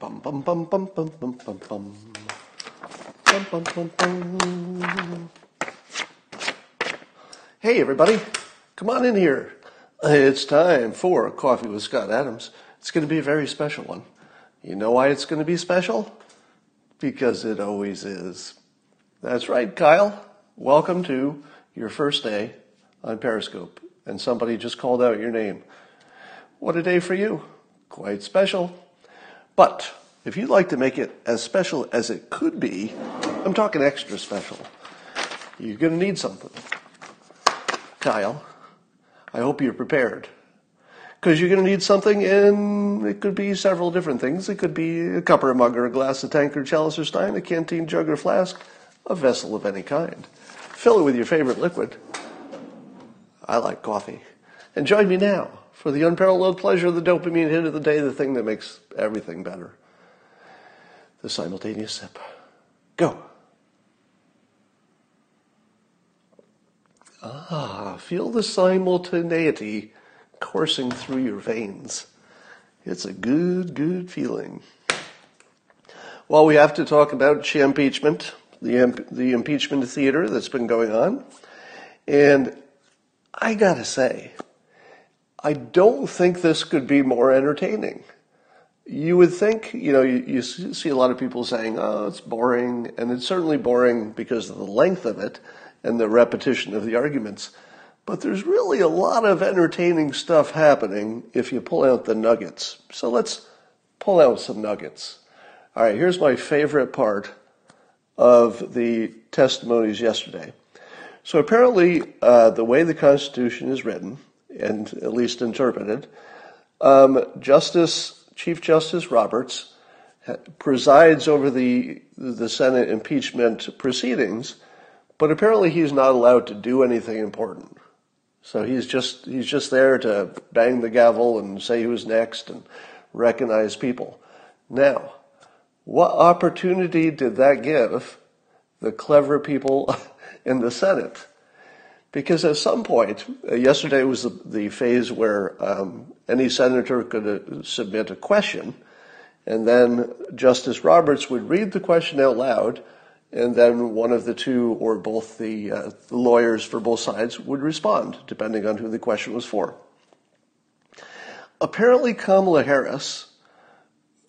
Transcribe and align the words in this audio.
Bum 0.00 0.18
bum 0.20 0.40
bum 0.40 0.64
bum 0.64 0.88
bum 0.94 1.12
bum 1.20 1.32
bum 1.44 1.60
bum. 1.68 1.94
Bum 3.26 3.46
bum 3.50 3.64
bum 3.64 3.90
bum. 3.98 5.30
Hey 7.58 7.82
everybody, 7.82 8.18
come 8.76 8.88
on 8.88 9.04
in 9.04 9.14
here. 9.14 9.56
It's 10.02 10.46
time 10.46 10.92
for 10.92 11.30
Coffee 11.30 11.68
with 11.68 11.82
Scott 11.82 12.10
Adams. 12.10 12.50
It's 12.78 12.90
going 12.90 13.06
to 13.06 13.10
be 13.10 13.18
a 13.18 13.22
very 13.22 13.46
special 13.46 13.84
one. 13.84 14.04
You 14.62 14.74
know 14.74 14.90
why 14.90 15.08
it's 15.08 15.26
going 15.26 15.40
to 15.40 15.44
be 15.44 15.58
special? 15.58 16.10
Because 16.98 17.44
it 17.44 17.60
always 17.60 18.02
is. 18.02 18.54
That's 19.22 19.50
right, 19.50 19.76
Kyle. 19.76 20.24
Welcome 20.56 21.04
to 21.04 21.44
your 21.74 21.90
first 21.90 22.24
day 22.24 22.54
on 23.04 23.18
Periscope. 23.18 23.80
And 24.06 24.18
somebody 24.18 24.56
just 24.56 24.78
called 24.78 25.02
out 25.02 25.20
your 25.20 25.30
name. 25.30 25.62
What 26.58 26.74
a 26.76 26.82
day 26.82 27.00
for 27.00 27.12
you. 27.12 27.44
Quite 27.90 28.22
special. 28.22 28.74
But 29.56 29.92
if 30.24 30.36
you'd 30.36 30.50
like 30.50 30.68
to 30.70 30.76
make 30.76 30.98
it 30.98 31.18
as 31.26 31.42
special 31.42 31.88
as 31.92 32.10
it 32.10 32.30
could 32.30 32.60
be, 32.60 32.92
I'm 33.44 33.54
talking 33.54 33.82
extra 33.82 34.18
special. 34.18 34.58
You're 35.58 35.76
going 35.76 35.98
to 35.98 36.04
need 36.06 36.18
something. 36.18 36.50
Kyle, 38.00 38.42
I 39.34 39.38
hope 39.38 39.60
you're 39.60 39.72
prepared. 39.72 40.28
Because 41.20 41.38
you're 41.38 41.50
going 41.50 41.62
to 41.62 41.70
need 41.70 41.82
something, 41.82 42.24
and 42.24 43.06
it 43.06 43.20
could 43.20 43.34
be 43.34 43.54
several 43.54 43.90
different 43.90 44.20
things. 44.22 44.48
It 44.48 44.56
could 44.56 44.72
be 44.72 45.00
a 45.00 45.20
cup 45.20 45.44
or 45.44 45.50
a 45.50 45.54
mug 45.54 45.76
or 45.76 45.84
a 45.84 45.90
glass, 45.90 46.24
a 46.24 46.28
tankard, 46.28 46.66
chalice 46.66 46.98
or 46.98 47.04
stein, 47.04 47.34
a 47.36 47.42
canteen, 47.42 47.86
jug 47.86 48.08
or 48.08 48.16
flask, 48.16 48.58
a 49.06 49.14
vessel 49.14 49.54
of 49.54 49.66
any 49.66 49.82
kind. 49.82 50.26
Fill 50.26 51.00
it 51.00 51.02
with 51.02 51.16
your 51.16 51.26
favorite 51.26 51.58
liquid. 51.58 51.96
I 53.46 53.58
like 53.58 53.82
coffee. 53.82 54.22
And 54.74 54.86
join 54.86 55.08
me 55.08 55.18
now 55.18 55.50
for 55.80 55.90
the 55.90 56.02
unparalleled 56.02 56.58
pleasure 56.58 56.88
of 56.88 56.94
the 56.94 57.00
dopamine 57.00 57.48
hit 57.48 57.64
of 57.64 57.72
the 57.72 57.80
day, 57.80 58.00
the 58.00 58.12
thing 58.12 58.34
that 58.34 58.44
makes 58.44 58.80
everything 58.98 59.42
better. 59.42 59.72
The 61.22 61.30
simultaneous 61.30 61.92
sip. 61.92 62.18
Go. 62.98 63.22
Ah, 67.22 67.96
feel 67.98 68.28
the 68.28 68.42
simultaneity 68.42 69.94
coursing 70.38 70.90
through 70.90 71.24
your 71.24 71.38
veins. 71.38 72.08
It's 72.84 73.06
a 73.06 73.14
good, 73.14 73.72
good 73.72 74.10
feeling. 74.10 74.62
Well, 76.28 76.44
we 76.44 76.56
have 76.56 76.74
to 76.74 76.84
talk 76.84 77.14
about 77.14 77.56
impeachment, 77.56 78.34
the, 78.60 79.02
the 79.10 79.32
impeachment 79.32 79.88
theater 79.88 80.28
that's 80.28 80.50
been 80.50 80.66
going 80.66 80.92
on. 80.92 81.24
And 82.06 82.54
I 83.32 83.54
gotta 83.54 83.86
say, 83.86 84.32
I 85.42 85.54
don't 85.54 86.06
think 86.06 86.42
this 86.42 86.64
could 86.64 86.86
be 86.86 87.02
more 87.02 87.32
entertaining. 87.32 88.04
You 88.84 89.16
would 89.16 89.32
think, 89.32 89.72
you 89.72 89.92
know, 89.92 90.02
you, 90.02 90.24
you 90.26 90.42
see 90.42 90.90
a 90.90 90.96
lot 90.96 91.10
of 91.10 91.18
people 91.18 91.44
saying, 91.44 91.78
oh, 91.78 92.06
it's 92.06 92.20
boring, 92.20 92.90
and 92.98 93.10
it's 93.10 93.26
certainly 93.26 93.56
boring 93.56 94.10
because 94.12 94.50
of 94.50 94.58
the 94.58 94.64
length 94.64 95.06
of 95.06 95.18
it 95.18 95.40
and 95.82 95.98
the 95.98 96.08
repetition 96.08 96.74
of 96.74 96.84
the 96.84 96.96
arguments. 96.96 97.52
But 98.04 98.20
there's 98.20 98.44
really 98.44 98.80
a 98.80 98.88
lot 98.88 99.24
of 99.24 99.42
entertaining 99.42 100.12
stuff 100.12 100.50
happening 100.50 101.22
if 101.32 101.52
you 101.52 101.60
pull 101.60 101.84
out 101.84 102.04
the 102.04 102.14
nuggets. 102.14 102.82
So 102.90 103.08
let's 103.08 103.46
pull 103.98 104.20
out 104.20 104.40
some 104.40 104.60
nuggets. 104.60 105.20
All 105.74 105.84
right, 105.84 105.94
here's 105.94 106.18
my 106.18 106.36
favorite 106.36 106.92
part 106.92 107.30
of 108.18 108.74
the 108.74 109.14
testimonies 109.30 110.00
yesterday. 110.00 110.52
So 111.22 111.38
apparently, 111.38 112.02
uh, 112.20 112.50
the 112.50 112.64
way 112.64 112.82
the 112.82 112.94
Constitution 112.94 113.70
is 113.70 113.84
written, 113.84 114.18
and 114.58 114.92
at 115.02 115.12
least 115.12 115.42
interpreted, 115.42 116.06
um, 116.80 117.24
Justice 117.38 118.24
Chief 118.34 118.60
Justice 118.60 119.10
Roberts 119.10 119.74
presides 120.58 121.28
over 121.28 121.50
the 121.50 122.02
the 122.16 122.48
Senate 122.48 122.88
impeachment 122.88 123.78
proceedings 123.78 124.56
but 125.20 125.30
apparently 125.30 125.68
he's 125.68 125.92
not 125.92 126.12
allowed 126.12 126.46
to 126.46 126.54
do 126.54 126.82
anything 126.82 127.18
important. 127.18 127.76
So 128.40 128.64
he's 128.64 128.86
just 128.86 129.26
he's 129.26 129.44
just 129.44 129.70
there 129.70 129.98
to 129.98 130.34
bang 130.50 130.80
the 130.80 130.88
gavel 130.88 131.38
and 131.38 131.60
say 131.60 131.82
who's 131.82 132.06
next 132.06 132.48
and 132.48 132.62
recognize 133.12 133.76
people. 133.76 134.18
Now, 134.70 135.12
what 135.84 136.12
opportunity 136.12 137.10
did 137.10 137.36
that 137.36 137.62
give 137.62 138.16
the 138.80 138.92
clever 138.92 139.38
people 139.38 139.94
in 140.46 140.60
the 140.60 140.70
Senate? 140.70 141.26
Because 142.12 142.44
at 142.44 142.56
some 142.56 142.82
point, 142.82 143.24
uh, 143.48 143.54
yesterday 143.54 144.02
was 144.02 144.24
the, 144.24 144.40
the 144.44 144.68
phase 144.68 145.12
where 145.12 145.62
um, 145.62 146.12
any 146.28 146.48
senator 146.48 147.04
could 147.04 147.26
uh, 147.26 147.62
submit 147.62 148.10
a 148.10 148.16
question, 148.16 148.74
and 149.46 149.66
then 149.66 150.12
Justice 150.34 150.84
Roberts 150.84 151.30
would 151.30 151.48
read 151.48 151.72
the 151.72 151.80
question 151.80 152.20
out 152.20 152.36
loud 152.36 152.82
and 153.32 153.54
then 153.54 153.94
one 153.94 154.12
of 154.12 154.24
the 154.24 154.34
two 154.34 154.76
or 154.80 154.96
both 154.96 155.38
the, 155.38 155.70
uh, 155.70 155.90
the, 156.08 156.16
lawyers 156.16 156.64
for 156.64 156.80
both 156.80 157.00
sides 157.00 157.38
would 157.38 157.60
respond, 157.60 158.18
depending 158.26 158.66
on 158.66 158.76
who 158.76 158.88
the 158.88 158.98
question 158.98 159.32
was 159.32 159.44
for. 159.44 159.76
Apparently, 161.60 162.14
Kamala 162.14 162.64
Harris, 162.64 163.28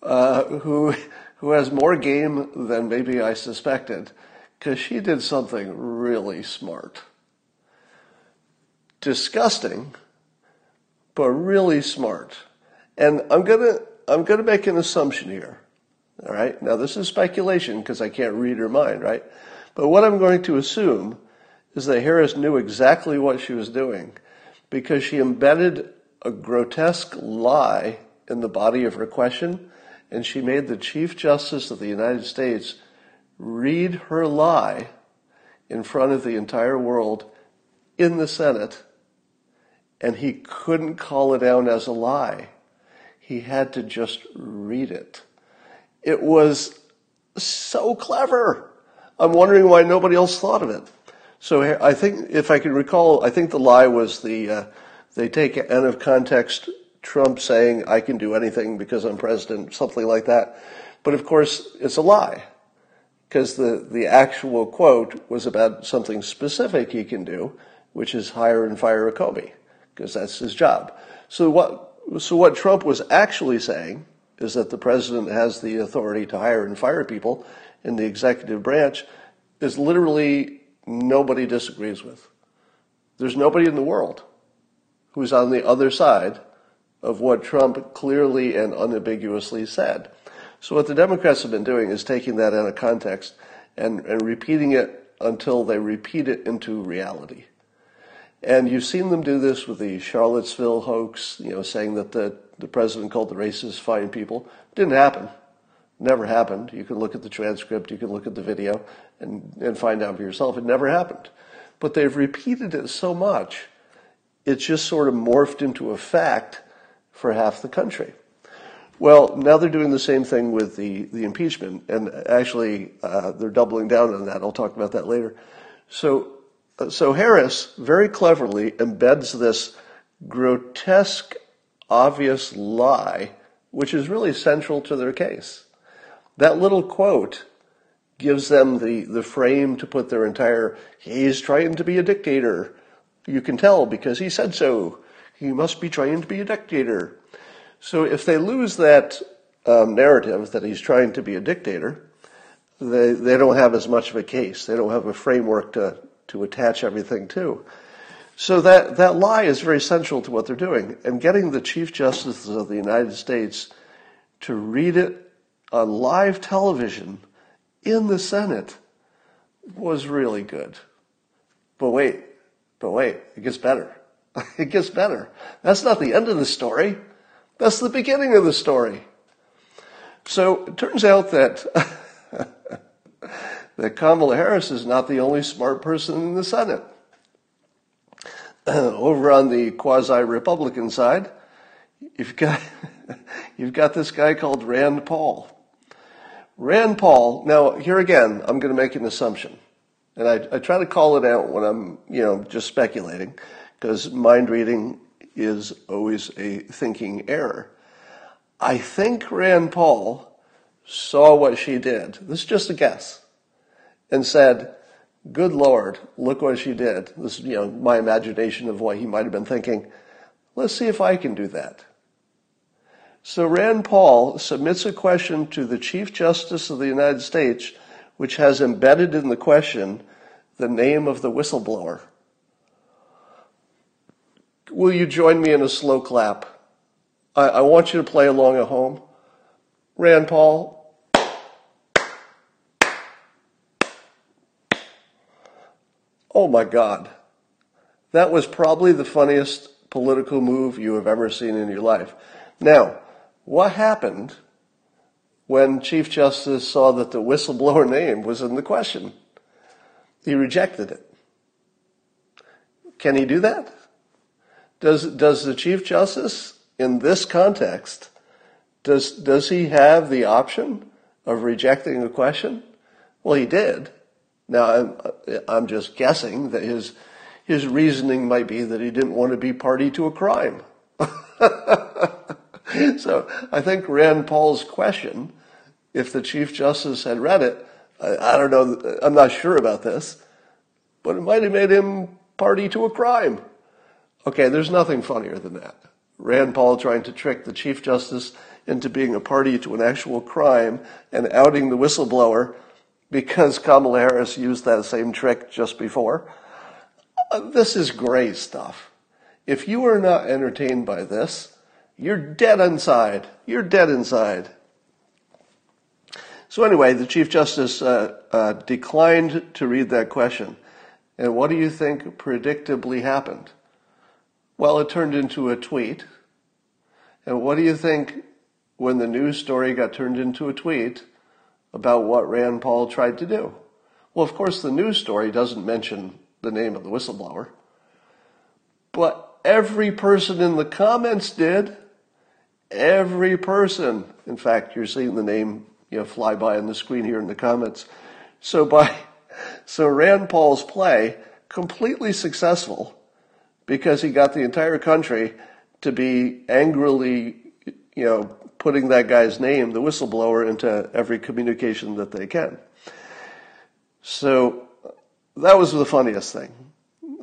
uh, 0.02 0.44
who 0.44 0.94
who 1.36 1.50
has 1.50 1.72
more 1.72 1.96
game 1.96 2.68
than 2.68 2.88
maybe 2.88 3.20
I 3.20 3.34
suspected, 3.34 4.12
because 4.58 4.78
she 4.78 5.00
did 5.00 5.22
something 5.22 5.76
really 5.76 6.44
smart, 6.44 7.02
disgusting, 9.02 9.94
but 11.14 11.28
really 11.28 11.82
smart. 11.82 12.38
And 12.96 13.20
I'm 13.30 13.42
gonna 13.42 13.80
I'm 14.08 14.24
gonna 14.24 14.42
make 14.42 14.66
an 14.66 14.78
assumption 14.78 15.30
here. 15.30 15.60
All 16.26 16.32
right. 16.32 16.60
Now 16.62 16.76
this 16.76 16.96
is 16.96 17.08
speculation 17.08 17.80
because 17.80 18.00
I 18.00 18.08
can't 18.08 18.34
read 18.34 18.56
her 18.56 18.70
mind, 18.70 19.02
right? 19.02 19.22
But 19.74 19.88
what 19.88 20.04
I'm 20.04 20.18
going 20.18 20.42
to 20.44 20.56
assume 20.56 21.18
is 21.74 21.86
that 21.86 22.02
Harris 22.02 22.36
knew 22.36 22.56
exactly 22.56 23.18
what 23.18 23.40
she 23.40 23.52
was 23.52 23.68
doing 23.68 24.12
because 24.70 25.02
she 25.02 25.18
embedded 25.18 25.90
a 26.22 26.30
grotesque 26.30 27.14
lie 27.20 27.98
in 28.28 28.40
the 28.40 28.48
body 28.48 28.84
of 28.84 28.94
her 28.94 29.06
question 29.06 29.70
and 30.10 30.24
she 30.24 30.40
made 30.40 30.68
the 30.68 30.76
Chief 30.76 31.16
Justice 31.16 31.70
of 31.70 31.78
the 31.78 31.88
United 31.88 32.24
States 32.24 32.76
read 33.38 33.94
her 33.94 34.26
lie 34.26 34.90
in 35.68 35.82
front 35.82 36.12
of 36.12 36.22
the 36.22 36.36
entire 36.36 36.78
world 36.78 37.24
in 37.96 38.18
the 38.18 38.28
Senate 38.28 38.84
and 40.02 40.16
he 40.16 40.32
couldn't 40.32 40.96
call 40.96 41.32
it 41.32 41.38
down 41.38 41.68
as 41.68 41.86
a 41.86 41.92
lie. 41.92 42.48
He 43.20 43.40
had 43.40 43.72
to 43.74 43.82
just 43.84 44.26
read 44.34 44.90
it. 44.90 45.22
It 46.02 46.20
was 46.20 46.78
so 47.36 47.94
clever. 47.94 48.70
I'm 49.18 49.32
wondering 49.32 49.68
why 49.68 49.84
nobody 49.84 50.16
else 50.16 50.38
thought 50.38 50.62
of 50.62 50.70
it. 50.70 50.82
So 51.38 51.78
I 51.80 51.94
think, 51.94 52.30
if 52.30 52.50
I 52.50 52.58
can 52.58 52.72
recall, 52.72 53.24
I 53.24 53.30
think 53.30 53.50
the 53.50 53.58
lie 53.58 53.86
was 53.86 54.20
the 54.20 54.50
uh, 54.50 54.64
they 55.14 55.28
take 55.28 55.56
out 55.56 55.84
of 55.84 55.98
context 55.98 56.68
Trump 57.02 57.40
saying 57.40 57.84
I 57.86 58.00
can 58.00 58.18
do 58.18 58.34
anything 58.34 58.78
because 58.78 59.04
I'm 59.04 59.16
president, 59.16 59.74
something 59.74 60.06
like 60.06 60.26
that. 60.26 60.62
But 61.02 61.14
of 61.14 61.24
course, 61.24 61.76
it's 61.80 61.96
a 61.96 62.02
lie 62.02 62.44
because 63.28 63.56
the 63.56 63.86
the 63.90 64.06
actual 64.06 64.66
quote 64.66 65.28
was 65.28 65.46
about 65.46 65.86
something 65.86 66.22
specific 66.22 66.92
he 66.92 67.04
can 67.04 67.24
do, 67.24 67.58
which 67.92 68.14
is 68.14 68.30
hire 68.30 68.64
and 68.64 68.78
fire 68.78 69.08
a 69.08 69.12
Comey 69.12 69.52
because 69.94 70.14
that's 70.14 70.38
his 70.38 70.54
job. 70.54 70.92
So 71.28 71.50
what 71.50 71.88
so 72.18 72.36
what 72.36 72.56
Trump 72.56 72.84
was 72.84 73.02
actually 73.10 73.58
saying 73.58 74.04
is 74.38 74.54
that 74.54 74.70
the 74.70 74.78
president 74.78 75.30
has 75.30 75.60
the 75.60 75.76
authority 75.76 76.26
to 76.26 76.38
hire 76.38 76.66
and 76.66 76.78
fire 76.78 77.04
people 77.04 77.46
in 77.84 77.96
the 77.96 78.04
executive 78.04 78.62
branch 78.62 79.04
is 79.60 79.78
literally 79.78 80.60
nobody 80.86 81.46
disagrees 81.46 82.02
with. 82.02 82.28
There's 83.18 83.36
nobody 83.36 83.66
in 83.68 83.76
the 83.76 83.82
world 83.82 84.22
who's 85.12 85.32
on 85.32 85.50
the 85.50 85.64
other 85.66 85.90
side 85.90 86.40
of 87.02 87.20
what 87.20 87.44
Trump 87.44 87.94
clearly 87.94 88.56
and 88.56 88.72
unambiguously 88.72 89.66
said. 89.66 90.10
So 90.60 90.76
what 90.76 90.86
the 90.86 90.94
Democrats 90.94 91.42
have 91.42 91.50
been 91.50 91.64
doing 91.64 91.90
is 91.90 92.04
taking 92.04 92.36
that 92.36 92.54
out 92.54 92.66
of 92.66 92.74
context 92.74 93.34
and, 93.76 94.00
and 94.06 94.22
repeating 94.22 94.72
it 94.72 95.14
until 95.20 95.64
they 95.64 95.78
repeat 95.78 96.28
it 96.28 96.46
into 96.46 96.80
reality. 96.80 97.44
And 98.42 98.68
you've 98.68 98.84
seen 98.84 99.10
them 99.10 99.22
do 99.22 99.38
this 99.38 99.68
with 99.68 99.78
the 99.78 100.00
Charlottesville 100.00 100.80
hoax, 100.80 101.38
you 101.38 101.50
know, 101.50 101.62
saying 101.62 101.94
that 101.94 102.12
the, 102.12 102.36
the 102.58 102.66
president 102.66 103.12
called 103.12 103.28
the 103.28 103.36
racists 103.36 103.78
fine 103.78 104.08
people. 104.08 104.48
Didn't 104.74 104.94
happen. 104.94 105.28
Never 106.00 106.26
happened. 106.26 106.70
You 106.72 106.82
can 106.82 106.98
look 106.98 107.14
at 107.14 107.22
the 107.22 107.28
transcript, 107.28 107.92
you 107.92 107.96
can 107.96 108.08
look 108.08 108.26
at 108.26 108.34
the 108.34 108.42
video 108.42 108.80
and, 109.20 109.56
and 109.60 109.78
find 109.78 110.02
out 110.02 110.16
for 110.16 110.22
yourself. 110.22 110.58
It 110.58 110.64
never 110.64 110.88
happened. 110.88 111.30
But 111.78 111.94
they've 111.94 112.14
repeated 112.14 112.74
it 112.74 112.88
so 112.88 113.14
much, 113.14 113.66
it's 114.44 114.66
just 114.66 114.86
sort 114.86 115.06
of 115.06 115.14
morphed 115.14 115.62
into 115.62 115.90
a 115.90 115.96
fact 115.96 116.62
for 117.12 117.32
half 117.32 117.62
the 117.62 117.68
country. 117.68 118.12
Well, 118.98 119.36
now 119.36 119.56
they're 119.56 119.68
doing 119.68 119.90
the 119.90 119.98
same 119.98 120.24
thing 120.24 120.52
with 120.52 120.76
the, 120.76 121.04
the 121.04 121.24
impeachment, 121.24 121.84
and 121.88 122.08
actually 122.28 122.92
uh, 123.02 123.32
they're 123.32 123.50
doubling 123.50 123.88
down 123.88 124.14
on 124.14 124.26
that. 124.26 124.42
I'll 124.42 124.52
talk 124.52 124.74
about 124.76 124.92
that 124.92 125.06
later. 125.06 125.36
So 125.88 126.41
so 126.88 127.12
Harris 127.12 127.74
very 127.78 128.08
cleverly 128.08 128.72
embeds 128.72 129.38
this 129.38 129.76
grotesque, 130.28 131.34
obvious 131.88 132.54
lie 132.56 133.30
which 133.72 133.94
is 133.94 134.08
really 134.08 134.32
central 134.32 134.80
to 134.82 134.94
their 134.94 135.12
case. 135.12 135.64
That 136.36 136.58
little 136.58 136.82
quote 136.82 137.46
gives 138.18 138.48
them 138.48 138.78
the, 138.78 139.04
the 139.04 139.22
frame 139.22 139.76
to 139.78 139.86
put 139.86 140.08
their 140.08 140.24
entire, 140.24 140.78
he's 141.00 141.40
trying 141.40 141.74
to 141.74 141.82
be 141.82 141.98
a 141.98 142.02
dictator. 142.02 142.74
You 143.26 143.40
can 143.40 143.56
tell 143.56 143.86
because 143.86 144.20
he 144.20 144.30
said 144.30 144.54
so. 144.54 144.98
He 145.36 145.52
must 145.52 145.80
be 145.80 145.88
trying 145.88 146.20
to 146.20 146.26
be 146.26 146.40
a 146.40 146.44
dictator. 146.44 147.18
So 147.80 148.04
if 148.04 148.24
they 148.24 148.36
lose 148.36 148.76
that 148.76 149.20
um, 149.66 149.94
narrative 149.94 150.52
that 150.52 150.62
he's 150.62 150.80
trying 150.80 151.14
to 151.14 151.22
be 151.22 151.34
a 151.34 151.40
dictator, 151.40 152.08
they, 152.78 153.12
they 153.12 153.36
don't 153.36 153.56
have 153.56 153.74
as 153.74 153.88
much 153.88 154.10
of 154.10 154.16
a 154.16 154.22
case. 154.22 154.66
They 154.66 154.76
don't 154.76 154.90
have 154.90 155.06
a 155.06 155.14
framework 155.14 155.72
to, 155.72 155.98
to 156.32 156.42
attach 156.42 156.82
everything 156.82 157.28
to. 157.28 157.64
So 158.36 158.62
that, 158.62 158.96
that 158.96 159.16
lie 159.16 159.44
is 159.44 159.60
very 159.60 159.80
central 159.80 160.22
to 160.22 160.30
what 160.30 160.46
they're 160.46 160.56
doing. 160.56 160.96
And 161.04 161.20
getting 161.20 161.50
the 161.50 161.60
Chief 161.60 161.92
Justice 161.92 162.48
of 162.48 162.68
the 162.68 162.76
United 162.76 163.12
States 163.12 163.70
to 164.40 164.54
read 164.54 164.96
it 164.96 165.30
on 165.70 165.90
live 165.90 166.40
television 166.40 167.18
in 167.82 168.06
the 168.06 168.18
Senate 168.18 168.76
was 169.76 170.06
really 170.06 170.42
good. 170.42 170.78
But 171.78 171.90
wait, 171.90 172.20
but 172.78 172.90
wait, 172.90 173.18
it 173.36 173.42
gets 173.42 173.58
better. 173.58 173.94
it 174.58 174.70
gets 174.70 174.88
better. 174.88 175.28
That's 175.62 175.84
not 175.84 176.00
the 176.00 176.14
end 176.14 176.28
of 176.28 176.38
the 176.38 176.46
story. 176.46 176.96
That's 177.58 177.78
the 177.78 177.90
beginning 177.90 178.34
of 178.34 178.44
the 178.44 178.52
story. 178.52 179.04
So 180.24 180.64
it 180.64 180.78
turns 180.78 181.04
out 181.04 181.30
that 181.32 181.66
that 183.76 183.96
Kamala 183.96 184.36
Harris 184.36 184.70
is 184.70 184.86
not 184.86 185.08
the 185.08 185.20
only 185.20 185.42
smart 185.42 185.82
person 185.82 186.20
in 186.22 186.34
the 186.34 186.44
Senate. 186.44 186.82
Over 188.66 189.30
on 189.30 189.48
the 189.48 189.70
quasi-Republican 189.72 190.90
side, 190.90 191.30
you've 192.16 192.36
got 192.36 192.60
you've 193.56 193.72
got 193.72 193.94
this 193.94 194.10
guy 194.10 194.34
called 194.34 194.62
Rand 194.62 195.06
Paul. 195.06 195.48
Rand 196.56 196.98
Paul. 196.98 197.44
Now, 197.44 197.76
here 197.76 197.98
again, 197.98 198.42
I'm 198.44 198.60
going 198.60 198.74
to 198.74 198.80
make 198.80 198.94
an 198.94 199.04
assumption, 199.04 199.58
and 200.16 200.28
I, 200.28 200.46
I 200.52 200.58
try 200.58 200.78
to 200.78 200.86
call 200.86 201.16
it 201.16 201.24
out 201.24 201.48
when 201.48 201.64
I'm, 201.64 201.98
you 202.08 202.22
know, 202.22 202.44
just 202.44 202.68
speculating, 202.68 203.34
because 203.80 204.10
mind 204.12 204.50
reading 204.50 205.00
is 205.34 205.72
always 205.88 206.30
a 206.36 206.58
thinking 206.58 207.28
error. 207.28 207.70
I 208.60 208.78
think 208.78 209.30
Rand 209.32 209.72
Paul 209.72 210.28
saw 210.84 211.34
what 211.34 211.58
she 211.58 211.78
did. 211.78 212.18
This 212.22 212.40
is 212.40 212.44
just 212.44 212.70
a 212.70 212.74
guess, 212.74 213.21
and 214.12 214.24
said, 214.24 214.76
"Good 215.32 215.52
Lord, 215.52 215.98
look 216.16 216.40
what 216.40 216.60
she 216.60 216.74
did." 216.74 217.12
This, 217.16 217.40
is, 217.40 217.44
you 217.44 217.56
know, 217.56 217.68
my 217.68 217.98
imagination 217.98 218.68
of 218.68 218.80
what 218.80 218.98
he 218.98 219.06
might 219.06 219.24
have 219.24 219.32
been 219.32 219.44
thinking. 219.44 219.90
Let's 220.54 220.74
see 220.74 220.86
if 220.86 221.00
I 221.00 221.16
can 221.16 221.34
do 221.34 221.48
that. 221.48 221.84
So 223.24 223.46
Rand 223.46 223.84
Paul 223.84 224.38
submits 224.38 224.84
a 224.84 224.92
question 224.92 225.46
to 225.48 225.64
the 225.64 225.78
Chief 225.78 226.12
Justice 226.12 226.70
of 226.70 226.78
the 226.78 226.88
United 226.88 227.22
States, 227.22 227.72
which 228.16 228.36
has 228.36 228.60
embedded 228.60 229.14
in 229.14 229.28
the 229.28 229.36
question 229.36 230.02
the 230.58 230.68
name 230.68 231.08
of 231.08 231.22
the 231.22 231.30
whistleblower. 231.30 232.02
Will 234.70 234.92
you 234.92 235.06
join 235.06 235.40
me 235.40 235.52
in 235.52 235.62
a 235.62 235.68
slow 235.68 236.00
clap? 236.00 236.46
I, 237.36 237.48
I 237.48 237.60
want 237.60 237.94
you 237.94 238.02
to 238.02 238.10
play 238.10 238.26
along 238.26 238.56
at 238.56 238.66
home. 238.66 239.00
Rand 239.96 240.28
Paul. 240.28 240.81
Oh 246.34 246.48
my 246.48 246.64
God. 246.64 247.10
That 248.12 248.30
was 248.30 248.46
probably 248.46 248.92
the 248.92 249.04
funniest 249.04 249.90
political 249.90 250.40
move 250.40 250.78
you 250.78 250.94
have 250.94 251.06
ever 251.06 251.30
seen 251.30 251.56
in 251.56 251.68
your 251.68 251.80
life. 251.80 252.14
Now, 252.60 252.98
what 253.44 253.72
happened 253.72 254.36
when 255.46 255.80
Chief 255.80 256.08
Justice 256.08 256.68
saw 256.68 256.92
that 256.92 257.10
the 257.10 257.22
whistleblower 257.22 257.88
name 257.88 258.22
was 258.22 258.40
in 258.40 258.54
the 258.54 258.62
question? 258.62 259.12
He 260.24 260.34
rejected 260.34 260.90
it. 260.90 261.14
Can 262.98 263.16
he 263.16 263.24
do 263.24 263.40
that? 263.40 263.74
Does, 264.80 265.06
does 265.06 265.44
the 265.44 265.54
Chief 265.54 265.84
Justice, 265.84 266.58
in 266.78 267.00
this 267.00 267.24
context, 267.24 268.10
does, 268.82 269.12
does 269.12 269.48
he 269.48 269.68
have 269.68 270.10
the 270.10 270.24
option 270.24 270.90
of 271.26 271.42
rejecting 271.42 272.02
a 272.02 272.08
question? 272.08 272.62
Well, 273.22 273.34
he 273.34 273.46
did. 273.46 273.90
Now, 274.52 274.64
I'm, 274.66 274.96
I'm 275.48 275.66
just 275.66 275.96
guessing 275.96 276.50
that 276.50 276.62
his, 276.62 276.92
his 277.44 277.66
reasoning 277.66 278.28
might 278.28 278.46
be 278.46 278.62
that 278.62 278.80
he 278.80 278.90
didn't 278.90 279.14
want 279.14 279.32
to 279.32 279.38
be 279.38 279.52
party 279.52 279.90
to 279.92 280.06
a 280.06 280.12
crime. 280.12 280.62
so 282.98 283.28
I 283.50 283.60
think 283.62 283.88
Rand 283.88 284.26
Paul's 284.26 284.62
question, 284.62 285.32
if 285.94 286.12
the 286.12 286.22
Chief 286.22 286.54
Justice 286.54 287.04
had 287.04 287.18
read 287.18 287.42
it, 287.42 287.66
I, 288.00 288.34
I 288.34 288.36
don't 288.36 288.50
know, 288.50 288.98
I'm 289.02 289.14
not 289.14 289.32
sure 289.32 289.56
about 289.56 289.82
this, 289.82 290.22
but 291.02 291.16
it 291.16 291.22
might 291.22 291.42
have 291.42 291.52
made 291.52 291.70
him 291.70 292.08
party 292.36 292.68
to 292.68 292.84
a 292.84 292.90
crime. 292.90 293.40
Okay, 294.26 294.48
there's 294.50 294.70
nothing 294.70 295.00
funnier 295.00 295.38
than 295.38 295.54
that. 295.54 295.76
Rand 296.18 296.54
Paul 296.54 296.76
trying 296.76 297.02
to 297.04 297.12
trick 297.12 297.44
the 297.44 297.52
Chief 297.52 297.82
Justice 297.82 298.32
into 298.66 298.88
being 298.90 299.14
a 299.14 299.20
party 299.20 299.58
to 299.58 299.74
an 299.74 299.80
actual 299.80 300.20
crime 300.20 300.80
and 301.10 301.32
outing 301.32 301.70
the 301.70 301.76
whistleblower 301.76 302.54
because 303.12 303.58
Kamala 303.58 304.00
Harris 304.00 304.38
used 304.38 304.64
that 304.64 304.86
same 304.86 305.12
trick 305.12 305.50
just 305.50 305.78
before. 305.78 306.32
Uh, 307.30 307.50
this 307.50 307.76
is 307.76 307.90
gray 307.90 308.32
stuff. 308.32 308.90
If 309.46 309.68
you 309.68 309.84
are 309.84 310.00
not 310.00 310.26
entertained 310.26 310.86
by 310.86 311.04
this, 311.04 311.56
you're 311.98 312.16
dead 312.16 312.58
inside. 312.58 313.28
You're 313.44 313.62
dead 313.62 313.90
inside. 313.90 314.48
So 316.48 316.64
anyway, 316.64 316.94
the 316.94 317.06
Chief 317.06 317.28
Justice 317.28 317.82
uh, 317.82 318.18
uh, 318.32 318.54
declined 318.54 319.54
to 319.54 319.66
read 319.66 319.90
that 319.90 320.08
question. 320.08 320.56
And 321.18 321.36
what 321.36 321.50
do 321.50 321.56
you 321.56 321.68
think 321.68 322.16
predictably 322.16 323.02
happened? 323.02 323.50
Well, 324.56 324.78
it 324.78 324.88
turned 324.88 325.14
into 325.14 325.50
a 325.50 325.56
tweet. 325.56 326.06
And 327.26 327.42
what 327.42 327.56
do 327.56 327.62
you 327.62 327.76
think 327.76 328.24
when 328.78 328.96
the 328.96 329.06
news 329.06 329.36
story 329.36 329.74
got 329.74 329.92
turned 329.92 330.18
into 330.18 330.48
a 330.48 330.54
tweet 330.54 331.04
about 331.74 332.04
what 332.04 332.28
Rand 332.28 332.62
Paul 332.62 332.86
tried 332.88 333.18
to 333.18 333.26
do? 333.26 333.54
Well, 334.14 334.24
of 334.24 334.34
course, 334.34 334.62
the 334.62 334.70
news 334.70 334.98
story 334.98 335.30
doesn't 335.30 335.64
mention 335.64 336.18
the 336.42 336.50
name 336.50 336.76
of 336.76 336.84
the 336.84 336.90
whistleblower. 336.90 337.48
But 338.92 339.28
every 339.44 339.90
person 339.90 340.40
in 340.40 340.56
the 340.56 340.64
comments 340.64 341.30
did. 341.30 341.76
Every 342.70 343.36
person. 343.38 344.04
In 344.26 344.36
fact, 344.36 344.76
you're 344.76 344.86
seeing 344.86 345.14
the 345.14 345.22
name, 345.22 345.66
you 345.90 345.98
know, 345.98 346.04
fly 346.04 346.34
by 346.34 346.58
on 346.58 346.66
the 346.66 346.74
screen 346.74 347.04
here 347.04 347.18
in 347.18 347.26
the 347.26 347.34
comments. 347.34 347.86
So 348.40 348.66
by, 348.66 348.94
so 349.64 349.86
Rand 349.86 350.28
Paul's 350.28 350.62
play, 350.62 351.16
completely 351.48 352.12
successful 352.12 352.98
because 353.66 354.02
he 354.02 354.10
got 354.10 354.34
the 354.34 354.40
entire 354.40 354.78
country 354.78 355.34
to 355.82 355.92
be 355.92 356.44
angrily, 356.48 357.36
you 357.94 358.04
know, 358.04 358.36
putting 358.62 358.90
that 358.90 359.08
guy's 359.08 359.40
name, 359.40 359.72
the 359.72 359.82
whistleblower, 359.82 360.48
into 360.48 360.88
every 360.94 361.18
communication 361.18 361.96
that 361.96 362.12
they 362.12 362.28
can. 362.28 362.56
So 364.02 364.68
that 365.36 365.58
was 365.58 365.72
the 365.72 365.84
funniest 365.84 366.32
thing. 366.32 366.52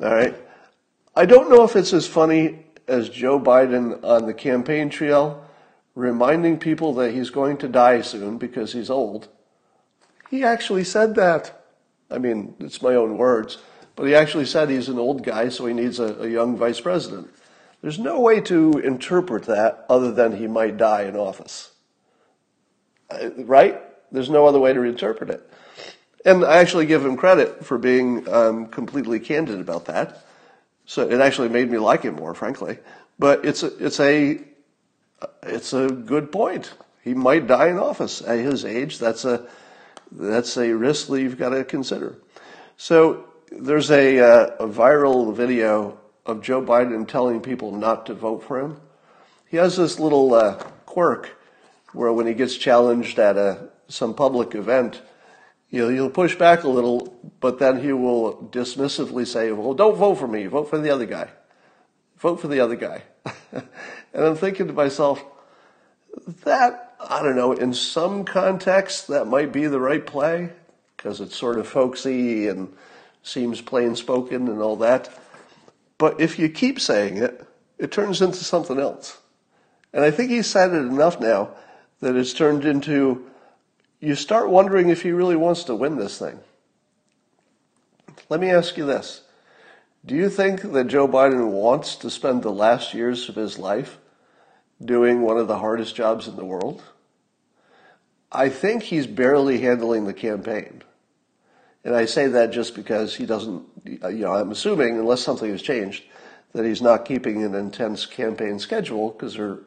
All 0.02 0.14
right. 0.14 0.36
I 1.16 1.24
don't 1.24 1.48
know 1.48 1.64
if 1.64 1.76
it's 1.76 1.94
as 1.94 2.06
funny 2.06 2.66
as 2.86 3.08
Joe 3.08 3.40
Biden 3.40 4.04
on 4.04 4.26
the 4.26 4.34
campaign 4.34 4.90
trail, 4.90 5.42
reminding 5.94 6.58
people 6.58 6.92
that 6.96 7.14
he's 7.14 7.30
going 7.30 7.56
to 7.58 7.68
die 7.68 8.02
soon 8.02 8.36
because 8.36 8.74
he's 8.74 8.90
old. 8.90 9.28
He 10.28 10.44
actually 10.44 10.84
said 10.84 11.14
that. 11.14 11.64
I 12.10 12.18
mean, 12.18 12.54
it's 12.60 12.82
my 12.82 12.94
own 12.94 13.16
words, 13.16 13.56
but 13.96 14.06
he 14.06 14.14
actually 14.14 14.44
said 14.44 14.68
he's 14.68 14.90
an 14.90 14.98
old 14.98 15.22
guy, 15.24 15.48
so 15.48 15.64
he 15.64 15.72
needs 15.72 16.00
a, 16.00 16.16
a 16.16 16.28
young 16.28 16.58
vice 16.58 16.82
president. 16.82 17.30
There's 17.82 17.98
no 17.98 18.20
way 18.20 18.40
to 18.42 18.72
interpret 18.78 19.44
that 19.44 19.86
other 19.88 20.12
than 20.12 20.36
he 20.36 20.46
might 20.46 20.76
die 20.76 21.02
in 21.02 21.16
office. 21.16 21.72
Uh, 23.10 23.30
right? 23.36 23.80
There's 24.12 24.28
no 24.30 24.46
other 24.46 24.58
way 24.58 24.72
to 24.72 24.82
interpret 24.82 25.30
it. 25.30 25.50
And 26.24 26.44
I 26.44 26.58
actually 26.58 26.86
give 26.86 27.04
him 27.04 27.16
credit 27.16 27.64
for 27.64 27.78
being 27.78 28.28
um, 28.28 28.66
completely 28.66 29.20
candid 29.20 29.60
about 29.60 29.86
that. 29.86 30.24
So 30.84 31.08
it 31.08 31.20
actually 31.20 31.48
made 31.48 31.70
me 31.70 31.78
like 31.78 32.02
him 32.02 32.16
more, 32.16 32.34
frankly. 32.34 32.78
But 33.18 33.44
it's 33.44 33.62
a, 33.62 33.74
it's 33.84 34.00
a, 34.00 34.40
it's 35.42 35.72
a 35.72 35.88
good 35.88 36.32
point. 36.32 36.72
He 37.02 37.14
might 37.14 37.46
die 37.46 37.68
in 37.68 37.78
office 37.78 38.20
at 38.20 38.38
his 38.38 38.64
age. 38.64 38.98
That's 38.98 39.24
a, 39.24 39.46
that's 40.12 40.56
a 40.58 40.72
risk 40.72 41.06
that 41.08 41.20
you've 41.20 41.38
got 41.38 41.50
to 41.50 41.64
consider. 41.64 42.16
So 42.76 43.24
there's 43.50 43.90
a, 43.90 44.18
uh, 44.18 44.46
a 44.60 44.66
viral 44.66 45.34
video 45.34 45.99
of 46.26 46.42
Joe 46.42 46.62
Biden 46.62 47.06
telling 47.06 47.40
people 47.40 47.72
not 47.72 48.06
to 48.06 48.14
vote 48.14 48.44
for 48.44 48.60
him. 48.60 48.80
He 49.48 49.56
has 49.56 49.76
this 49.76 49.98
little 49.98 50.34
uh, 50.34 50.54
quirk 50.86 51.36
where 51.92 52.12
when 52.12 52.26
he 52.26 52.34
gets 52.34 52.56
challenged 52.56 53.18
at 53.18 53.36
a, 53.36 53.68
some 53.88 54.14
public 54.14 54.54
event, 54.54 55.02
He'll, 55.70 55.88
he'll 55.88 56.10
push 56.10 56.34
back 56.34 56.64
a 56.64 56.68
little, 56.68 57.16
but 57.38 57.58
then 57.60 57.80
he 57.80 57.92
will 57.92 58.48
dismissively 58.50 59.26
say, 59.26 59.52
well, 59.52 59.72
don't 59.72 59.96
vote 59.96 60.16
for 60.16 60.26
me, 60.26 60.46
vote 60.46 60.68
for 60.68 60.78
the 60.78 60.90
other 60.90 61.06
guy. 61.06 61.28
Vote 62.18 62.40
for 62.40 62.48
the 62.48 62.60
other 62.60 62.74
guy. 62.74 63.02
and 63.52 63.64
I'm 64.14 64.34
thinking 64.34 64.66
to 64.66 64.72
myself, 64.72 65.24
That, 66.44 66.94
I 67.00 67.22
don't 67.22 67.36
know, 67.36 67.52
in 67.52 67.72
some 67.72 68.24
context, 68.24 69.08
that 69.08 69.26
might 69.26 69.52
be 69.52 69.68
the 69.68 69.80
right 69.80 70.04
play 70.04 70.50
because 70.96 71.20
it's 71.20 71.36
sort 71.36 71.58
of 71.58 71.68
folksy 71.68 72.48
and 72.48 72.72
seems 73.22 73.60
plain 73.60 73.94
spoken 73.94 74.48
and 74.48 74.60
all 74.60 74.76
that. 74.76 75.08
But 76.00 76.18
if 76.18 76.38
you 76.38 76.48
keep 76.48 76.80
saying 76.80 77.18
it, 77.18 77.46
it 77.76 77.92
turns 77.92 78.22
into 78.22 78.42
something 78.42 78.80
else. 78.80 79.18
And 79.92 80.02
I 80.02 80.10
think 80.10 80.30
he's 80.30 80.46
said 80.46 80.72
it 80.72 80.78
enough 80.78 81.20
now 81.20 81.50
that 82.00 82.16
it's 82.16 82.32
turned 82.32 82.64
into 82.64 83.26
you 84.00 84.14
start 84.14 84.48
wondering 84.48 84.88
if 84.88 85.02
he 85.02 85.10
really 85.10 85.36
wants 85.36 85.64
to 85.64 85.74
win 85.74 85.98
this 85.98 86.18
thing. 86.18 86.40
Let 88.30 88.40
me 88.40 88.48
ask 88.48 88.78
you 88.78 88.86
this. 88.86 89.24
Do 90.06 90.14
you 90.14 90.30
think 90.30 90.72
that 90.72 90.86
Joe 90.86 91.06
Biden 91.06 91.50
wants 91.50 91.96
to 91.96 92.08
spend 92.08 92.42
the 92.42 92.50
last 92.50 92.94
years 92.94 93.28
of 93.28 93.34
his 93.34 93.58
life 93.58 93.98
doing 94.82 95.20
one 95.20 95.36
of 95.36 95.48
the 95.48 95.58
hardest 95.58 95.94
jobs 95.94 96.26
in 96.26 96.36
the 96.36 96.46
world? 96.46 96.82
I 98.32 98.48
think 98.48 98.84
he's 98.84 99.06
barely 99.06 99.60
handling 99.60 100.06
the 100.06 100.14
campaign. 100.14 100.82
And 101.84 101.94
I 101.96 102.04
say 102.04 102.26
that 102.28 102.52
just 102.52 102.74
because 102.74 103.14
he 103.14 103.26
doesn't, 103.26 103.64
you 103.84 103.98
know, 104.00 104.34
I'm 104.34 104.50
assuming, 104.50 104.98
unless 104.98 105.22
something 105.22 105.50
has 105.50 105.62
changed, 105.62 106.04
that 106.52 106.64
he's 106.64 106.82
not 106.82 107.04
keeping 107.04 107.42
an 107.42 107.54
intense 107.54 108.06
campaign 108.06 108.58
schedule 108.58 109.10
because 109.10 109.34
they're, 109.34 109.58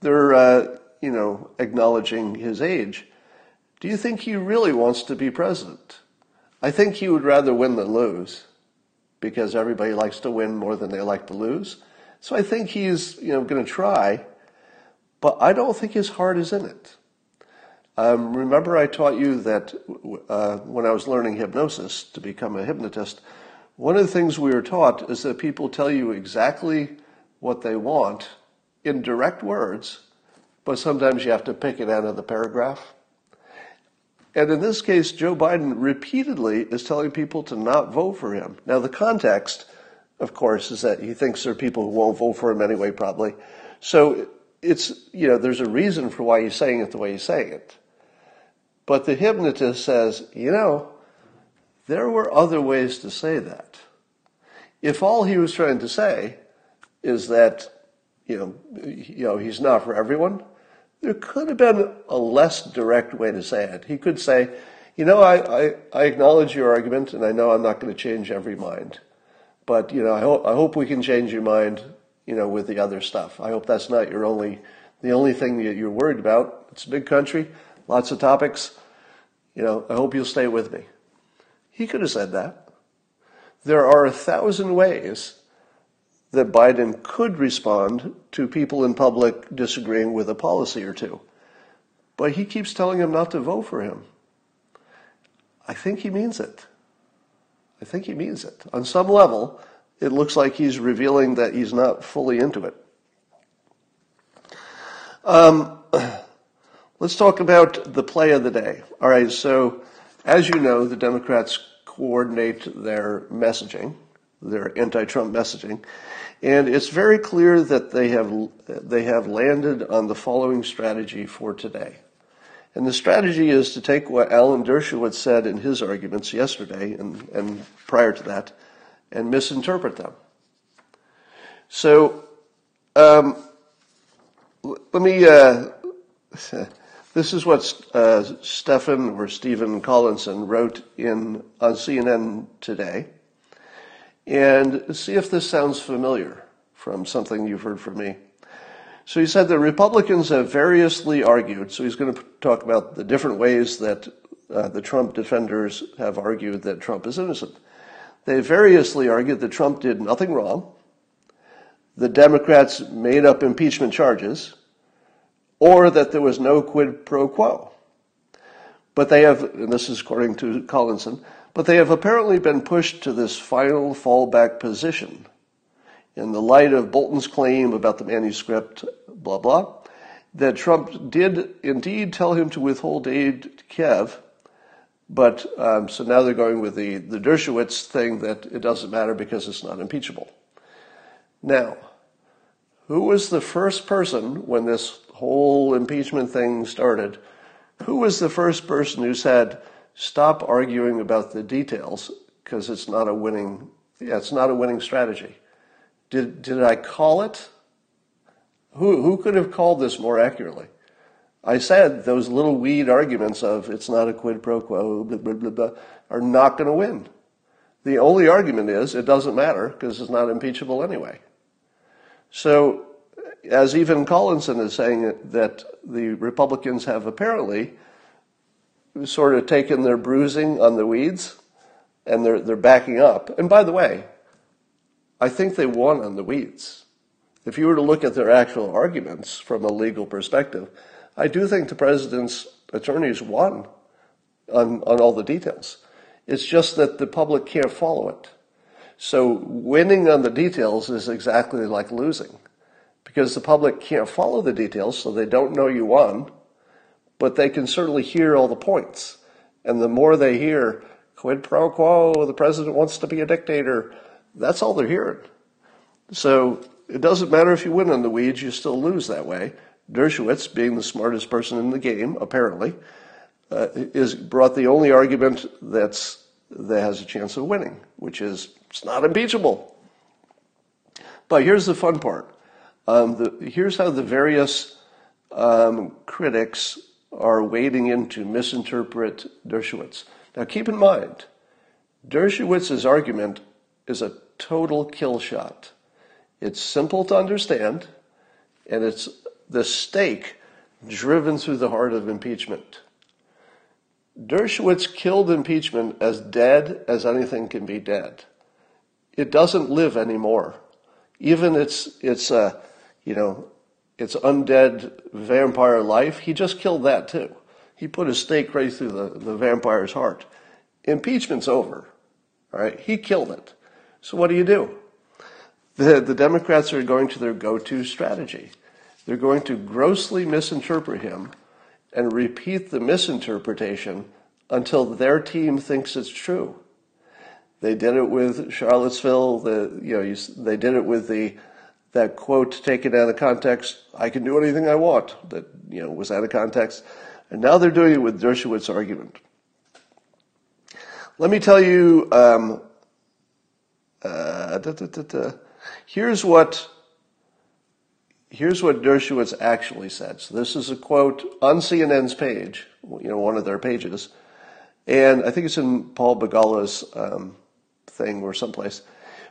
they're, 0.00 0.34
uh, 0.34 0.78
you 1.02 1.10
know, 1.10 1.50
acknowledging 1.58 2.34
his 2.34 2.62
age. 2.62 3.06
Do 3.80 3.88
you 3.88 3.96
think 3.96 4.20
he 4.20 4.36
really 4.36 4.72
wants 4.72 5.02
to 5.04 5.16
be 5.16 5.30
president? 5.30 5.98
I 6.62 6.70
think 6.70 6.94
he 6.94 7.08
would 7.08 7.24
rather 7.24 7.52
win 7.52 7.76
than 7.76 7.92
lose 7.92 8.44
because 9.20 9.54
everybody 9.54 9.92
likes 9.92 10.20
to 10.20 10.30
win 10.30 10.56
more 10.56 10.76
than 10.76 10.90
they 10.90 11.00
like 11.00 11.26
to 11.26 11.34
lose. 11.34 11.76
So 12.20 12.34
I 12.34 12.42
think 12.42 12.70
he's, 12.70 13.20
you 13.20 13.34
know, 13.34 13.44
going 13.44 13.62
to 13.62 13.70
try, 13.70 14.24
but 15.20 15.36
I 15.42 15.52
don't 15.52 15.76
think 15.76 15.92
his 15.92 16.08
heart 16.10 16.38
is 16.38 16.54
in 16.54 16.64
it. 16.64 16.96
Um, 17.96 18.36
remember, 18.36 18.76
I 18.76 18.86
taught 18.86 19.18
you 19.18 19.40
that 19.42 19.72
uh, 20.28 20.58
when 20.58 20.84
I 20.84 20.90
was 20.90 21.06
learning 21.06 21.36
hypnosis 21.36 22.02
to 22.04 22.20
become 22.20 22.56
a 22.56 22.64
hypnotist, 22.64 23.20
one 23.76 23.96
of 23.96 24.02
the 24.02 24.12
things 24.12 24.38
we 24.38 24.52
were 24.52 24.62
taught 24.62 25.08
is 25.10 25.22
that 25.22 25.38
people 25.38 25.68
tell 25.68 25.90
you 25.90 26.10
exactly 26.10 26.96
what 27.40 27.62
they 27.62 27.76
want 27.76 28.30
in 28.82 29.02
direct 29.02 29.42
words, 29.42 30.00
but 30.64 30.78
sometimes 30.78 31.24
you 31.24 31.30
have 31.30 31.44
to 31.44 31.54
pick 31.54 31.78
it 31.78 31.88
out 31.88 32.04
of 32.04 32.16
the 32.16 32.22
paragraph. 32.22 32.94
And 34.34 34.50
in 34.50 34.60
this 34.60 34.82
case, 34.82 35.12
Joe 35.12 35.36
Biden 35.36 35.74
repeatedly 35.76 36.62
is 36.62 36.82
telling 36.82 37.12
people 37.12 37.44
to 37.44 37.56
not 37.56 37.92
vote 37.92 38.14
for 38.14 38.34
him. 38.34 38.56
Now, 38.66 38.80
the 38.80 38.88
context, 38.88 39.66
of 40.18 40.34
course, 40.34 40.72
is 40.72 40.80
that 40.80 41.00
he 41.00 41.14
thinks 41.14 41.44
there 41.44 41.52
are 41.52 41.56
people 41.56 41.84
who 41.84 41.90
won't 41.90 42.18
vote 42.18 42.32
for 42.34 42.50
him 42.50 42.60
anyway, 42.60 42.90
probably. 42.90 43.34
So 43.78 44.26
it's, 44.62 44.92
you 45.12 45.28
know, 45.28 45.38
there's 45.38 45.60
a 45.60 45.68
reason 45.68 46.10
for 46.10 46.24
why 46.24 46.42
he's 46.42 46.56
saying 46.56 46.80
it 46.80 46.90
the 46.90 46.98
way 46.98 47.12
he's 47.12 47.22
saying 47.22 47.52
it. 47.52 47.76
But 48.86 49.04
the 49.04 49.14
hypnotist 49.14 49.84
says, 49.84 50.26
you 50.34 50.50
know, 50.50 50.90
there 51.86 52.08
were 52.08 52.32
other 52.32 52.60
ways 52.60 52.98
to 52.98 53.10
say 53.10 53.38
that. 53.38 53.78
If 54.82 55.02
all 55.02 55.24
he 55.24 55.38
was 55.38 55.52
trying 55.52 55.78
to 55.78 55.88
say 55.88 56.38
is 57.02 57.28
that, 57.28 57.68
you 58.26 58.38
know, 58.38 58.54
you 58.84 59.24
know, 59.24 59.38
he's 59.38 59.60
not 59.60 59.84
for 59.84 59.94
everyone, 59.94 60.42
there 61.00 61.14
could 61.14 61.48
have 61.48 61.58
been 61.58 61.94
a 62.08 62.16
less 62.16 62.64
direct 62.64 63.14
way 63.14 63.30
to 63.30 63.42
say 63.42 63.64
it. 63.64 63.84
He 63.84 63.98
could 63.98 64.18
say, 64.18 64.50
you 64.96 65.04
know, 65.04 65.22
I, 65.22 65.66
I, 65.66 65.74
I 65.92 66.04
acknowledge 66.04 66.54
your 66.54 66.70
argument 66.70 67.12
and 67.12 67.24
I 67.24 67.32
know 67.32 67.50
I'm 67.50 67.62
not 67.62 67.80
going 67.80 67.92
to 67.92 67.98
change 67.98 68.30
every 68.30 68.56
mind. 68.56 69.00
But, 69.66 69.92
you 69.92 70.02
know, 70.02 70.14
I 70.14 70.20
hope, 70.20 70.46
I 70.46 70.52
hope 70.52 70.76
we 70.76 70.86
can 70.86 71.02
change 71.02 71.32
your 71.32 71.42
mind, 71.42 71.82
you 72.26 72.34
know, 72.34 72.48
with 72.48 72.66
the 72.66 72.78
other 72.78 73.00
stuff. 73.00 73.40
I 73.40 73.50
hope 73.50 73.66
that's 73.66 73.90
not 73.90 74.10
your 74.10 74.24
only, 74.24 74.60
the 75.02 75.12
only 75.12 75.32
thing 75.32 75.62
that 75.64 75.76
you're 75.76 75.90
worried 75.90 76.18
about. 76.18 76.68
It's 76.72 76.84
a 76.84 76.90
big 76.90 77.06
country, 77.06 77.50
lots 77.88 78.10
of 78.10 78.18
topics. 78.18 78.76
You 79.54 79.62
know, 79.62 79.86
I 79.88 79.94
hope 79.94 80.14
you'll 80.14 80.24
stay 80.24 80.48
with 80.48 80.72
me. 80.72 80.84
He 81.70 81.86
could 81.86 82.00
have 82.00 82.10
said 82.10 82.32
that. 82.32 82.68
There 83.64 83.86
are 83.86 84.04
a 84.04 84.12
thousand 84.12 84.74
ways 84.74 85.40
that 86.32 86.52
Biden 86.52 87.02
could 87.02 87.38
respond 87.38 88.14
to 88.32 88.46
people 88.46 88.84
in 88.84 88.94
public 88.94 89.54
disagreeing 89.54 90.12
with 90.12 90.28
a 90.28 90.34
policy 90.34 90.82
or 90.84 90.92
two. 90.92 91.20
But 92.16 92.32
he 92.32 92.44
keeps 92.44 92.74
telling 92.74 92.98
them 92.98 93.12
not 93.12 93.30
to 93.32 93.40
vote 93.40 93.62
for 93.62 93.82
him. 93.82 94.04
I 95.66 95.74
think 95.74 96.00
he 96.00 96.10
means 96.10 96.40
it. 96.40 96.66
I 97.80 97.84
think 97.84 98.04
he 98.04 98.14
means 98.14 98.44
it. 98.44 98.64
On 98.72 98.84
some 98.84 99.08
level, 99.08 99.60
it 100.00 100.12
looks 100.12 100.36
like 100.36 100.54
he's 100.54 100.78
revealing 100.78 101.36
that 101.36 101.54
he's 101.54 101.72
not 101.72 102.04
fully 102.04 102.38
into 102.38 102.64
it. 102.66 102.74
Um, 105.24 105.78
let's 106.98 107.16
talk 107.16 107.40
about 107.40 107.92
the 107.92 108.02
play 108.02 108.32
of 108.32 108.44
the 108.44 108.50
day. 108.50 108.82
All 109.00 109.08
right, 109.08 109.30
so 109.30 109.82
as 110.24 110.48
you 110.48 110.60
know, 110.60 110.86
the 110.86 110.96
Democrats 110.96 111.58
coordinate 111.84 112.82
their 112.82 113.20
messaging, 113.32 113.94
their 114.42 114.76
anti 114.78 115.04
Trump 115.04 115.34
messaging. 115.34 115.82
And 116.42 116.68
it's 116.68 116.88
very 116.88 117.18
clear 117.18 117.62
that 117.62 117.90
they 117.90 118.08
have, 118.08 118.32
they 118.66 119.04
have 119.04 119.26
landed 119.26 119.82
on 119.84 120.08
the 120.08 120.14
following 120.14 120.62
strategy 120.62 121.24
for 121.26 121.54
today. 121.54 121.96
And 122.74 122.86
the 122.86 122.92
strategy 122.92 123.50
is 123.50 123.72
to 123.74 123.80
take 123.80 124.10
what 124.10 124.32
Alan 124.32 124.64
Dershowitz 124.64 125.14
said 125.14 125.46
in 125.46 125.58
his 125.58 125.80
arguments 125.80 126.32
yesterday 126.32 126.94
and, 126.94 127.28
and 127.30 127.64
prior 127.86 128.12
to 128.12 128.22
that 128.24 128.52
and 129.12 129.30
misinterpret 129.30 129.96
them. 129.96 130.12
So, 131.68 132.24
um, 132.96 133.36
let 134.62 135.02
me, 135.02 135.26
uh, 135.26 135.68
this 137.14 137.32
is 137.32 137.46
what 137.46 137.80
uh, 137.94 138.24
Stephen 138.42 139.10
or 139.10 139.28
Stephen 139.28 139.80
Collinson 139.80 140.46
wrote 140.46 140.82
in 140.98 141.42
on 141.60 141.72
CNN 141.72 142.46
today 142.60 143.06
and 144.26 144.94
see 144.94 145.14
if 145.14 145.30
this 145.30 145.48
sounds 145.48 145.80
familiar 145.80 146.44
from 146.74 147.06
something 147.06 147.46
you've 147.46 147.62
heard 147.62 147.80
from 147.80 147.98
me. 147.98 148.16
So 149.06 149.20
he 149.20 149.26
said 149.26 149.48
the 149.48 149.58
Republicans 149.58 150.30
have 150.30 150.50
variously 150.50 151.22
argued, 151.22 151.70
so 151.70 151.84
he's 151.84 151.94
going 151.94 152.14
to 152.14 152.24
talk 152.40 152.62
about 152.62 152.94
the 152.94 153.04
different 153.04 153.38
ways 153.38 153.78
that 153.78 154.08
uh, 154.52 154.68
the 154.68 154.80
Trump 154.80 155.14
defenders 155.14 155.82
have 155.98 156.18
argued 156.18 156.62
that 156.62 156.80
Trump 156.80 157.06
is 157.06 157.18
innocent. 157.18 157.54
They 158.24 158.40
variously 158.40 159.08
argued 159.08 159.40
that 159.40 159.50
Trump 159.50 159.80
did 159.80 160.00
nothing 160.00 160.32
wrong, 160.32 160.72
the 161.96 162.08
Democrats 162.08 162.80
made 162.80 163.24
up 163.24 163.42
impeachment 163.42 163.92
charges, 163.92 164.54
or 165.64 165.88
that 165.88 166.12
there 166.12 166.20
was 166.20 166.38
no 166.38 166.60
quid 166.60 167.06
pro 167.06 167.26
quo. 167.26 167.70
But 168.94 169.08
they 169.08 169.22
have, 169.22 169.42
and 169.54 169.72
this 169.72 169.88
is 169.88 170.02
according 170.02 170.34
to 170.36 170.62
Collinson, 170.64 171.24
but 171.54 171.64
they 171.64 171.76
have 171.76 171.88
apparently 171.88 172.38
been 172.38 172.60
pushed 172.60 173.02
to 173.04 173.14
this 173.14 173.38
final 173.38 173.94
fallback 173.94 174.60
position. 174.60 175.24
In 176.16 176.32
the 176.32 176.42
light 176.42 176.74
of 176.74 176.90
Bolton's 176.90 177.26
claim 177.26 177.72
about 177.72 177.96
the 177.96 178.04
manuscript, 178.04 178.84
blah, 179.08 179.38
blah, 179.38 179.72
that 180.34 180.56
Trump 180.56 181.10
did 181.10 181.54
indeed 181.62 182.12
tell 182.12 182.34
him 182.34 182.50
to 182.50 182.60
withhold 182.60 183.08
aid 183.08 183.56
to 183.56 183.64
Kiev, 183.64 184.20
but 185.08 185.46
um, 185.58 185.88
so 185.88 186.04
now 186.04 186.20
they're 186.20 186.34
going 186.34 186.60
with 186.60 186.74
the, 186.74 186.98
the 186.98 187.18
Dershowitz 187.18 187.86
thing 187.86 188.18
that 188.18 188.44
it 188.44 188.60
doesn't 188.60 188.90
matter 188.90 189.14
because 189.14 189.48
it's 189.48 189.64
not 189.64 189.80
impeachable. 189.80 190.30
Now, 191.42 191.78
who 192.86 193.00
was 193.00 193.30
the 193.30 193.40
first 193.40 193.86
person 193.86 194.46
when 194.46 194.66
this 194.66 194.98
whole 195.14 195.74
impeachment 195.74 196.30
thing 196.30 196.66
started? 196.66 197.18
Who 197.84 197.96
was 197.96 198.18
the 198.18 198.28
first 198.28 198.66
person 198.66 199.02
who 199.02 199.14
said, 199.14 199.62
stop 199.94 200.42
arguing 200.48 201.00
about 201.00 201.32
the 201.32 201.42
details 201.42 202.10
because 202.42 202.68
it's 202.68 202.88
not 202.88 203.08
a 203.08 203.14
winning 203.14 203.70
yeah, 204.00 204.16
it's 204.16 204.32
not 204.32 204.50
a 204.50 204.54
winning 204.54 204.80
strategy. 204.80 205.36
Did 206.10 206.42
did 206.42 206.62
I 206.62 206.76
call 206.76 207.22
it? 207.22 207.48
Who 208.72 209.02
who 209.02 209.16
could 209.16 209.36
have 209.36 209.52
called 209.52 209.80
this 209.80 209.98
more 209.98 210.18
accurately? 210.18 210.66
I 211.44 211.58
said 211.58 212.04
those 212.04 212.28
little 212.28 212.56
weed 212.56 212.88
arguments 212.88 213.42
of 213.42 213.70
it's 213.70 213.88
not 213.88 214.08
a 214.08 214.12
quid 214.12 214.42
pro 214.42 214.60
quo 214.60 215.04
blah, 215.04 215.18
blah, 215.18 215.34
blah, 215.34 215.50
blah, 215.50 215.70
are 216.10 216.20
not 216.20 216.58
going 216.58 216.66
to 216.66 216.72
win. 216.72 217.08
The 217.84 217.98
only 217.98 218.28
argument 218.28 218.70
is 218.70 218.94
it 218.94 219.04
doesn't 219.04 219.34
matter 219.34 219.68
because 219.68 220.00
it's 220.00 220.10
not 220.10 220.30
impeachable 220.30 220.82
anyway. 220.82 221.20
So, 222.30 222.83
as 223.50 223.76
even 223.76 224.04
Collinson 224.04 224.60
is 224.60 224.74
saying 224.74 225.12
that 225.24 225.64
the 225.84 226.08
Republicans 226.10 226.84
have 226.84 227.06
apparently 227.06 227.74
sort 229.04 229.34
of 229.34 229.46
taken 229.46 229.82
their 229.82 229.96
bruising 229.96 230.60
on 230.60 230.76
the 230.76 230.86
weeds 230.86 231.36
and 232.06 232.24
they're, 232.24 232.40
they're 232.40 232.56
backing 232.56 233.00
up. 233.00 233.38
And 233.38 233.48
by 233.48 233.64
the 233.64 233.72
way, 233.72 234.04
I 235.20 235.28
think 235.28 235.56
they 235.56 235.66
won 235.66 236.00
on 236.00 236.16
the 236.16 236.24
weeds. 236.24 236.84
If 237.44 237.58
you 237.58 237.66
were 237.66 237.74
to 237.74 237.82
look 237.82 238.04
at 238.04 238.14
their 238.14 238.30
actual 238.30 238.70
arguments 238.70 239.38
from 239.38 239.64
a 239.64 239.72
legal 239.72 240.06
perspective, 240.06 240.70
I 241.16 241.28
do 241.28 241.46
think 241.46 241.68
the 241.68 241.74
president's 241.74 242.46
attorneys 242.72 243.20
won 243.20 243.66
on, 244.52 244.82
on 244.82 245.00
all 245.00 245.12
the 245.12 245.22
details. 245.22 245.78
It's 246.26 246.44
just 246.44 246.76
that 246.76 246.98
the 246.98 247.06
public 247.06 247.46
can't 247.46 247.70
follow 247.70 248.08
it. 248.08 248.30
So 248.96 249.32
winning 249.32 250.08
on 250.08 250.22
the 250.22 250.30
details 250.30 250.88
is 250.88 251.08
exactly 251.08 251.66
like 251.66 251.90
losing 251.90 252.38
because 253.14 253.32
the 253.34 253.40
public 253.40 253.80
can't 253.80 254.08
follow 254.08 254.42
the 254.42 254.52
details, 254.52 254.98
so 254.98 255.12
they 255.12 255.24
don't 255.24 255.54
know 255.54 255.68
you 255.68 255.86
won, 255.86 256.28
but 257.20 257.36
they 257.36 257.48
can 257.48 257.64
certainly 257.64 258.02
hear 258.02 258.34
all 258.34 258.48
the 258.48 258.56
points. 258.56 259.18
And 259.64 259.80
the 259.80 259.88
more 259.88 260.16
they 260.16 260.36
hear, 260.36 260.82
quid 261.14 261.44
pro 261.44 261.70
quo, 261.70 262.26
the 262.26 262.34
president 262.34 262.74
wants 262.74 262.98
to 262.98 263.06
be 263.06 263.20
a 263.20 263.26
dictator, 263.26 263.94
that's 264.34 264.62
all 264.62 264.74
they're 264.74 264.88
hearing. 264.88 265.18
So 266.10 266.60
it 266.88 267.00
doesn't 267.00 267.30
matter 267.30 267.52
if 267.52 267.64
you 267.64 267.70
win 267.70 267.90
on 267.90 268.02
the 268.02 268.10
weeds, 268.10 268.42
you 268.42 268.50
still 268.50 268.82
lose 268.82 269.06
that 269.06 269.26
way. 269.26 269.52
Dershowitz, 269.92 270.52
being 270.52 270.74
the 270.74 270.82
smartest 270.82 271.30
person 271.30 271.58
in 271.58 271.70
the 271.70 271.78
game, 271.78 272.16
apparently, 272.20 272.74
uh, 273.52 273.68
is 273.74 274.16
brought 274.16 274.56
the 274.56 274.66
only 274.66 274.90
argument 274.90 275.46
that's 275.62 276.18
that 276.50 276.80
has 276.80 277.00
a 277.00 277.04
chance 277.04 277.36
of 277.36 277.44
winning, 277.44 277.80
which 277.96 278.20
is 278.20 278.48
it's 278.70 278.84
not 278.84 279.04
impeachable. 279.04 279.76
But 281.28 281.44
here's 281.44 281.66
the 281.66 281.74
fun 281.74 282.00
part. 282.00 282.33
Um, 282.86 283.16
the, 283.16 283.48
here's 283.48 283.76
how 283.76 283.90
the 283.90 284.02
various 284.02 284.76
um, 285.32 285.96
critics 286.06 286.78
are 287.12 287.42
wading 287.42 287.86
in 287.86 288.08
to 288.10 288.24
misinterpret 288.24 289.26
Dershowitz. 289.46 290.04
Now, 290.36 290.44
keep 290.44 290.68
in 290.68 290.76
mind, 290.76 291.26
Dershowitz's 292.06 292.84
argument 292.84 293.40
is 293.86 294.02
a 294.02 294.12
total 294.38 294.84
kill 294.84 295.18
shot. 295.18 295.72
It's 296.40 296.60
simple 296.60 297.04
to 297.06 297.16
understand, 297.16 297.86
and 298.68 298.84
it's 298.84 299.08
the 299.48 299.64
stake 299.64 300.36
driven 300.86 301.38
through 301.38 301.58
the 301.58 301.70
heart 301.70 301.92
of 301.92 302.08
impeachment. 302.08 302.80
Dershowitz 304.20 304.92
killed 304.92 305.30
impeachment 305.30 305.96
as 306.00 306.20
dead 306.20 306.84
as 306.86 307.06
anything 307.06 307.48
can 307.48 307.66
be 307.66 307.78
dead. 307.78 308.24
It 309.16 309.30
doesn't 309.30 309.70
live 309.70 309.96
anymore. 309.96 310.54
Even 311.18 311.54
its 311.54 311.98
its 312.00 312.30
uh, 312.30 312.60
you 313.04 313.14
know 313.14 313.48
its 313.98 314.16
undead 314.16 315.12
vampire 315.12 315.80
life, 315.80 316.20
he 316.20 316.32
just 316.32 316.58
killed 316.58 316.82
that 316.84 317.08
too. 317.08 317.34
He 317.76 317.88
put 317.88 318.08
a 318.08 318.14
stake 318.14 318.54
right 318.54 318.72
through 318.72 318.90
the, 318.90 319.18
the 319.18 319.36
vampire's 319.36 319.92
heart. 319.92 320.26
Impeachment's 320.84 321.48
over. 321.48 321.88
All 322.52 322.60
right, 322.60 322.78
he 322.78 322.96
killed 322.96 323.30
it. 323.30 323.54
So 324.00 324.16
what 324.16 324.30
do 324.30 324.36
you 324.36 324.44
do? 324.44 324.76
The, 325.76 326.00
the 326.00 326.14
Democrats 326.14 326.72
are 326.72 326.82
going 326.82 327.08
to 327.08 327.18
their 327.18 327.32
go-to 327.32 327.84
strategy. 327.84 328.50
They're 329.06 329.16
going 329.16 329.42
to 329.42 329.56
grossly 329.56 330.24
misinterpret 330.24 331.02
him 331.02 331.32
and 331.92 332.12
repeat 332.12 332.70
the 332.70 332.80
misinterpretation 332.80 334.06
until 334.50 334.84
their 334.84 335.20
team 335.20 335.58
thinks 335.58 335.96
it's 335.96 336.08
true. 336.08 336.56
They 337.60 337.74
did 337.74 337.96
it 337.96 338.08
with 338.08 338.52
Charlottesville. 338.52 339.40
The, 339.40 339.80
you 339.82 339.96
know, 339.96 340.14
they 340.14 340.56
did 340.56 340.74
it 340.74 340.84
with 340.84 341.08
the 341.08 341.36
that 341.94 342.16
quote 342.16 342.62
taken 342.62 342.94
out 342.94 343.08
of 343.08 343.16
context. 343.16 343.78
I 343.96 344.10
can 344.10 344.24
do 344.24 344.36
anything 344.38 344.68
I 344.68 344.74
want. 344.74 345.16
That 345.30 345.46
you 345.70 345.80
know 345.80 345.90
was 345.90 346.10
out 346.10 346.22
of 346.22 346.30
context, 346.30 346.84
and 347.30 347.40
now 347.40 347.56
they're 347.56 347.70
doing 347.70 347.92
it 347.92 348.02
with 348.02 348.20
Dershowitz's 348.20 348.68
argument. 348.68 349.16
Let 351.18 351.30
me 351.30 351.38
tell 351.38 351.60
you. 351.60 352.08
Um, 352.12 352.60
uh, 354.02 354.58
da, 354.58 354.72
da, 354.72 355.02
da, 355.02 355.30
here's 355.86 356.24
what 356.24 356.68
here's 358.28 358.62
what 358.62 358.82
Dershowitz 358.82 359.32
actually 359.40 359.88
said. 359.88 360.20
So 360.20 360.34
this 360.34 360.56
is 360.56 360.70
a 360.70 360.76
quote 360.76 361.24
on 361.40 361.58
CNN's 361.58 362.12
page, 362.12 362.66
you 362.82 363.08
know, 363.08 363.18
one 363.18 363.38
of 363.38 363.46
their 363.46 363.58
pages, 363.58 364.10
and 364.86 365.24
I 365.24 365.30
think 365.30 365.46
it's 365.46 365.56
in 365.56 365.84
Paul 365.90 366.16
Begala's 366.16 366.84
um, 366.94 367.36
thing 367.86 368.22
or 368.22 368.34
someplace. 368.34 368.82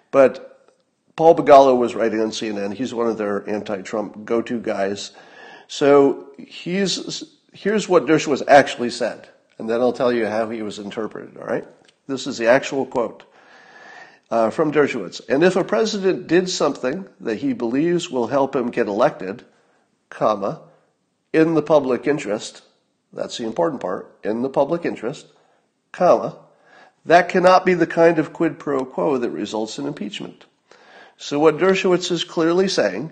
But 0.10 0.53
Paul 1.16 1.36
Begala 1.36 1.78
was 1.78 1.94
writing 1.94 2.22
on 2.22 2.32
CNN. 2.32 2.74
He's 2.74 2.94
one 2.94 3.08
of 3.08 3.18
their 3.18 3.48
anti-Trump 3.48 4.26
go-to 4.26 4.60
guys. 4.60 5.12
So 5.68 6.32
he's 6.38 7.24
here's 7.52 7.88
what 7.88 8.06
Dershowitz 8.06 8.42
actually 8.48 8.90
said, 8.90 9.30
and 9.58 9.70
then 9.70 9.80
I'll 9.80 9.94
tell 9.94 10.12
you 10.12 10.26
how 10.26 10.50
he 10.50 10.62
was 10.64 10.80
interpreted. 10.80 11.38
All 11.38 11.46
right, 11.46 11.66
this 12.08 12.26
is 12.26 12.38
the 12.38 12.48
actual 12.48 12.86
quote 12.86 13.24
uh, 14.32 14.50
from 14.50 14.72
Dershowitz. 14.72 15.22
And 15.30 15.44
if 15.44 15.56
a 15.56 15.64
president 15.64 16.28
did 16.28 16.50
something 16.50 17.08
that 17.20 17.38
he 17.38 17.54
believes 17.54 18.10
will 18.10 18.28
help 18.28 18.56
him 18.56 18.72
get 18.72 18.88
elected, 18.88 19.46
comma, 20.10 20.62
in 21.32 21.54
the 21.54 21.62
public 21.62 22.08
interest, 22.08 22.64
that's 23.12 23.38
the 23.38 23.46
important 23.46 23.82
part, 23.82 24.18
in 24.24 24.42
the 24.42 24.50
public 24.50 24.86
interest, 24.86 25.28
comma, 25.92 26.38
that 27.06 27.30
cannot 27.30 27.66
be 27.66 27.76
the 27.76 27.88
kind 27.88 28.18
of 28.18 28.34
quid 28.34 28.58
pro 28.58 28.86
quo 28.86 29.18
that 29.18 29.30
results 29.30 29.78
in 29.78 29.86
impeachment. 29.86 30.46
So 31.18 31.40
what 31.40 31.58
Dershowitz 31.58 32.12
is 32.12 32.24
clearly 32.24 32.68
saying 32.68 33.12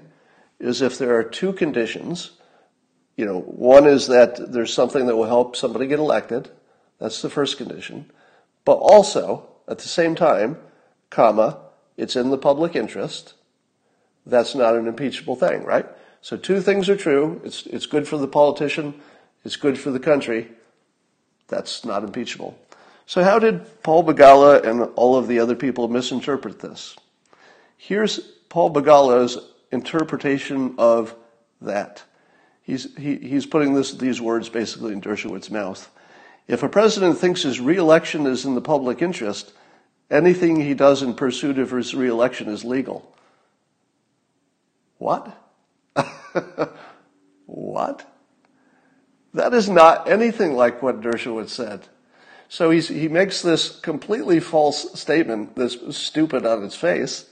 is 0.59 0.81
if 0.81 0.97
there 0.97 1.15
are 1.15 1.23
two 1.23 1.53
conditions, 1.53 2.31
you 3.15 3.25
know, 3.25 3.39
one 3.39 3.87
is 3.87 4.07
that 4.07 4.51
there's 4.51 4.73
something 4.73 5.05
that 5.07 5.15
will 5.15 5.25
help 5.25 5.55
somebody 5.55 5.87
get 5.87 5.99
elected, 5.99 6.49
that's 6.99 7.21
the 7.21 7.29
first 7.29 7.57
condition, 7.57 8.11
but 8.65 8.73
also, 8.73 9.49
at 9.67 9.79
the 9.79 9.87
same 9.87 10.15
time, 10.15 10.57
comma, 11.09 11.57
it's 11.97 12.15
in 12.15 12.29
the 12.29 12.37
public 12.37 12.75
interest, 12.75 13.33
that's 14.25 14.55
not 14.55 14.75
an 14.75 14.87
impeachable 14.87 15.35
thing, 15.35 15.63
right? 15.63 15.85
So 16.21 16.37
two 16.37 16.61
things 16.61 16.89
are 16.89 16.95
true. 16.95 17.41
It's, 17.43 17.65
it's 17.65 17.87
good 17.87 18.07
for 18.07 18.17
the 18.17 18.27
politician. 18.27 18.93
It's 19.43 19.55
good 19.55 19.79
for 19.79 19.89
the 19.89 19.99
country. 19.99 20.51
That's 21.47 21.83
not 21.83 22.03
impeachable. 22.03 22.57
So 23.07 23.23
how 23.23 23.39
did 23.39 23.83
Paul 23.83 24.03
Begala 24.03 24.63
and 24.63 24.83
all 24.95 25.15
of 25.15 25.27
the 25.27 25.39
other 25.39 25.55
people 25.55 25.87
misinterpret 25.87 26.59
this? 26.59 26.95
Here's 27.83 28.19
Paul 28.49 28.73
Begala's 28.73 29.37
interpretation 29.71 30.75
of 30.77 31.15
that. 31.61 32.03
He's, 32.61 32.95
he, 32.95 33.15
he's 33.17 33.45
putting 33.45 33.73
this, 33.73 33.93
these 33.93 34.21
words 34.21 34.49
basically 34.49 34.93
in 34.93 35.01
Dershowitz's 35.01 35.49
mouth. 35.49 35.89
If 36.47 36.63
a 36.63 36.69
president 36.69 37.17
thinks 37.17 37.43
his 37.43 37.59
reelection 37.59 38.25
is 38.25 38.45
in 38.45 38.55
the 38.55 38.61
public 38.61 39.01
interest, 39.01 39.53
Anything 40.11 40.59
he 40.59 40.73
does 40.73 41.01
in 41.01 41.13
pursuit 41.13 41.57
of 41.57 41.71
his 41.71 41.95
reelection 41.95 42.49
is 42.49 42.65
legal. 42.65 43.15
What? 44.97 45.37
what? 47.45 48.05
That 49.33 49.53
is 49.53 49.69
not 49.69 50.09
anything 50.09 50.53
like 50.53 50.83
what 50.83 50.99
Dershowitz 50.99 51.49
said. 51.49 51.87
So 52.49 52.71
he 52.71 53.07
makes 53.07 53.41
this 53.41 53.79
completely 53.79 54.41
false 54.41 54.99
statement, 54.99 55.55
this 55.55 55.77
stupid 55.91 56.45
on 56.45 56.65
its 56.65 56.75
face, 56.75 57.29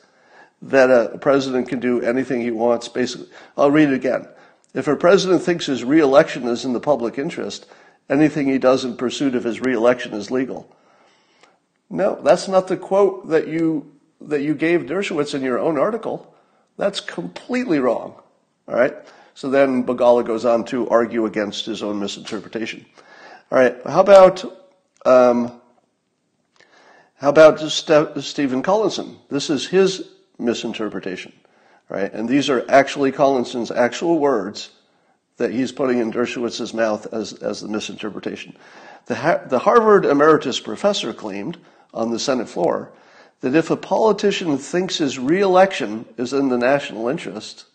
that 0.61 0.89
a 0.89 1.17
president 1.17 1.69
can 1.69 1.79
do 1.79 2.01
anything 2.01 2.41
he 2.41 2.51
wants. 2.51 2.87
Basically, 2.87 3.27
I'll 3.57 3.71
read 3.71 3.89
it 3.89 3.95
again. 3.95 4.27
If 4.73 4.87
a 4.87 4.95
president 4.95 5.41
thinks 5.41 5.65
his 5.65 5.83
reelection 5.83 6.47
is 6.47 6.65
in 6.65 6.73
the 6.73 6.79
public 6.79 7.17
interest, 7.17 7.65
anything 8.09 8.47
he 8.47 8.57
does 8.57 8.85
in 8.85 8.97
pursuit 8.97 9.35
of 9.35 9.43
his 9.43 9.61
reelection 9.61 10.13
is 10.13 10.29
legal. 10.29 10.75
No, 11.89 12.19
that's 12.21 12.47
not 12.47 12.67
the 12.67 12.77
quote 12.77 13.29
that 13.29 13.47
you 13.47 13.91
that 14.21 14.41
you 14.41 14.53
gave 14.53 14.81
Dershowitz 14.81 15.33
in 15.33 15.41
your 15.41 15.59
own 15.59 15.77
article. 15.77 16.35
That's 16.77 16.99
completely 16.99 17.79
wrong. 17.79 18.21
All 18.67 18.75
right. 18.75 18.93
So 19.33 19.49
then 19.49 19.85
Begala 19.85 20.25
goes 20.25 20.43
on 20.43 20.65
to 20.65 20.89
argue 20.89 21.25
against 21.25 21.65
his 21.65 21.81
own 21.81 21.99
misinterpretation. 21.99 22.85
All 23.51 23.57
right. 23.57 23.75
How 23.85 24.01
about 24.01 24.43
um, 25.05 25.59
how 27.15 27.29
about 27.29 27.59
Ste- 27.59 28.19
Stephen 28.19 28.61
Collinson? 28.61 29.17
This 29.29 29.49
is 29.49 29.65
his 29.65 30.09
misinterpretation, 30.39 31.33
right? 31.89 32.11
And 32.11 32.27
these 32.27 32.49
are 32.49 32.65
actually 32.69 33.11
Collinson's 33.11 33.71
actual 33.71 34.19
words 34.19 34.71
that 35.37 35.51
he's 35.51 35.71
putting 35.71 35.99
in 35.99 36.11
Dershowitz's 36.11 36.73
mouth 36.73 37.11
as, 37.13 37.33
as 37.33 37.61
the 37.61 37.67
misinterpretation. 37.67 38.55
The, 39.05 39.15
ha- 39.15 39.41
the 39.45 39.59
Harvard 39.59 40.05
emeritus 40.05 40.59
professor 40.59 41.13
claimed 41.13 41.57
on 41.93 42.11
the 42.11 42.19
Senate 42.19 42.49
floor 42.49 42.91
that 43.41 43.55
if 43.55 43.69
a 43.69 43.77
politician 43.77 44.57
thinks 44.57 44.97
his 44.97 45.17
reelection 45.17 46.05
is 46.17 46.33
in 46.33 46.49
the 46.49 46.57
national 46.57 47.07
interest, 47.07 47.65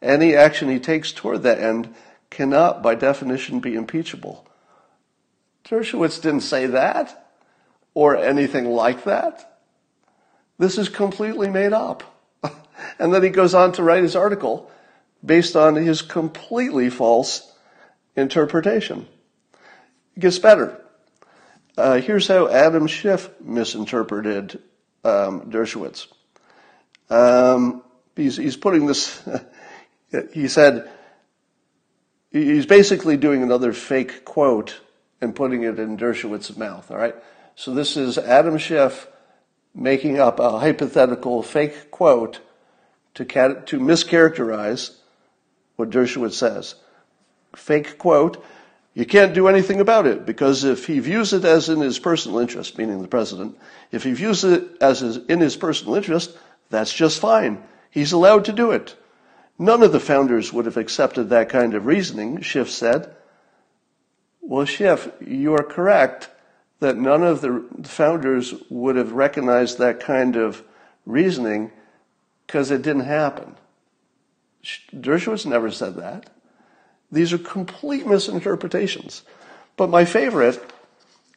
any 0.00 0.34
action 0.34 0.68
he 0.68 0.78
takes 0.78 1.12
toward 1.12 1.42
that 1.42 1.60
end 1.60 1.94
cannot, 2.30 2.82
by 2.82 2.94
definition, 2.94 3.60
be 3.60 3.74
impeachable. 3.74 4.46
Dershowitz 5.64 6.20
didn't 6.20 6.40
say 6.40 6.66
that 6.66 7.32
or 7.94 8.16
anything 8.16 8.66
like 8.66 9.04
that. 9.04 9.53
This 10.58 10.78
is 10.78 10.88
completely 10.88 11.50
made 11.50 11.72
up. 11.72 12.02
and 12.98 13.12
then 13.12 13.22
he 13.22 13.30
goes 13.30 13.54
on 13.54 13.72
to 13.72 13.82
write 13.82 14.02
his 14.02 14.16
article 14.16 14.70
based 15.24 15.56
on 15.56 15.74
his 15.74 16.02
completely 16.02 16.90
false 16.90 17.50
interpretation. 18.16 19.06
It 20.16 20.20
gets 20.20 20.38
better. 20.38 20.80
Uh, 21.76 22.00
here's 22.00 22.28
how 22.28 22.48
Adam 22.48 22.86
Schiff 22.86 23.30
misinterpreted 23.40 24.62
um, 25.02 25.50
Dershowitz. 25.50 26.06
Um, 27.10 27.82
he's, 28.14 28.36
he's 28.36 28.56
putting 28.56 28.86
this, 28.86 29.20
he 30.32 30.46
said, 30.46 30.88
he's 32.30 32.66
basically 32.66 33.16
doing 33.16 33.42
another 33.42 33.72
fake 33.72 34.24
quote 34.24 34.80
and 35.20 35.34
putting 35.34 35.64
it 35.64 35.80
in 35.80 35.96
Dershowitz's 35.96 36.56
mouth, 36.56 36.90
all 36.90 36.96
right? 36.96 37.14
So 37.56 37.74
this 37.74 37.96
is 37.96 38.18
Adam 38.18 38.58
Schiff 38.58 39.08
making 39.74 40.18
up 40.18 40.38
a 40.38 40.58
hypothetical 40.58 41.42
fake 41.42 41.90
quote 41.90 42.40
to, 43.14 43.24
to 43.24 43.80
mischaracterize 43.80 44.94
what 45.76 45.90
Dershowitz 45.90 46.34
says. 46.34 46.76
Fake 47.56 47.98
quote, 47.98 48.44
you 48.94 49.04
can't 49.04 49.34
do 49.34 49.48
anything 49.48 49.80
about 49.80 50.06
it 50.06 50.24
because 50.24 50.62
if 50.62 50.86
he 50.86 51.00
views 51.00 51.32
it 51.32 51.44
as 51.44 51.68
in 51.68 51.80
his 51.80 51.98
personal 51.98 52.38
interest, 52.38 52.78
meaning 52.78 53.02
the 53.02 53.08
president, 53.08 53.58
if 53.90 54.04
he 54.04 54.12
views 54.12 54.44
it 54.44 54.76
as 54.80 55.02
in 55.02 55.40
his 55.40 55.56
personal 55.56 55.96
interest, 55.96 56.36
that's 56.70 56.92
just 56.92 57.20
fine. 57.20 57.62
He's 57.90 58.12
allowed 58.12 58.44
to 58.44 58.52
do 58.52 58.70
it. 58.70 58.94
None 59.58 59.82
of 59.82 59.92
the 59.92 60.00
founders 60.00 60.52
would 60.52 60.66
have 60.66 60.76
accepted 60.76 61.30
that 61.30 61.48
kind 61.48 61.74
of 61.74 61.86
reasoning, 61.86 62.40
Schiff 62.40 62.70
said. 62.70 63.14
Well, 64.40 64.64
Schiff, 64.64 65.08
you 65.20 65.54
are 65.54 65.62
correct 65.62 66.28
that 66.80 66.96
none 66.96 67.22
of 67.22 67.40
the 67.40 67.64
founders 67.84 68.54
would 68.68 68.96
have 68.96 69.12
recognized 69.12 69.78
that 69.78 70.00
kind 70.00 70.36
of 70.36 70.62
reasoning 71.06 71.72
because 72.46 72.70
it 72.70 72.82
didn't 72.82 73.04
happen. 73.04 73.56
Dershowitz 74.94 75.46
never 75.46 75.70
said 75.70 75.96
that. 75.96 76.30
These 77.10 77.32
are 77.32 77.38
complete 77.38 78.06
misinterpretations. 78.06 79.22
But 79.76 79.90
my 79.90 80.04
favorite 80.04 80.62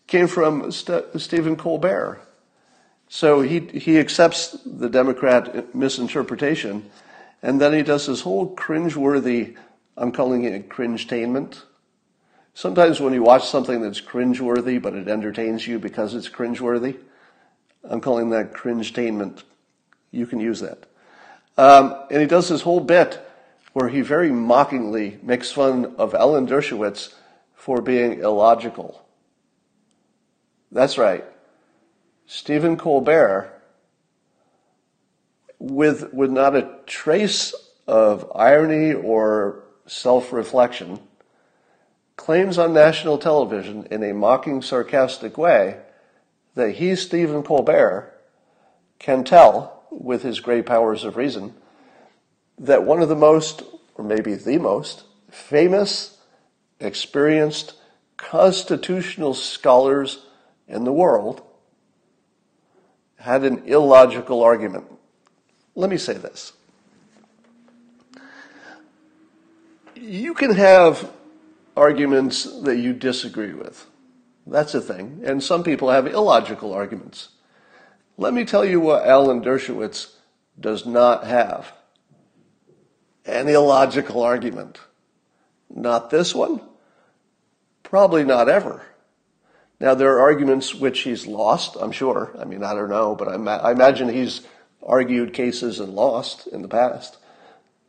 came 0.07 0.27
from 0.27 0.71
St- 0.71 1.05
Stephen 1.19 1.55
Colbert. 1.55 2.21
So 3.09 3.41
he, 3.41 3.59
he 3.59 3.99
accepts 3.99 4.57
the 4.65 4.89
Democrat 4.89 5.73
misinterpretation, 5.75 6.89
and 7.41 7.61
then 7.61 7.73
he 7.73 7.83
does 7.83 8.07
this 8.07 8.21
whole 8.21 8.55
cringeworthy, 8.55 9.55
I'm 9.95 10.11
calling 10.11 10.43
it 10.43 10.55
a 10.55 10.59
cringetainment. 10.67 11.63
Sometimes 12.57 12.99
when 12.99 13.13
you 13.13 13.21
watch 13.21 13.47
something 13.47 13.81
that's 13.81 14.01
cringeworthy, 14.01 14.81
but 14.81 14.95
it 14.95 15.07
entertains 15.07 15.67
you 15.67 15.77
because 15.77 16.15
it's 16.15 16.27
cringeworthy, 16.27 16.97
I'm 17.83 18.01
calling 18.01 18.31
that 18.31 18.51
cringetainment. 18.51 19.43
You 20.09 20.25
can 20.25 20.39
use 20.39 20.61
that. 20.61 20.87
Um, 21.55 21.95
and 22.09 22.19
he 22.19 22.25
does 22.25 22.49
this 22.49 22.63
whole 22.63 22.79
bit 22.79 23.23
where 23.73 23.89
he 23.89 24.01
very 24.01 24.31
mockingly 24.31 25.19
makes 25.21 25.51
fun 25.51 25.93
of 25.99 26.15
Alan 26.15 26.47
Dershowitz 26.47 27.13
for 27.53 27.79
being 27.79 28.21
illogical. 28.21 29.05
That's 30.71 30.97
right. 30.97 31.25
Stephen 32.25 32.75
Colbert, 32.75 33.53
with, 35.59 36.11
with 36.11 36.31
not 36.31 36.55
a 36.55 36.71
trace 36.87 37.53
of 37.85 38.31
irony 38.33 38.93
or 38.93 39.63
self 39.85 40.33
reflection, 40.33 40.99
claims 42.17 42.57
on 42.57 42.73
national 42.73 43.17
television 43.17 43.87
in 43.89 44.03
a 44.03 44.13
mocking, 44.13 44.61
sarcastic 44.61 45.37
way 45.37 45.77
that 46.55 46.75
he, 46.75 46.95
Stephen 46.95 47.43
Colbert, 47.43 48.11
can 48.99 49.23
tell, 49.23 49.85
with 49.91 50.23
his 50.23 50.39
great 50.39 50.65
powers 50.65 51.03
of 51.03 51.15
reason, 51.15 51.53
that 52.57 52.83
one 52.83 53.01
of 53.01 53.07
the 53.07 53.15
most, 53.15 53.61
or 53.95 54.03
maybe 54.03 54.33
the 54.33 54.57
most, 54.57 55.03
famous, 55.29 56.17
experienced 56.79 57.75
constitutional 58.17 59.33
scholars 59.33 60.25
in 60.67 60.83
the 60.83 60.91
world 60.91 61.41
had 63.19 63.43
an 63.43 63.63
illogical 63.65 64.43
argument. 64.43 64.85
Let 65.75 65.89
me 65.89 65.97
say 65.97 66.13
this. 66.13 66.53
You 69.95 70.33
can 70.33 70.53
have 70.55 71.11
arguments 71.77 72.43
that 72.61 72.77
you 72.77 72.93
disagree 72.93 73.53
with. 73.53 73.87
That's 74.45 74.73
a 74.73 74.81
thing. 74.81 75.21
And 75.23 75.43
some 75.43 75.63
people 75.63 75.89
have 75.91 76.07
illogical 76.07 76.73
arguments. 76.73 77.29
Let 78.17 78.33
me 78.33 78.45
tell 78.45 78.65
you 78.65 78.79
what 78.79 79.05
Alan 79.05 79.41
Dershowitz 79.41 80.13
does 80.59 80.85
not 80.85 81.25
have 81.25 81.71
an 83.25 83.47
illogical 83.47 84.21
argument. 84.21 84.79
Not 85.69 86.09
this 86.09 86.33
one. 86.33 86.61
Probably 87.83 88.23
not 88.23 88.49
ever. 88.49 88.83
Now, 89.79 89.93
there 89.93 90.13
are 90.13 90.21
arguments 90.21 90.73
which 90.73 91.01
he's 91.01 91.27
lost, 91.27 91.77
I'm 91.79 91.91
sure. 91.91 92.35
I 92.39 92.45
mean, 92.45 92.63
I 92.63 92.73
don't 92.73 92.89
know, 92.89 93.15
but 93.15 93.27
I, 93.27 93.37
ma- 93.37 93.57
I 93.57 93.71
imagine 93.71 94.09
he's 94.09 94.41
argued 94.81 95.33
cases 95.33 95.79
and 95.79 95.93
lost 95.93 96.47
in 96.47 96.63
the 96.63 96.67
past. 96.67 97.17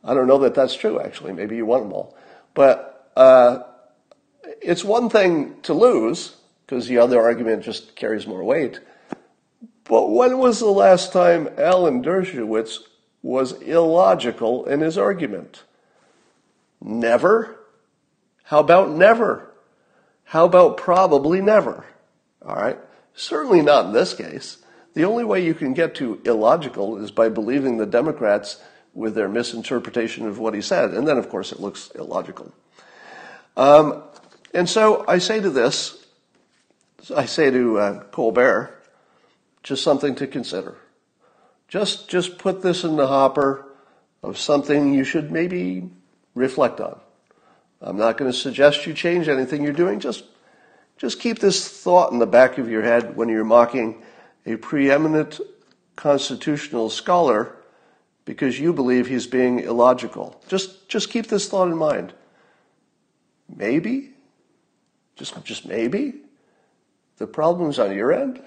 I 0.03 0.13
don't 0.13 0.27
know 0.27 0.37
that 0.39 0.53
that's 0.53 0.75
true, 0.75 0.99
actually. 0.99 1.33
Maybe 1.33 1.55
you 1.55 1.65
won 1.65 1.81
them 1.81 1.93
all. 1.93 2.15
But 2.53 3.11
uh, 3.15 3.63
it's 4.61 4.83
one 4.83 5.09
thing 5.09 5.59
to 5.63 5.73
lose, 5.73 6.35
because 6.65 6.87
the 6.87 6.97
other 6.97 7.21
argument 7.21 7.63
just 7.63 7.95
carries 7.95 8.27
more 8.27 8.43
weight. 8.43 8.79
But 9.85 10.11
when 10.11 10.37
was 10.37 10.59
the 10.59 10.67
last 10.67 11.11
time 11.11 11.49
Alan 11.57 12.03
Dershowitz 12.03 12.77
was 13.23 13.53
illogical 13.61 14.65
in 14.65 14.81
his 14.81 14.97
argument? 14.97 15.63
Never? 16.79 17.57
How 18.43 18.59
about 18.59 18.91
never? 18.91 19.51
How 20.25 20.45
about 20.45 20.77
probably 20.77 21.41
never? 21.41 21.85
All 22.45 22.55
right? 22.55 22.77
Certainly 23.15 23.63
not 23.63 23.87
in 23.87 23.93
this 23.93 24.13
case. 24.13 24.57
The 24.93 25.05
only 25.05 25.23
way 25.23 25.43
you 25.43 25.53
can 25.53 25.73
get 25.73 25.95
to 25.95 26.21
illogical 26.23 26.97
is 26.97 27.11
by 27.11 27.29
believing 27.29 27.77
the 27.77 27.85
Democrats 27.85 28.61
with 28.93 29.15
their 29.15 29.29
misinterpretation 29.29 30.27
of 30.27 30.39
what 30.39 30.53
he 30.53 30.61
said. 30.61 30.91
And 30.91 31.07
then, 31.07 31.17
of 31.17 31.29
course, 31.29 31.51
it 31.51 31.59
looks 31.59 31.91
illogical. 31.95 32.53
Um, 33.57 34.03
and 34.53 34.67
so 34.67 35.05
I 35.07 35.19
say 35.19 35.39
to 35.39 35.49
this, 35.49 36.05
I 37.15 37.25
say 37.25 37.51
to 37.51 37.79
uh, 37.79 38.03
Colbert, 38.05 38.75
just 39.63 39.83
something 39.83 40.15
to 40.15 40.27
consider. 40.27 40.75
Just, 41.67 42.09
just 42.09 42.37
put 42.37 42.61
this 42.61 42.83
in 42.83 42.95
the 42.95 43.07
hopper 43.07 43.65
of 44.23 44.37
something 44.37 44.93
you 44.93 45.03
should 45.03 45.31
maybe 45.31 45.89
reflect 46.33 46.79
on. 46.79 46.99
I'm 47.81 47.97
not 47.97 48.17
going 48.17 48.31
to 48.31 48.37
suggest 48.37 48.85
you 48.85 48.93
change 48.93 49.29
anything 49.29 49.63
you're 49.63 49.71
doing. 49.71 49.99
Just, 49.99 50.23
just 50.97 51.19
keep 51.19 51.39
this 51.39 51.69
thought 51.69 52.11
in 52.11 52.19
the 52.19 52.27
back 52.27 52.57
of 52.57 52.69
your 52.69 52.81
head 52.81 53.15
when 53.15 53.29
you're 53.29 53.45
mocking 53.45 54.01
a 54.45 54.55
preeminent 54.57 55.39
constitutional 55.95 56.89
scholar 56.89 57.55
because 58.25 58.59
you 58.59 58.73
believe 58.73 59.07
he's 59.07 59.27
being 59.27 59.59
illogical. 59.59 60.41
Just, 60.47 60.89
just 60.89 61.09
keep 61.09 61.27
this 61.27 61.47
thought 61.47 61.67
in 61.67 61.77
mind. 61.77 62.13
Maybe, 63.53 64.11
just, 65.19 65.43
just 65.43 65.67
maybe, 65.67 66.15
the 67.17 67.27
problem's 67.27 67.77
on 67.77 67.95
your 67.95 68.11
end. 68.11 68.41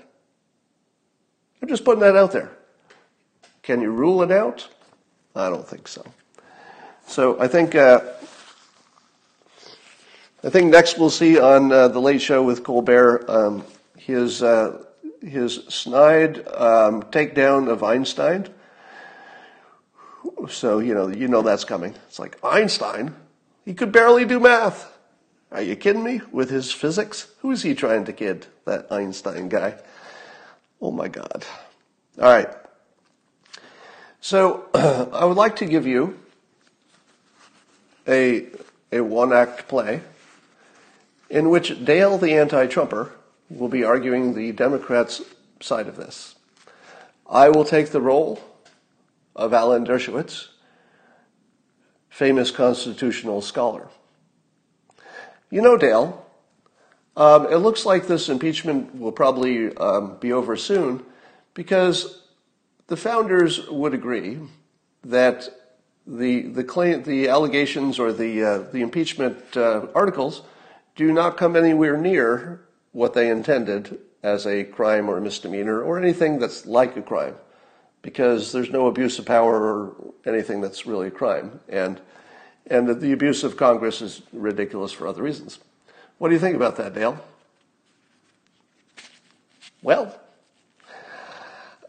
I'm 1.61 1.69
just 1.69 1.85
putting 1.85 2.01
that 2.01 2.17
out 2.17 2.33
there. 2.33 2.51
Can 3.63 3.81
you 3.81 3.93
rule 3.93 4.23
it 4.23 4.33
out? 4.33 4.69
I 5.37 5.49
don't 5.49 5.67
think 5.67 5.87
so. 5.87 6.05
So 7.07 7.39
I 7.41 7.47
think 7.47 7.75
uh, 7.75 8.01
I 10.43 10.51
think 10.51 10.73
next 10.73 10.99
we'll 10.99 11.11
see 11.11 11.39
on 11.39 11.71
uh, 11.71 11.89
the 11.89 12.01
Late 12.01 12.21
Show 12.21 12.43
with 12.43 12.65
Colbert 12.65 13.25
um, 13.29 13.65
his 13.97 14.43
uh, 14.43 14.83
his 15.21 15.65
snide 15.69 16.39
um, 16.49 17.03
takedown 17.05 17.69
of 17.69 17.85
Einstein. 17.85 18.49
So 20.49 20.81
you 20.81 20.95
know 20.95 21.09
you 21.09 21.29
know 21.29 21.43
that's 21.43 21.65
coming. 21.65 21.95
It's 22.09 22.19
like 22.19 22.39
Einstein, 22.43 23.15
he 23.65 23.75
could 23.75 23.93
barely 23.93 24.25
do 24.25 24.41
math. 24.41 24.92
Are 25.53 25.61
you 25.61 25.77
kidding 25.77 26.03
me? 26.03 26.23
With 26.33 26.49
his 26.49 26.73
physics, 26.73 27.29
who 27.41 27.51
is 27.51 27.63
he 27.63 27.75
trying 27.75 28.07
to 28.07 28.13
kid? 28.13 28.47
That 28.65 28.91
Einstein 28.91 29.51
guy. 29.51 29.77
Oh 30.81 30.91
my 30.91 31.09
God. 31.09 31.45
All 32.19 32.33
right. 32.33 32.49
So 34.23 34.65
I 34.75 35.27
would 35.27 35.37
like 35.37 35.57
to 35.57 35.67
give 35.67 35.87
you 35.87 36.19
a, 38.09 38.47
a 38.91 39.01
one 39.01 39.33
act 39.35 39.69
play 39.69 40.01
in 41.29 41.51
which 41.51 41.85
Dale 41.85 42.17
the 42.17 42.33
anti 42.35 42.67
Trumper 42.67 43.13
will 43.51 43.69
be 43.69 43.85
arguing 43.85 44.35
the 44.35 44.53
Democrats' 44.53 45.21
side 45.61 45.87
of 45.87 45.97
this. 45.97 46.35
I 47.29 47.51
will 47.51 47.65
take 47.65 47.91
the 47.91 48.01
role 48.01 48.43
of 49.37 49.53
Alan 49.53 49.87
Dershowitz, 49.87 50.49
famous 52.09 52.51
constitutional 52.51 53.43
scholar. 53.43 53.89
You 55.53 55.61
know, 55.61 55.77
Dale, 55.77 56.27
um, 57.15 57.45
it 57.53 57.57
looks 57.57 57.85
like 57.85 58.07
this 58.07 58.31
impeachment 58.31 58.99
will 58.99 59.13
probably 59.13 59.77
um, 59.77 60.17
be 60.19 60.33
over 60.33 60.57
soon 60.57 61.05
because 61.53 62.23
the 62.87 62.97
founders 62.97 63.69
would 63.69 63.93
agree 63.93 64.39
that 65.05 65.51
the 66.07 66.41
the 66.45 66.65
claim, 66.65 67.03
the 67.03 67.29
allegations 67.29 67.99
or 67.99 68.15
the 68.15 68.43
uh, 68.43 68.59
the 68.73 68.81
impeachment 68.81 69.37
uh, 69.55 69.89
articles 69.95 70.41
do 70.97 71.13
not 71.13 71.37
come 71.37 71.55
anywhere 71.55 71.99
near 71.99 72.63
what 72.93 73.13
they 73.13 73.29
intended 73.29 73.99
as 74.23 74.47
a 74.47 74.65
crime 74.65 75.11
or 75.11 75.19
a 75.19 75.21
misdemeanor 75.21 75.83
or 75.83 75.99
anything 75.99 76.39
that's 76.39 76.65
like 76.65 76.97
a 76.97 77.03
crime, 77.03 77.35
because 78.01 78.53
there's 78.53 78.71
no 78.71 78.87
abuse 78.87 79.19
of 79.19 79.27
power 79.27 79.61
or 79.61 80.15
anything 80.25 80.63
that's 80.63 80.87
really 80.87 81.09
a 81.09 81.11
crime, 81.11 81.61
and 81.69 82.01
and 82.69 82.89
that 82.89 83.01
the 83.01 83.13
abuse 83.13 83.45
of 83.45 83.57
Congress 83.57 84.01
is 84.01 84.23
ridiculous 84.33 84.93
for 84.93 85.07
other 85.07 85.23
reasons. 85.23 85.59
What 86.19 86.29
do 86.29 86.35
you 86.35 86.41
think 86.41 86.57
about 86.57 86.77
that, 86.77 86.95
Dale? 86.95 87.19
Well. 89.83 90.19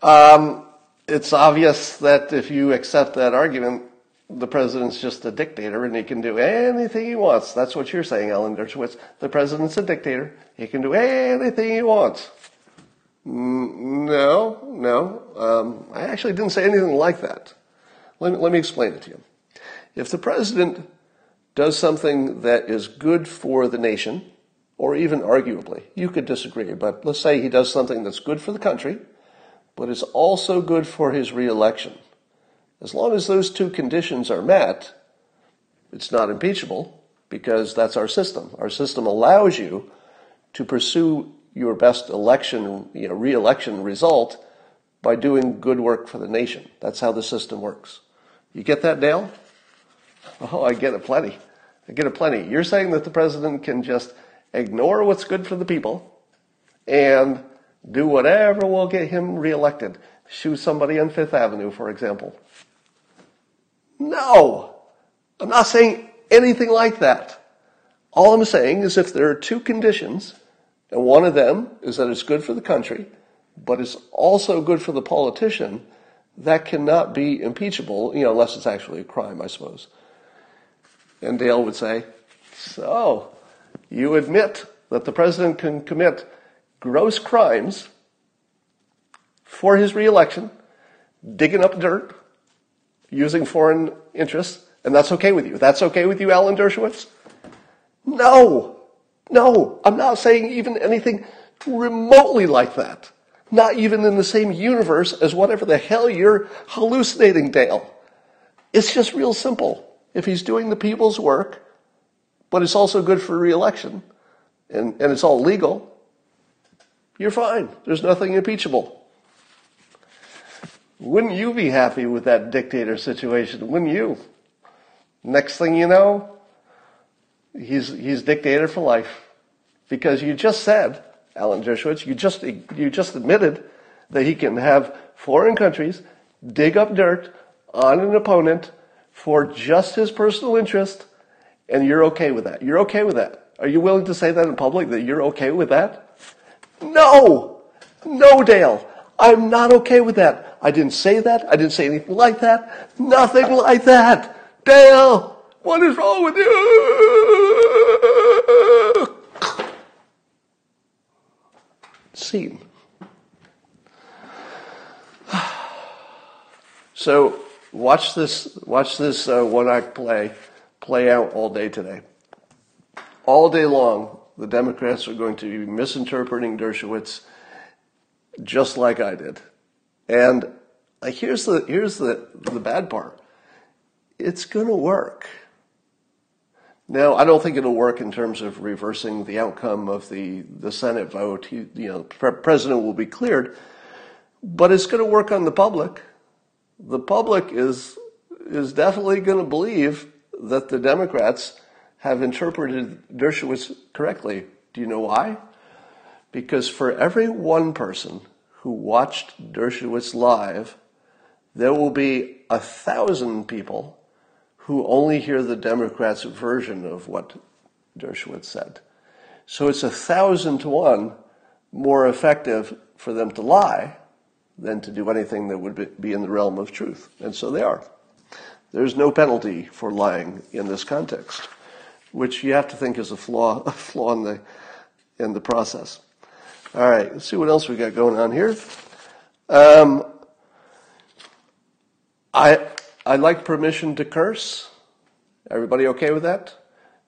Um, 0.02 0.66
it's 1.08 1.34
obvious 1.34 1.98
that 1.98 2.34
if 2.34 2.50
you 2.52 2.74
accept 2.74 3.16
that 3.16 3.34
argument, 3.34 3.84
the 4.30 4.48
president's 4.48 5.00
just 5.00 5.26
a 5.26 5.32
dictator 5.32 5.86
and 5.86 5.96
he 5.96 6.04
can 6.04 6.22
do 6.22 6.38
anything 6.38 7.06
he 7.06 7.16
wants. 7.16 7.54
That's 7.54 7.76
what 7.76 7.94
you're 7.94 8.04
saying, 8.04 8.32
Alan 8.32 8.56
Dershowitz. 8.56 8.98
The 9.20 9.30
president's 9.30 9.78
a 9.78 9.82
dictator. 9.82 10.34
He 10.58 10.68
can 10.68 10.82
do 10.82 10.94
anything 10.94 11.72
he 11.72 11.82
wants. 11.82 12.30
No, 13.26 14.60
no. 14.68 15.22
Um, 15.38 15.86
I 15.94 16.02
actually 16.02 16.34
didn't 16.34 16.52
say 16.52 16.64
anything 16.64 16.96
like 16.96 17.22
that. 17.22 17.54
Let 18.20 18.34
me, 18.34 18.38
let 18.40 18.52
me 18.52 18.60
explain 18.60 18.94
it 18.94 19.02
to 19.04 19.12
you. 19.12 19.22
If 19.96 20.10
the 20.10 20.18
president 20.18 20.90
does 21.56 21.78
something 21.78 22.42
that 22.42 22.70
is 22.70 22.88
good 22.88 23.28
for 23.28 23.68
the 23.68 23.78
nation, 23.78 24.32
or 24.78 24.96
even 24.96 25.22
arguably, 25.22 25.84
you 25.96 26.10
could 26.10 26.26
disagree, 26.26 26.74
but 26.74 27.06
let's 27.06 27.20
say 27.20 27.40
he 27.40 27.50
does 27.50 27.72
something 27.72 28.04
that's 28.04 28.20
good 28.20 28.42
for 28.42 28.52
the 28.52 28.60
country, 28.60 28.98
but 29.76 29.90
is 29.90 30.04
also 30.04 30.62
good 30.62 30.88
for 30.88 31.12
his 31.12 31.32
reelection. 31.32 31.94
As 32.82 32.94
long 32.94 33.14
as 33.14 33.28
those 33.28 33.50
two 33.50 33.70
conditions 33.70 34.30
are 34.30 34.42
met, 34.42 34.94
it's 35.92 36.12
not 36.12 36.30
impeachable 36.30 37.04
because 37.30 37.74
that's 37.74 37.96
our 37.96 38.08
system. 38.08 38.54
Our 38.58 38.70
system 38.70 39.06
allows 39.06 39.58
you 39.58 39.92
to 40.54 40.66
pursue 40.66 41.34
your 41.54 41.76
best 41.76 42.10
election, 42.10 42.90
you 42.94 43.08
know, 43.08 43.14
re-election 43.14 43.84
result 43.84 44.44
by 45.02 45.16
doing 45.16 45.60
good 45.60 45.80
work 45.80 46.08
for 46.08 46.18
the 46.18 46.28
nation. 46.28 46.68
That's 46.80 47.00
how 47.00 47.12
the 47.12 47.24
system 47.24 47.62
works. 47.62 48.00
You 48.54 48.64
get 48.64 48.82
that, 48.82 49.00
Dale? 49.00 49.32
Oh, 50.42 50.64
I 50.64 50.74
get 50.74 50.94
it 50.94 51.04
plenty. 51.04 51.38
I 51.88 51.94
get 51.94 52.06
it 52.06 52.16
plenty. 52.16 52.50
You're 52.50 52.64
saying 52.64 52.92
that 52.92 53.04
the 53.04 53.10
president 53.10 53.64
can 53.64 53.84
just 53.84 54.14
ignore 54.54 55.04
what's 55.04 55.24
good 55.24 55.48
for 55.48 55.56
the 55.56 55.66
people 55.66 56.20
and 56.88 57.44
do 57.90 58.08
whatever 58.08 58.66
will 58.66 58.88
get 58.88 59.10
him 59.10 59.36
reelected. 59.36 59.98
Shoot 60.28 60.58
somebody 60.58 61.00
on 61.00 61.10
Fifth 61.10 61.34
Avenue, 61.34 61.72
for 61.72 61.90
example. 61.90 62.36
No! 64.00 64.76
I'm 65.40 65.50
not 65.50 65.68
saying 65.68 66.10
anything 66.32 66.70
like 66.70 67.00
that. 67.00 67.40
All 68.12 68.34
I'm 68.34 68.46
saying 68.46 68.84
is 68.84 68.98
if 68.98 69.14
there 69.14 69.30
are 69.30 69.36
two 69.36 69.60
conditions, 69.60 70.36
and 70.92 71.04
one 71.04 71.26
of 71.26 71.34
them 71.34 71.70
is 71.82 71.98
that 71.98 72.10
it's 72.10 72.24
good 72.24 72.44
for 72.44 72.54
the 72.54 72.62
country, 72.62 73.08
but 73.58 73.82
it's 73.82 73.98
also 74.12 74.62
good 74.62 74.82
for 74.82 74.92
the 74.92 75.02
politician, 75.02 75.86
that 76.38 76.66
cannot 76.66 77.14
be 77.14 77.42
impeachable, 77.42 78.16
you 78.16 78.24
know, 78.24 78.32
unless 78.32 78.56
it's 78.56 78.68
actually 78.68 79.02
a 79.02 79.06
crime, 79.06 79.42
I 79.42 79.48
suppose. 79.48 79.88
And 81.24 81.40
Dale 81.40 81.64
would 81.64 81.76
say, 81.76 82.04
so, 82.56 83.36
you 83.90 84.16
admit 84.16 84.66
that 84.90 85.06
the 85.06 85.12
president 85.12 85.58
can 85.58 85.82
commit 85.82 86.30
gross 86.80 87.18
crimes 87.18 87.88
for 89.44 89.78
his 89.78 89.96
reelection, 89.96 90.52
digging 91.36 91.64
up 91.64 91.80
dirt, 91.80 92.16
using 93.10 93.46
foreign 93.46 93.94
interests, 94.14 94.66
and 94.84 94.94
that's 94.94 95.12
okay 95.14 95.32
with 95.32 95.46
you. 95.46 95.58
That's 95.58 95.82
okay 95.82 96.06
with 96.06 96.20
you, 96.20 96.32
Alan 96.32 96.58
Dershowitz? 96.58 97.08
No. 98.06 98.82
No. 99.30 99.80
I'm 99.86 99.96
not 99.96 100.18
saying 100.18 100.52
even 100.52 100.78
anything 100.78 101.26
remotely 101.66 102.48
like 102.48 102.76
that. 102.76 103.12
Not 103.50 103.78
even 103.78 104.04
in 104.04 104.18
the 104.18 104.24
same 104.24 104.52
universe 104.52 105.14
as 105.14 105.34
whatever 105.34 105.64
the 105.64 105.78
hell 105.78 106.10
you're 106.10 106.50
hallucinating, 106.68 107.52
Dale. 107.52 107.90
It's 108.74 108.94
just 108.94 109.14
real 109.14 109.34
simple. 109.34 109.93
If 110.14 110.26
he's 110.26 110.44
doing 110.44 110.70
the 110.70 110.76
people's 110.76 111.20
work, 111.20 111.66
but 112.50 112.62
it's 112.62 112.76
also 112.76 113.02
good 113.02 113.22
for 113.22 113.38
reelection, 113.38 114.04
and, 114.70 115.02
and 115.02 115.12
it's 115.12 115.24
all 115.24 115.42
legal, 115.42 115.96
you're 117.18 117.32
fine. 117.32 117.70
There's 117.86 118.04
nothing 118.04 118.34
impeachable. 118.34 119.04
Wouldn't 121.00 121.34
you 121.34 121.54
be 121.54 121.70
happy 121.70 122.06
with 122.06 122.26
that 122.26 122.52
dictator 122.52 122.98
situation? 122.98 123.68
Wouldn't 123.68 123.92
you? 123.92 124.18
Next 125.24 125.58
thing 125.58 125.76
you 125.76 125.88
know, 125.88 126.38
he's, 127.58 127.90
he's 127.90 128.24
dictator 128.24 128.68
for 128.68 128.82
life. 128.82 129.22
Because 129.90 130.24
you 130.24 130.34
just 130.34 130.64
said, 130.64 131.04
Alan 131.36 131.64
Dershowitz, 131.64 132.06
you 132.06 132.16
just, 132.16 132.44
you 132.44 132.90
just 132.90 133.16
admitted 133.16 133.64
that 134.10 134.24
he 134.24 134.36
can 134.36 134.58
have 134.58 134.96
foreign 135.16 135.56
countries 135.56 136.02
dig 136.46 136.78
up 136.78 136.94
dirt 136.94 137.34
on 137.74 138.00
an 138.00 138.16
opponent 138.16 138.72
for 139.14 139.46
just 139.46 139.96
his 139.96 140.12
personal 140.12 140.58
interest, 140.58 141.06
and 141.70 141.86
you're 141.86 142.04
okay 142.06 142.32
with 142.32 142.44
that. 142.44 142.62
You're 142.62 142.80
okay 142.80 143.04
with 143.04 143.16
that. 143.16 143.52
Are 143.60 143.68
you 143.68 143.80
willing 143.80 144.04
to 144.06 144.14
say 144.14 144.32
that 144.32 144.46
in 144.46 144.56
public, 144.58 144.90
that 144.90 145.04
you're 145.04 145.22
okay 145.24 145.52
with 145.52 145.70
that? 145.70 146.18
No! 146.82 147.62
No, 148.06 148.44
Dale! 148.44 148.86
I'm 149.18 149.50
not 149.50 149.72
okay 149.72 150.02
with 150.02 150.16
that. 150.16 150.58
I 150.62 150.72
didn't 150.72 150.92
say 150.94 151.20
that. 151.20 151.46
I 151.48 151.56
didn't 151.56 151.72
say 151.72 151.86
anything 151.86 152.16
like 152.16 152.40
that. 152.42 153.00
Nothing 153.00 153.54
like 153.54 153.86
that. 153.86 154.66
Dale, 154.66 155.42
what 155.62 155.82
is 155.84 155.96
wrong 155.96 156.24
with 156.24 156.36
you? 156.36 156.44
Scene. 162.14 162.60
So 166.96 167.44
watch 167.74 168.16
this. 168.16 168.58
Watch 168.66 168.98
this 168.98 169.28
uh, 169.28 169.44
one-act 169.44 169.96
play 169.96 170.32
play 170.80 171.10
out 171.10 171.34
all 171.34 171.50
day 171.50 171.70
today. 171.70 172.02
All 173.26 173.50
day 173.50 173.66
long, 173.66 174.20
the 174.38 174.48
Democrats 174.48 175.08
are 175.08 175.14
going 175.14 175.38
to 175.38 175.66
be 175.66 175.72
misinterpreting 175.72 176.58
Dershowitz 176.58 177.22
just 178.42 178.78
like 178.78 179.00
I 179.00 179.16
did. 179.16 179.40
And 180.10 180.46
here's 181.06 181.46
the 181.46 181.66
here's 181.68 181.98
the, 181.98 182.28
the 182.34 182.60
bad 182.60 182.90
part. 182.90 183.20
It's 184.20 184.46
going 184.46 184.68
to 184.68 184.76
work. 184.76 185.28
Now, 186.88 187.16
I 187.16 187.24
don't 187.24 187.42
think 187.42 187.56
it'll 187.56 187.74
work 187.74 188.02
in 188.02 188.12
terms 188.12 188.42
of 188.42 188.62
reversing 188.62 189.24
the 189.24 189.40
outcome 189.40 189.88
of 189.88 190.10
the, 190.10 190.42
the 190.42 190.72
Senate 190.72 191.12
vote. 191.12 191.46
He, 191.46 191.66
you 191.76 191.88
know, 191.88 192.06
the 192.20 192.32
president 192.32 192.84
will 192.84 192.94
be 192.94 193.06
cleared, 193.06 193.58
but 194.44 194.72
it's 194.72 194.86
going 194.86 195.04
to 195.04 195.10
work 195.10 195.32
on 195.32 195.46
the 195.46 195.52
public. 195.52 196.02
The 196.80 197.00
public 197.00 197.52
is 197.52 197.98
is 198.46 198.74
definitely 198.74 199.22
going 199.22 199.38
to 199.38 199.50
believe 199.50 200.12
that 200.42 200.70
the 200.70 200.80
Democrats 200.80 201.60
have 202.00 202.22
interpreted 202.22 203.08
Dershowitz 203.10 203.74
correctly. 203.94 204.46
Do 204.74 204.82
you 204.82 204.88
know 204.88 205.00
why? 205.00 205.38
Because 206.32 206.68
for 206.68 206.92
every 206.92 207.30
one 207.30 207.74
person 207.74 208.22
who 208.62 208.72
watched 208.72 209.54
Dershowitz 209.54 210.14
live, 210.14 210.78
there 211.56 211.74
will 211.74 211.92
be 211.92 212.42
a 212.50 212.60
thousand 212.60 213.48
people 213.48 213.98
who 214.58 214.86
only 214.88 215.20
hear 215.20 215.42
the 215.42 215.56
Democrats' 215.56 216.24
version 216.24 216.86
of 216.86 217.08
what 217.08 217.38
Dershowitz 217.98 218.46
said. 218.46 218.80
So 219.46 219.68
it's 219.68 219.84
a 219.84 219.90
thousand 219.90 220.60
to 220.60 220.70
one 220.70 221.14
more 221.72 222.08
effective 222.08 222.78
for 222.98 223.14
them 223.14 223.32
to 223.32 223.42
lie 223.42 223.98
than 224.58 224.82
to 224.82 224.92
do 224.92 225.10
anything 225.10 225.48
that 225.48 225.58
would 225.58 226.00
be 226.00 226.14
in 226.14 226.22
the 226.22 226.30
realm 226.30 226.58
of 226.58 226.72
truth. 226.72 227.10
And 227.20 227.34
so 227.34 227.50
they 227.50 227.62
are. 227.62 227.84
There's 228.72 228.96
no 228.96 229.12
penalty 229.12 229.64
for 229.66 229.92
lying 229.92 230.42
in 230.52 230.68
this 230.68 230.84
context, 230.84 231.48
which 232.12 232.44
you 232.44 232.54
have 232.54 232.68
to 232.70 232.76
think 232.76 232.98
is 232.98 233.12
a 233.12 233.18
flaw, 233.18 233.62
a 233.66 233.72
flaw 233.72 234.14
in 234.14 234.24
the, 234.24 234.40
in 235.20 235.34
the 235.34 235.42
process. 235.42 236.00
All 236.76 236.90
right, 236.90 237.12
let's 237.12 237.26
see 237.26 237.36
what 237.36 237.50
else 237.50 237.70
we 237.70 237.76
got 237.76 237.94
going 237.94 238.18
on 238.18 238.32
here. 238.32 238.56
Um, 239.50 240.04
I 242.34 242.68
I 243.06 243.18
like 243.18 243.44
permission 243.44 243.96
to 243.98 244.06
curse. 244.06 244.70
Everybody 245.52 245.88
okay 245.88 246.12
with 246.12 246.24
that? 246.24 246.56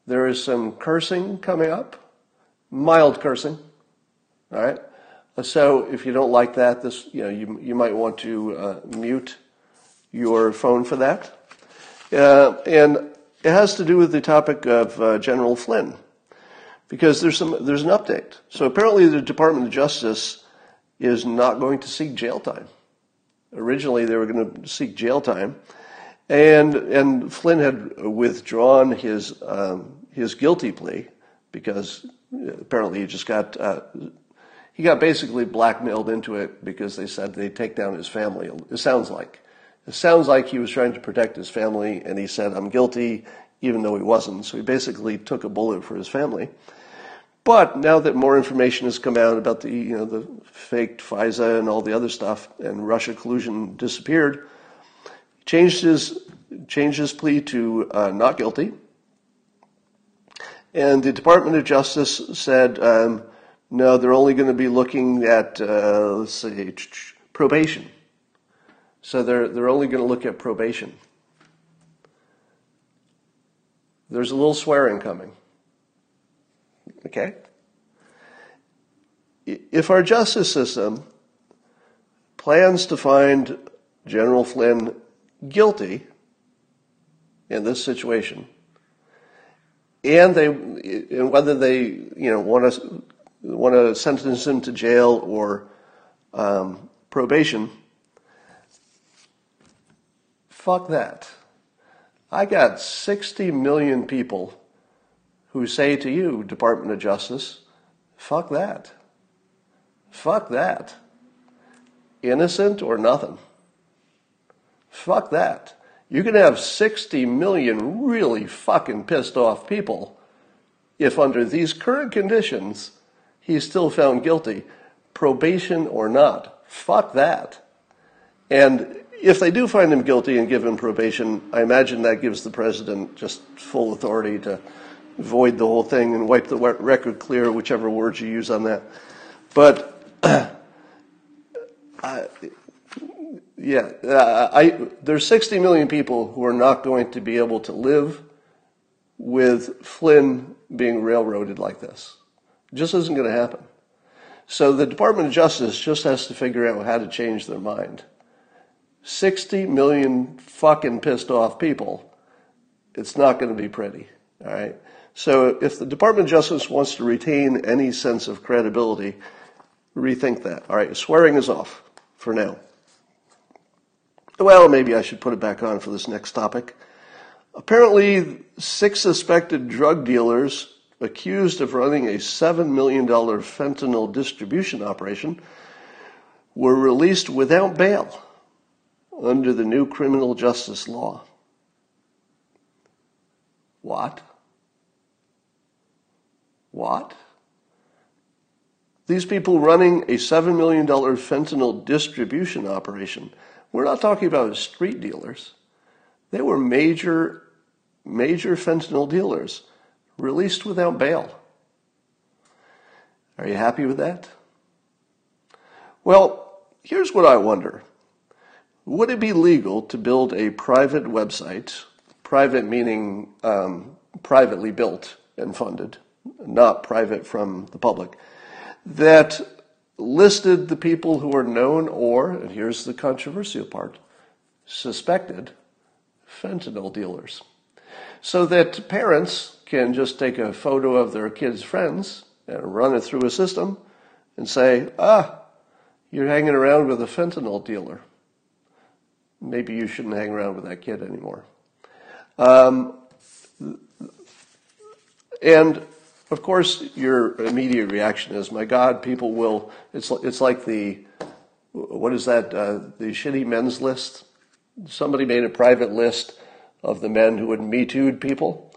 There 0.06 0.28
is 0.28 0.44
some 0.44 0.74
cursing 0.74 1.38
coming 1.38 1.72
up, 1.72 2.14
mild 2.70 3.22
cursing. 3.22 3.58
All 4.52 4.62
right. 4.62 4.80
So 5.42 5.92
if 5.92 6.06
you 6.06 6.14
don't 6.14 6.32
like 6.32 6.56
that, 6.56 6.82
this 6.82 7.10
you 7.12 7.24
know 7.24 7.30
you 7.30 7.60
you 7.62 7.76
might 7.76 7.94
want 7.94 8.20
to 8.20 8.58
uh, 8.58 8.80
mute 8.96 9.38
your 10.12 10.54
phone 10.54 10.86
for 10.86 10.96
that. 10.98 11.38
Uh, 12.12 12.58
and 12.66 12.98
it 13.44 13.52
has 13.52 13.76
to 13.76 13.86
do 13.86 13.98
with 13.98 14.12
the 14.12 14.22
topic 14.22 14.66
of 14.66 15.00
uh, 15.02 15.20
General 15.20 15.56
Flynn 15.58 15.96
because 16.88 17.20
there's 17.20 17.38
some 17.38 17.66
there's 17.66 17.84
an 17.84 17.90
update. 17.90 18.40
So 18.50 18.66
apparently 18.66 19.08
the 19.08 19.22
Department 19.22 19.68
of 19.68 19.74
Justice 19.74 20.44
is 21.00 21.26
not 21.26 21.60
going 21.60 21.80
to 21.80 21.88
seek 21.90 22.16
jail 22.16 22.40
time. 22.40 22.68
Originally 23.54 24.06
they 24.06 24.16
were 24.16 24.26
going 24.26 24.64
to 24.64 24.68
seek 24.70 24.96
jail 24.96 25.20
time, 25.20 25.58
and 26.30 26.76
and 26.76 27.34
Flynn 27.34 27.60
had 27.60 28.02
withdrawn 28.02 28.92
his 28.92 29.34
um, 29.42 30.08
his 30.12 30.36
guilty 30.36 30.72
plea 30.72 31.08
because 31.52 32.06
apparently 32.48 33.02
he 33.02 33.06
just 33.06 33.26
got 33.26 33.60
uh, 33.60 33.82
he 34.76 34.84
got 34.84 35.00
basically 35.00 35.46
blackmailed 35.46 36.10
into 36.10 36.36
it 36.36 36.64
because 36.64 36.98
they 36.98 37.08
said 37.08 37.34
they'd 37.34 37.56
take 37.56 37.78
down 37.78 37.96
his 37.96 38.10
family. 38.10 38.52
It 38.70 38.78
sounds 38.78 39.10
like 39.10 39.40
it 39.88 39.94
sounds 39.94 40.28
like 40.28 40.48
he 40.48 40.60
was 40.60 40.70
trying 40.70 40.94
to 40.94 41.00
protect 41.00 41.38
his 41.38 41.50
family, 41.50 42.02
and 42.04 42.20
he 42.20 42.28
said, 42.28 42.54
"I'm 42.54 42.70
guilty." 42.70 43.26
Even 43.62 43.82
though 43.82 43.96
he 43.96 44.04
wasn't. 44.04 44.46
So 44.46 44.58
he 44.58 44.64
basically 44.64 45.18
took 45.18 45.44
a 45.44 45.50
bullet 45.50 45.84
for 45.84 45.96
his 45.96 46.10
family. 46.10 46.50
But 47.46 47.78
now 47.78 48.00
that 48.00 48.16
more 48.16 48.38
information 48.38 48.86
has 48.86 49.00
come 49.00 49.18
out 49.18 49.38
about 49.38 49.62
the, 49.62 49.72
you 49.72 49.98
know, 49.98 50.06
the 50.06 50.28
faked 50.44 51.02
FISA 51.02 51.58
and 51.58 51.70
all 51.70 51.82
the 51.82 51.94
other 51.94 52.10
stuff, 52.10 52.50
and 52.60 52.86
Russia 52.86 53.14
collusion 53.14 53.78
disappeared, 53.78 54.50
changed 55.46 55.84
his 55.84 56.20
changed 56.68 57.00
his 57.00 57.14
plea 57.14 57.42
to 57.42 57.90
uh, 57.92 58.10
not 58.10 58.38
guilty. 58.38 58.74
And 60.74 61.02
the 61.02 61.14
Department 61.14 61.56
of 61.56 61.64
Justice 61.64 62.22
said, 62.34 62.78
um, 62.80 63.24
no, 63.70 63.98
they're 63.98 64.14
only 64.14 64.34
going 64.34 64.48
to 64.48 64.54
be 64.54 64.68
looking 64.68 65.24
at, 65.24 65.60
uh, 65.60 66.18
let's 66.18 66.34
see, 66.34 66.74
probation. 67.34 67.90
So 69.02 69.24
they're, 69.24 69.48
they're 69.48 69.70
only 69.70 69.88
going 69.88 70.02
to 70.02 70.08
look 70.08 70.26
at 70.26 70.40
probation. 70.40 70.94
There's 74.10 74.32
a 74.32 74.36
little 74.36 74.54
swearing 74.54 75.00
coming. 75.00 75.32
Okay? 77.06 77.36
If 79.46 79.90
our 79.90 80.02
justice 80.02 80.52
system 80.52 81.04
plans 82.38 82.86
to 82.88 82.98
find 82.98 83.58
General 84.06 84.44
Flynn 84.44 84.96
guilty 85.48 86.06
in 87.50 87.64
this 87.64 87.84
situation, 87.84 88.48
and 90.04 90.36
they, 90.36 90.46
and 90.48 91.32
whether 91.32 91.56
they, 91.56 91.82
you 91.84 92.32
know, 92.32 92.40
want 92.40 92.72
to 92.74 93.04
want 93.54 93.76
to 93.76 93.96
sentence 93.96 94.48
him 94.48 94.62
to 94.62 94.72
jail 94.72 95.22
or 95.24 95.68
um, 96.34 96.90
probation, 97.10 97.70
fuck 100.50 100.88
that. 100.90 101.30
I 102.32 102.46
got 102.46 102.82
60 102.82 103.52
million 103.52 104.08
people 104.08 104.60
who 105.50 105.68
say 105.68 105.96
to 105.96 106.10
you, 106.10 106.44
Department 106.44 106.92
of 106.92 107.00
Justice, 107.00 107.62
fuck 108.18 108.50
that. 108.50 108.92
Fuck 110.12 110.50
that. 110.50 110.96
Innocent 112.22 112.82
or 112.82 112.98
nothing. 112.98 113.38
Fuck 114.90 115.30
that. 115.32 115.80
You 116.10 116.24
can 116.24 116.36
have 116.36 116.60
60 116.60 117.26
million 117.26 118.04
really 118.04 118.46
fucking 118.48 119.06
pissed 119.06 119.38
off 119.38 119.68
people 119.68 120.20
if, 120.98 121.20
under 121.20 121.44
these 121.44 121.74
current 121.74 122.12
conditions, 122.12 122.92
he's 123.46 123.64
still 123.64 123.90
found 123.90 124.24
guilty, 124.24 124.64
probation 125.14 125.88
or 125.88 126.10
not. 126.10 126.64
Fuck 126.68 127.14
that. 127.14 127.64
And 128.50 128.98
if 129.22 129.40
they 129.40 129.52
do 129.52 129.68
find 129.68 129.94
him 129.94 130.02
guilty 130.02 130.38
and 130.40 130.50
give 130.50 130.66
him 130.66 130.78
probation, 130.78 131.42
I 131.54 131.62
imagine 131.62 132.02
that 132.02 132.22
gives 132.22 132.44
the 132.44 132.50
president 132.50 133.16
just 133.16 133.42
full 133.56 133.94
authority 133.94 134.40
to 134.40 134.60
void 135.20 135.58
the 135.58 135.66
whole 135.66 135.84
thing 135.84 136.16
and 136.16 136.28
wipe 136.28 136.48
the 136.48 136.58
record 136.58 137.20
clear, 137.20 137.52
whichever 137.52 137.90
words 137.90 138.20
you 138.20 138.28
use 138.28 138.50
on 138.50 138.64
that. 138.64 138.82
But, 139.54 140.04
yeah, 143.58 143.92
I, 144.04 144.88
there's 145.04 145.26
60 145.26 145.60
million 145.60 145.88
people 145.88 146.32
who 146.34 146.44
are 146.46 146.54
not 146.54 146.84
going 146.84 147.12
to 147.12 147.22
be 147.22 147.38
able 147.38 147.60
to 147.62 147.72
live 147.72 148.22
with 149.18 149.86
Flynn 149.86 150.56
being 150.76 151.04
railroaded 151.04 151.60
like 151.60 151.80
this. 151.80 152.18
Just 152.76 152.94
isn't 152.94 153.16
going 153.16 153.28
to 153.28 153.36
happen. 153.36 153.64
So 154.48 154.74
the 154.74 154.86
Department 154.86 155.28
of 155.30 155.34
Justice 155.34 155.80
just 155.80 156.04
has 156.04 156.28
to 156.28 156.34
figure 156.34 156.68
out 156.68 156.86
how 156.86 157.00
to 157.00 157.08
change 157.08 157.48
their 157.48 157.60
mind. 157.60 158.04
60 159.04 159.66
million 159.66 160.38
fucking 160.38 161.00
pissed 161.00 161.32
off 161.32 161.58
people. 161.58 162.14
It's 162.94 163.18
not 163.18 163.40
going 163.40 163.56
to 163.56 163.60
be 163.62 163.70
pretty. 163.70 164.10
All 164.46 164.54
right. 164.54 164.76
So 165.14 165.58
if 165.62 165.80
the 165.80 165.86
Department 165.86 166.28
of 166.28 166.32
Justice 166.32 166.70
wants 166.70 166.96
to 166.96 167.04
retain 167.04 167.66
any 167.66 167.92
sense 167.92 168.28
of 168.28 168.44
credibility, 168.44 169.16
rethink 169.96 170.44
that. 170.44 170.70
All 170.70 170.76
right. 170.76 170.96
Swearing 170.96 171.36
is 171.36 171.50
off 171.50 171.82
for 172.18 172.34
now. 172.34 172.58
Well, 174.38 174.68
maybe 174.68 174.94
I 174.94 175.02
should 175.02 175.22
put 175.22 175.34
it 175.34 175.40
back 175.40 175.64
on 175.64 175.80
for 175.80 175.92
this 175.92 176.10
next 176.10 176.34
topic. 176.34 176.76
Apparently, 177.54 178.44
six 178.58 179.00
suspected 179.00 179.70
drug 179.70 180.04
dealers 180.04 180.75
accused 181.02 181.62
of 181.62 181.74
running 181.74 182.08
a 182.08 182.14
$7 182.14 182.70
million 182.70 183.08
fentanyl 183.08 184.12
distribution 184.12 184.82
operation 184.82 185.42
were 186.54 186.76
released 186.76 187.30
without 187.30 187.78
bail 187.78 188.22
under 189.22 189.54
the 189.54 189.66
new 189.66 189.86
criminal 189.86 190.36
justice 190.36 190.88
law. 190.88 191.24
What? 193.82 194.22
What? 196.72 197.14
These 199.08 199.26
people 199.26 199.60
running 199.60 200.04
a 200.04 200.16
$7 200.16 200.58
million 200.58 200.88
fentanyl 200.88 201.86
distribution 201.86 202.68
operation 202.68 203.32
we're 203.76 203.84
not 203.84 204.00
talking 204.00 204.30
about 204.30 204.56
street 204.56 205.02
dealers. 205.02 205.54
They 206.32 206.40
were 206.40 206.58
major, 206.58 207.42
major 208.06 208.56
fentanyl 208.56 209.10
dealers 209.10 209.64
released 210.18 210.66
without 210.66 210.98
bail. 210.98 211.40
Are 213.38 213.48
you 213.48 213.56
happy 213.56 213.86
with 213.86 213.98
that? 213.98 214.30
Well, 216.04 216.62
here's 216.84 217.14
what 217.14 217.26
I 217.26 217.38
wonder. 217.38 217.84
Would 218.86 219.10
it 219.10 219.20
be 219.20 219.34
legal 219.34 219.82
to 219.84 219.98
build 219.98 220.34
a 220.34 220.52
private 220.52 221.06
website, 221.06 221.84
private 222.24 222.64
meaning 222.64 223.30
um, 223.44 223.98
privately 224.24 224.72
built 224.72 225.18
and 225.38 225.56
funded, 225.56 225.98
not 226.46 226.84
private 226.84 227.26
from 227.26 227.66
the 227.72 227.80
public, 227.80 228.18
that 228.86 229.42
listed 229.98 230.68
the 230.68 230.76
people 230.76 231.20
who 231.20 231.36
are 231.36 231.44
known 231.44 231.88
or, 231.88 232.32
and 232.32 232.52
here's 232.52 232.86
the 232.86 232.94
controversial 232.94 233.66
part, 233.66 233.98
suspected 234.66 235.52
fentanyl 236.28 236.94
dealers. 236.94 237.42
So 238.22 238.46
that 238.46 238.88
parents 238.88 239.55
can 239.66 239.94
just 239.94 240.20
take 240.20 240.38
a 240.38 240.54
photo 240.54 240.96
of 240.96 241.12
their 241.12 241.30
kids' 241.30 241.64
friends 241.64 242.26
and 242.48 242.76
run 242.76 242.96
it 242.96 243.02
through 243.02 243.26
a 243.26 243.32
system 243.32 243.78
and 244.38 244.48
say, 244.48 244.90
ah, 245.00 245.40
you're 246.12 246.28
hanging 246.28 246.54
around 246.54 246.88
with 246.88 247.02
a 247.02 247.06
fentanyl 247.06 247.64
dealer. 247.64 248.02
Maybe 249.42 249.76
you 249.76 249.88
shouldn't 249.88 250.16
hang 250.16 250.30
around 250.30 250.56
with 250.56 250.66
that 250.66 250.82
kid 250.82 251.02
anymore. 251.02 251.44
Um, 252.38 252.98
and 255.42 255.82
of 256.32 256.42
course, 256.42 256.84
your 256.96 257.40
immediate 257.42 257.92
reaction 257.92 258.36
is, 258.36 258.52
"My 258.52 258.66
God, 258.66 259.02
people 259.02 259.34
will." 259.34 259.72
It's 259.94 260.10
it's 260.12 260.42
like 260.42 260.66
the 260.66 261.06
what 261.72 262.14
is 262.14 262.26
that? 262.26 262.54
Uh, 262.54 262.80
the 262.98 263.08
shitty 263.08 263.46
men's 263.46 263.82
list. 263.82 264.24
Somebody 264.88 265.26
made 265.26 265.44
a 265.44 265.50
private 265.50 265.92
list 265.92 266.34
of 266.84 267.02
the 267.02 267.10
men 267.10 267.38
who 267.38 267.48
would 267.48 267.62
me 267.62 267.86
too 267.86 268.14
people, 268.14 268.74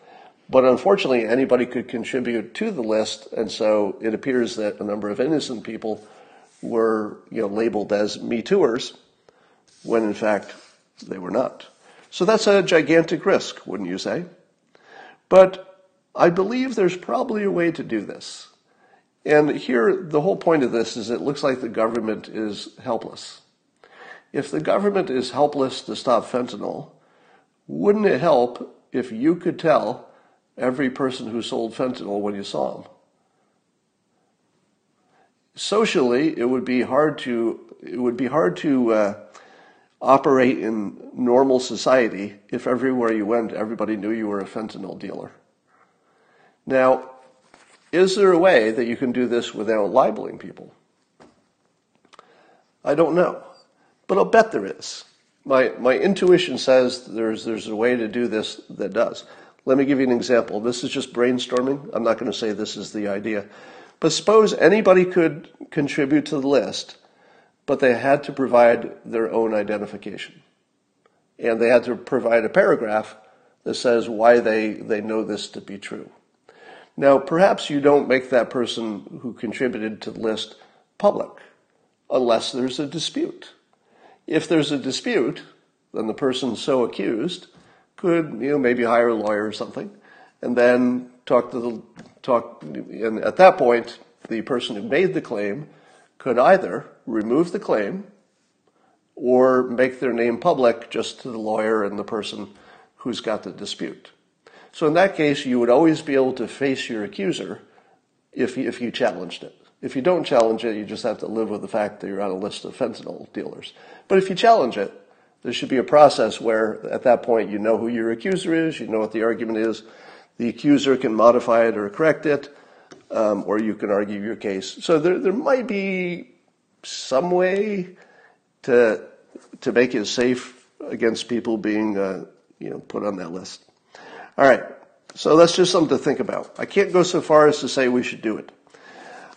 but 0.50 0.64
unfortunately, 0.64 1.26
anybody 1.26 1.66
could 1.66 1.88
contribute 1.88 2.54
to 2.54 2.70
the 2.70 2.82
list, 2.82 3.32
and 3.32 3.50
so 3.50 3.98
it 4.00 4.14
appears 4.14 4.56
that 4.56 4.80
a 4.80 4.84
number 4.84 5.10
of 5.10 5.20
innocent 5.20 5.64
people 5.64 6.06
were 6.62 7.18
you 7.30 7.42
know 7.42 7.48
labeled 7.48 7.92
as 7.92 8.20
me 8.20 8.42
tooers, 8.42 8.96
when 9.82 10.04
in 10.04 10.14
fact 10.14 10.54
they 11.06 11.18
were 11.18 11.30
not. 11.30 11.66
So 12.10 12.24
that's 12.24 12.46
a 12.46 12.62
gigantic 12.62 13.26
risk, 13.26 13.66
wouldn't 13.66 13.88
you 13.88 13.98
say? 13.98 14.24
But 15.28 15.86
I 16.14 16.30
believe 16.30 16.74
there's 16.74 16.96
probably 16.96 17.44
a 17.44 17.50
way 17.50 17.70
to 17.72 17.82
do 17.82 18.00
this. 18.00 18.48
And 19.26 19.50
here, 19.50 19.94
the 19.94 20.22
whole 20.22 20.36
point 20.36 20.62
of 20.62 20.72
this 20.72 20.96
is 20.96 21.10
it 21.10 21.20
looks 21.20 21.42
like 21.42 21.60
the 21.60 21.68
government 21.68 22.28
is 22.28 22.70
helpless. 22.82 23.42
If 24.32 24.50
the 24.50 24.60
government 24.60 25.10
is 25.10 25.30
helpless 25.30 25.82
to 25.82 25.94
stop 25.94 26.24
fentanyl, 26.24 26.90
wouldn't 27.66 28.06
it 28.06 28.20
help 28.20 28.82
if 28.90 29.12
you 29.12 29.36
could 29.36 29.58
tell 29.58 30.07
every 30.58 30.90
person 30.90 31.28
who 31.28 31.42
sold 31.42 31.74
fentanyl 31.74 32.20
when 32.20 32.34
you 32.34 32.44
saw 32.44 32.74
them? 32.74 32.90
Socially, 35.54 36.38
it 36.38 36.44
would 36.44 36.64
be 36.64 36.82
hard 36.82 37.18
to 37.18 37.60
it 37.82 37.98
would 37.98 38.16
be 38.16 38.26
hard 38.26 38.56
to 38.58 38.92
uh, 38.92 39.14
operate 40.00 40.58
in 40.58 41.10
normal 41.12 41.60
society 41.60 42.34
if 42.50 42.66
everywhere 42.66 43.12
you 43.12 43.26
went, 43.26 43.52
everybody 43.52 43.96
knew 43.96 44.10
you 44.10 44.26
were 44.26 44.40
a 44.40 44.44
fentanyl 44.44 44.98
dealer. 44.98 45.32
Now, 46.66 47.10
is 47.90 48.16
there 48.16 48.32
a 48.32 48.38
way 48.38 48.70
that 48.70 48.86
you 48.86 48.96
can 48.96 49.12
do 49.12 49.26
this 49.26 49.54
without 49.54 49.90
libeling 49.90 50.38
people? 50.38 50.72
I 52.84 52.94
don't 52.94 53.14
know, 53.14 53.42
but 54.06 54.18
I'll 54.18 54.24
bet 54.24 54.52
there 54.52 54.66
is. 54.66 55.04
My, 55.44 55.70
my 55.78 55.96
intuition 55.96 56.58
says 56.58 57.06
there's, 57.06 57.44
there's 57.44 57.68
a 57.68 57.76
way 57.76 57.96
to 57.96 58.06
do 58.06 58.28
this 58.28 58.60
that 58.70 58.92
does. 58.92 59.24
Let 59.68 59.76
me 59.76 59.84
give 59.84 60.00
you 60.00 60.06
an 60.06 60.12
example. 60.12 60.60
This 60.60 60.82
is 60.82 60.90
just 60.90 61.12
brainstorming. 61.12 61.90
I'm 61.92 62.02
not 62.02 62.16
going 62.16 62.32
to 62.32 62.38
say 62.38 62.52
this 62.52 62.78
is 62.78 62.94
the 62.94 63.08
idea. 63.08 63.44
But 64.00 64.12
suppose 64.12 64.54
anybody 64.54 65.04
could 65.04 65.50
contribute 65.70 66.24
to 66.26 66.40
the 66.40 66.48
list, 66.48 66.96
but 67.66 67.78
they 67.78 67.92
had 67.92 68.22
to 68.22 68.32
provide 68.32 68.92
their 69.04 69.30
own 69.30 69.52
identification. 69.52 70.42
And 71.38 71.60
they 71.60 71.68
had 71.68 71.84
to 71.84 71.96
provide 71.96 72.46
a 72.46 72.48
paragraph 72.48 73.14
that 73.64 73.74
says 73.74 74.08
why 74.08 74.40
they, 74.40 74.72
they 74.72 75.02
know 75.02 75.22
this 75.22 75.48
to 75.48 75.60
be 75.60 75.76
true. 75.76 76.08
Now, 76.96 77.18
perhaps 77.18 77.68
you 77.68 77.82
don't 77.82 78.08
make 78.08 78.30
that 78.30 78.48
person 78.48 79.18
who 79.20 79.34
contributed 79.34 80.00
to 80.00 80.12
the 80.12 80.20
list 80.20 80.56
public 80.96 81.42
unless 82.10 82.52
there's 82.52 82.80
a 82.80 82.86
dispute. 82.86 83.52
If 84.26 84.48
there's 84.48 84.72
a 84.72 84.78
dispute, 84.78 85.42
then 85.92 86.06
the 86.06 86.14
person 86.14 86.56
so 86.56 86.84
accused 86.84 87.48
could, 87.98 88.38
you 88.40 88.52
know, 88.52 88.58
maybe 88.58 88.84
hire 88.84 89.08
a 89.08 89.14
lawyer 89.14 89.46
or 89.46 89.52
something, 89.52 89.90
and 90.40 90.56
then 90.56 91.10
talk 91.26 91.50
to 91.50 91.60
the 91.60 91.82
talk. 92.22 92.62
And 92.62 93.18
at 93.20 93.36
that 93.36 93.58
point, 93.58 93.98
the 94.28 94.40
person 94.42 94.76
who 94.76 94.82
made 94.82 95.12
the 95.12 95.20
claim 95.20 95.68
could 96.16 96.38
either 96.38 96.86
remove 97.06 97.52
the 97.52 97.58
claim 97.58 98.04
or 99.14 99.64
make 99.64 100.00
their 100.00 100.12
name 100.12 100.38
public 100.38 100.90
just 100.90 101.20
to 101.20 101.30
the 101.30 101.38
lawyer 101.38 101.84
and 101.84 101.98
the 101.98 102.04
person 102.04 102.48
who's 102.96 103.20
got 103.20 103.42
the 103.42 103.50
dispute. 103.50 104.10
So 104.72 104.86
in 104.86 104.94
that 104.94 105.16
case, 105.16 105.44
you 105.44 105.58
would 105.58 105.70
always 105.70 106.02
be 106.02 106.14
able 106.14 106.34
to 106.34 106.46
face 106.46 106.88
your 106.88 107.04
accuser 107.04 107.60
if 108.32 108.56
you, 108.56 108.68
if 108.68 108.80
you 108.80 108.90
challenged 108.92 109.42
it. 109.42 109.54
If 109.80 109.96
you 109.96 110.02
don't 110.02 110.24
challenge 110.24 110.64
it, 110.64 110.76
you 110.76 110.84
just 110.84 111.04
have 111.04 111.18
to 111.18 111.26
live 111.26 111.50
with 111.50 111.62
the 111.62 111.68
fact 111.68 112.00
that 112.00 112.08
you're 112.08 112.20
on 112.20 112.30
a 112.30 112.36
list 112.36 112.64
of 112.64 112.76
fentanyl 112.76 113.32
dealers. 113.32 113.72
But 114.08 114.18
if 114.18 114.28
you 114.28 114.34
challenge 114.34 114.76
it, 114.76 114.92
there 115.42 115.52
should 115.52 115.68
be 115.68 115.76
a 115.76 115.84
process 115.84 116.40
where 116.40 116.84
at 116.86 117.04
that 117.04 117.22
point 117.22 117.50
you 117.50 117.58
know 117.58 117.78
who 117.78 117.88
your 117.88 118.10
accuser 118.10 118.54
is, 118.54 118.80
you 118.80 118.88
know 118.88 118.98
what 118.98 119.12
the 119.12 119.22
argument 119.22 119.58
is. 119.58 119.82
The 120.36 120.48
accuser 120.48 120.96
can 120.96 121.14
modify 121.14 121.66
it 121.66 121.76
or 121.76 121.88
correct 121.90 122.26
it, 122.26 122.54
um, 123.10 123.44
or 123.46 123.60
you 123.60 123.74
can 123.74 123.90
argue 123.90 124.20
your 124.20 124.36
case. 124.36 124.84
So 124.84 124.98
there, 124.98 125.18
there 125.18 125.32
might 125.32 125.66
be 125.66 126.30
some 126.82 127.30
way 127.30 127.96
to 128.62 129.04
to 129.60 129.72
make 129.72 129.94
it 129.94 130.06
safe 130.06 130.66
against 130.80 131.28
people 131.28 131.56
being 131.56 131.98
uh, 131.98 132.24
you 132.58 132.70
know 132.70 132.78
put 132.78 133.04
on 133.04 133.16
that 133.16 133.32
list. 133.32 133.64
All 134.36 134.48
right, 134.48 134.62
so 135.14 135.36
that's 135.36 135.56
just 135.56 135.72
something 135.72 135.96
to 135.96 136.02
think 136.02 136.20
about. 136.20 136.54
I 136.58 136.66
can't 136.66 136.92
go 136.92 137.02
so 137.02 137.20
far 137.20 137.48
as 137.48 137.60
to 137.60 137.68
say 137.68 137.88
we 137.88 138.02
should 138.02 138.22
do 138.22 138.36
it. 138.38 138.52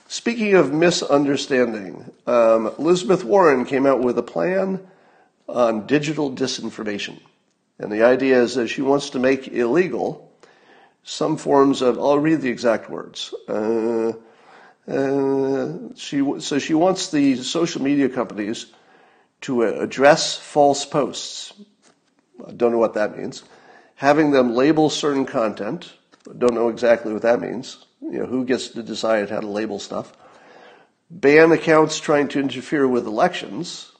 Speaking 0.07 0.55
of 0.55 0.73
misunderstanding, 0.73 2.11
um, 2.27 2.67
Elizabeth 2.77 3.23
Warren 3.23 3.65
came 3.65 3.85
out 3.85 4.01
with 4.01 4.17
a 4.17 4.23
plan 4.23 4.85
on 5.47 5.87
digital 5.87 6.31
disinformation. 6.31 7.19
And 7.79 7.91
the 7.91 8.03
idea 8.03 8.41
is 8.41 8.55
that 8.55 8.67
she 8.67 8.81
wants 8.81 9.11
to 9.11 9.19
make 9.19 9.47
illegal 9.47 10.31
some 11.03 11.37
forms 11.37 11.81
of, 11.81 11.97
I'll 11.97 12.19
read 12.19 12.41
the 12.41 12.49
exact 12.49 12.89
words. 12.89 13.33
Uh, 13.47 14.13
uh, 14.87 15.73
she, 15.95 16.39
so 16.39 16.59
she 16.59 16.73
wants 16.73 17.09
the 17.09 17.37
social 17.37 17.81
media 17.81 18.09
companies 18.09 18.67
to 19.41 19.63
address 19.63 20.37
false 20.37 20.85
posts. 20.85 21.53
I 22.47 22.51
don't 22.51 22.71
know 22.71 22.77
what 22.77 22.93
that 22.93 23.17
means. 23.17 23.43
Having 23.95 24.31
them 24.31 24.53
label 24.53 24.89
certain 24.89 25.25
content. 25.25 25.93
Don't 26.37 26.53
know 26.53 26.69
exactly 26.69 27.13
what 27.13 27.23
that 27.23 27.41
means 27.41 27.85
you 28.01 28.19
know, 28.19 28.25
who 28.25 28.45
gets 28.45 28.69
to 28.69 28.83
decide 28.83 29.29
how 29.29 29.39
to 29.39 29.47
label 29.47 29.79
stuff. 29.79 30.13
Ban 31.09 31.51
accounts 31.51 31.99
trying 31.99 32.27
to 32.29 32.39
interfere 32.39 32.87
with 32.87 33.05
elections. 33.05 33.90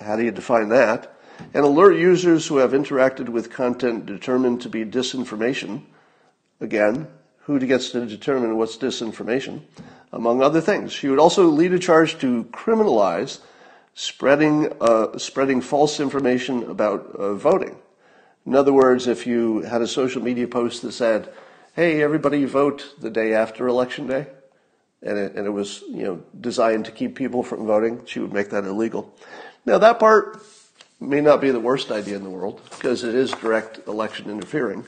How 0.00 0.16
do 0.16 0.24
you 0.24 0.30
define 0.30 0.68
that? 0.70 1.14
And 1.52 1.64
alert 1.64 1.96
users 1.96 2.46
who 2.46 2.58
have 2.58 2.72
interacted 2.72 3.28
with 3.28 3.50
content 3.50 4.06
determined 4.06 4.62
to 4.62 4.68
be 4.68 4.84
disinformation. 4.84 5.82
Again, 6.60 7.08
who 7.40 7.58
gets 7.58 7.90
to 7.90 8.06
determine 8.06 8.56
what's 8.56 8.76
disinformation, 8.76 9.62
among 10.12 10.42
other 10.42 10.60
things. 10.60 10.92
She 10.92 11.08
would 11.08 11.18
also 11.18 11.46
lead 11.46 11.72
a 11.72 11.78
charge 11.78 12.18
to 12.18 12.44
criminalize 12.44 13.40
spreading 13.94 14.72
uh, 14.80 15.16
spreading 15.18 15.60
false 15.60 16.00
information 16.00 16.64
about 16.70 17.14
uh, 17.14 17.34
voting. 17.34 17.76
In 18.46 18.54
other 18.54 18.72
words, 18.72 19.06
if 19.06 19.26
you 19.26 19.60
had 19.62 19.82
a 19.82 19.86
social 19.86 20.22
media 20.22 20.48
post 20.48 20.82
that 20.82 20.92
said, 20.92 21.32
hey, 21.74 22.02
everybody 22.02 22.44
vote 22.44 22.94
the 23.00 23.10
day 23.10 23.34
after 23.34 23.66
election 23.66 24.06
day. 24.06 24.26
And 25.02 25.18
it, 25.18 25.34
and 25.34 25.46
it 25.46 25.50
was, 25.50 25.82
you 25.88 26.04
know, 26.04 26.22
designed 26.40 26.86
to 26.86 26.92
keep 26.92 27.14
people 27.14 27.42
from 27.42 27.66
voting. 27.66 28.06
She 28.06 28.20
would 28.20 28.32
make 28.32 28.50
that 28.50 28.64
illegal. 28.64 29.14
Now 29.66 29.78
that 29.78 29.98
part 29.98 30.42
may 31.00 31.20
not 31.20 31.40
be 31.40 31.50
the 31.50 31.60
worst 31.60 31.90
idea 31.90 32.16
in 32.16 32.22
the 32.22 32.30
world 32.30 32.60
because 32.70 33.04
it 33.04 33.14
is 33.14 33.30
direct 33.32 33.86
election 33.86 34.30
interfering. 34.30 34.84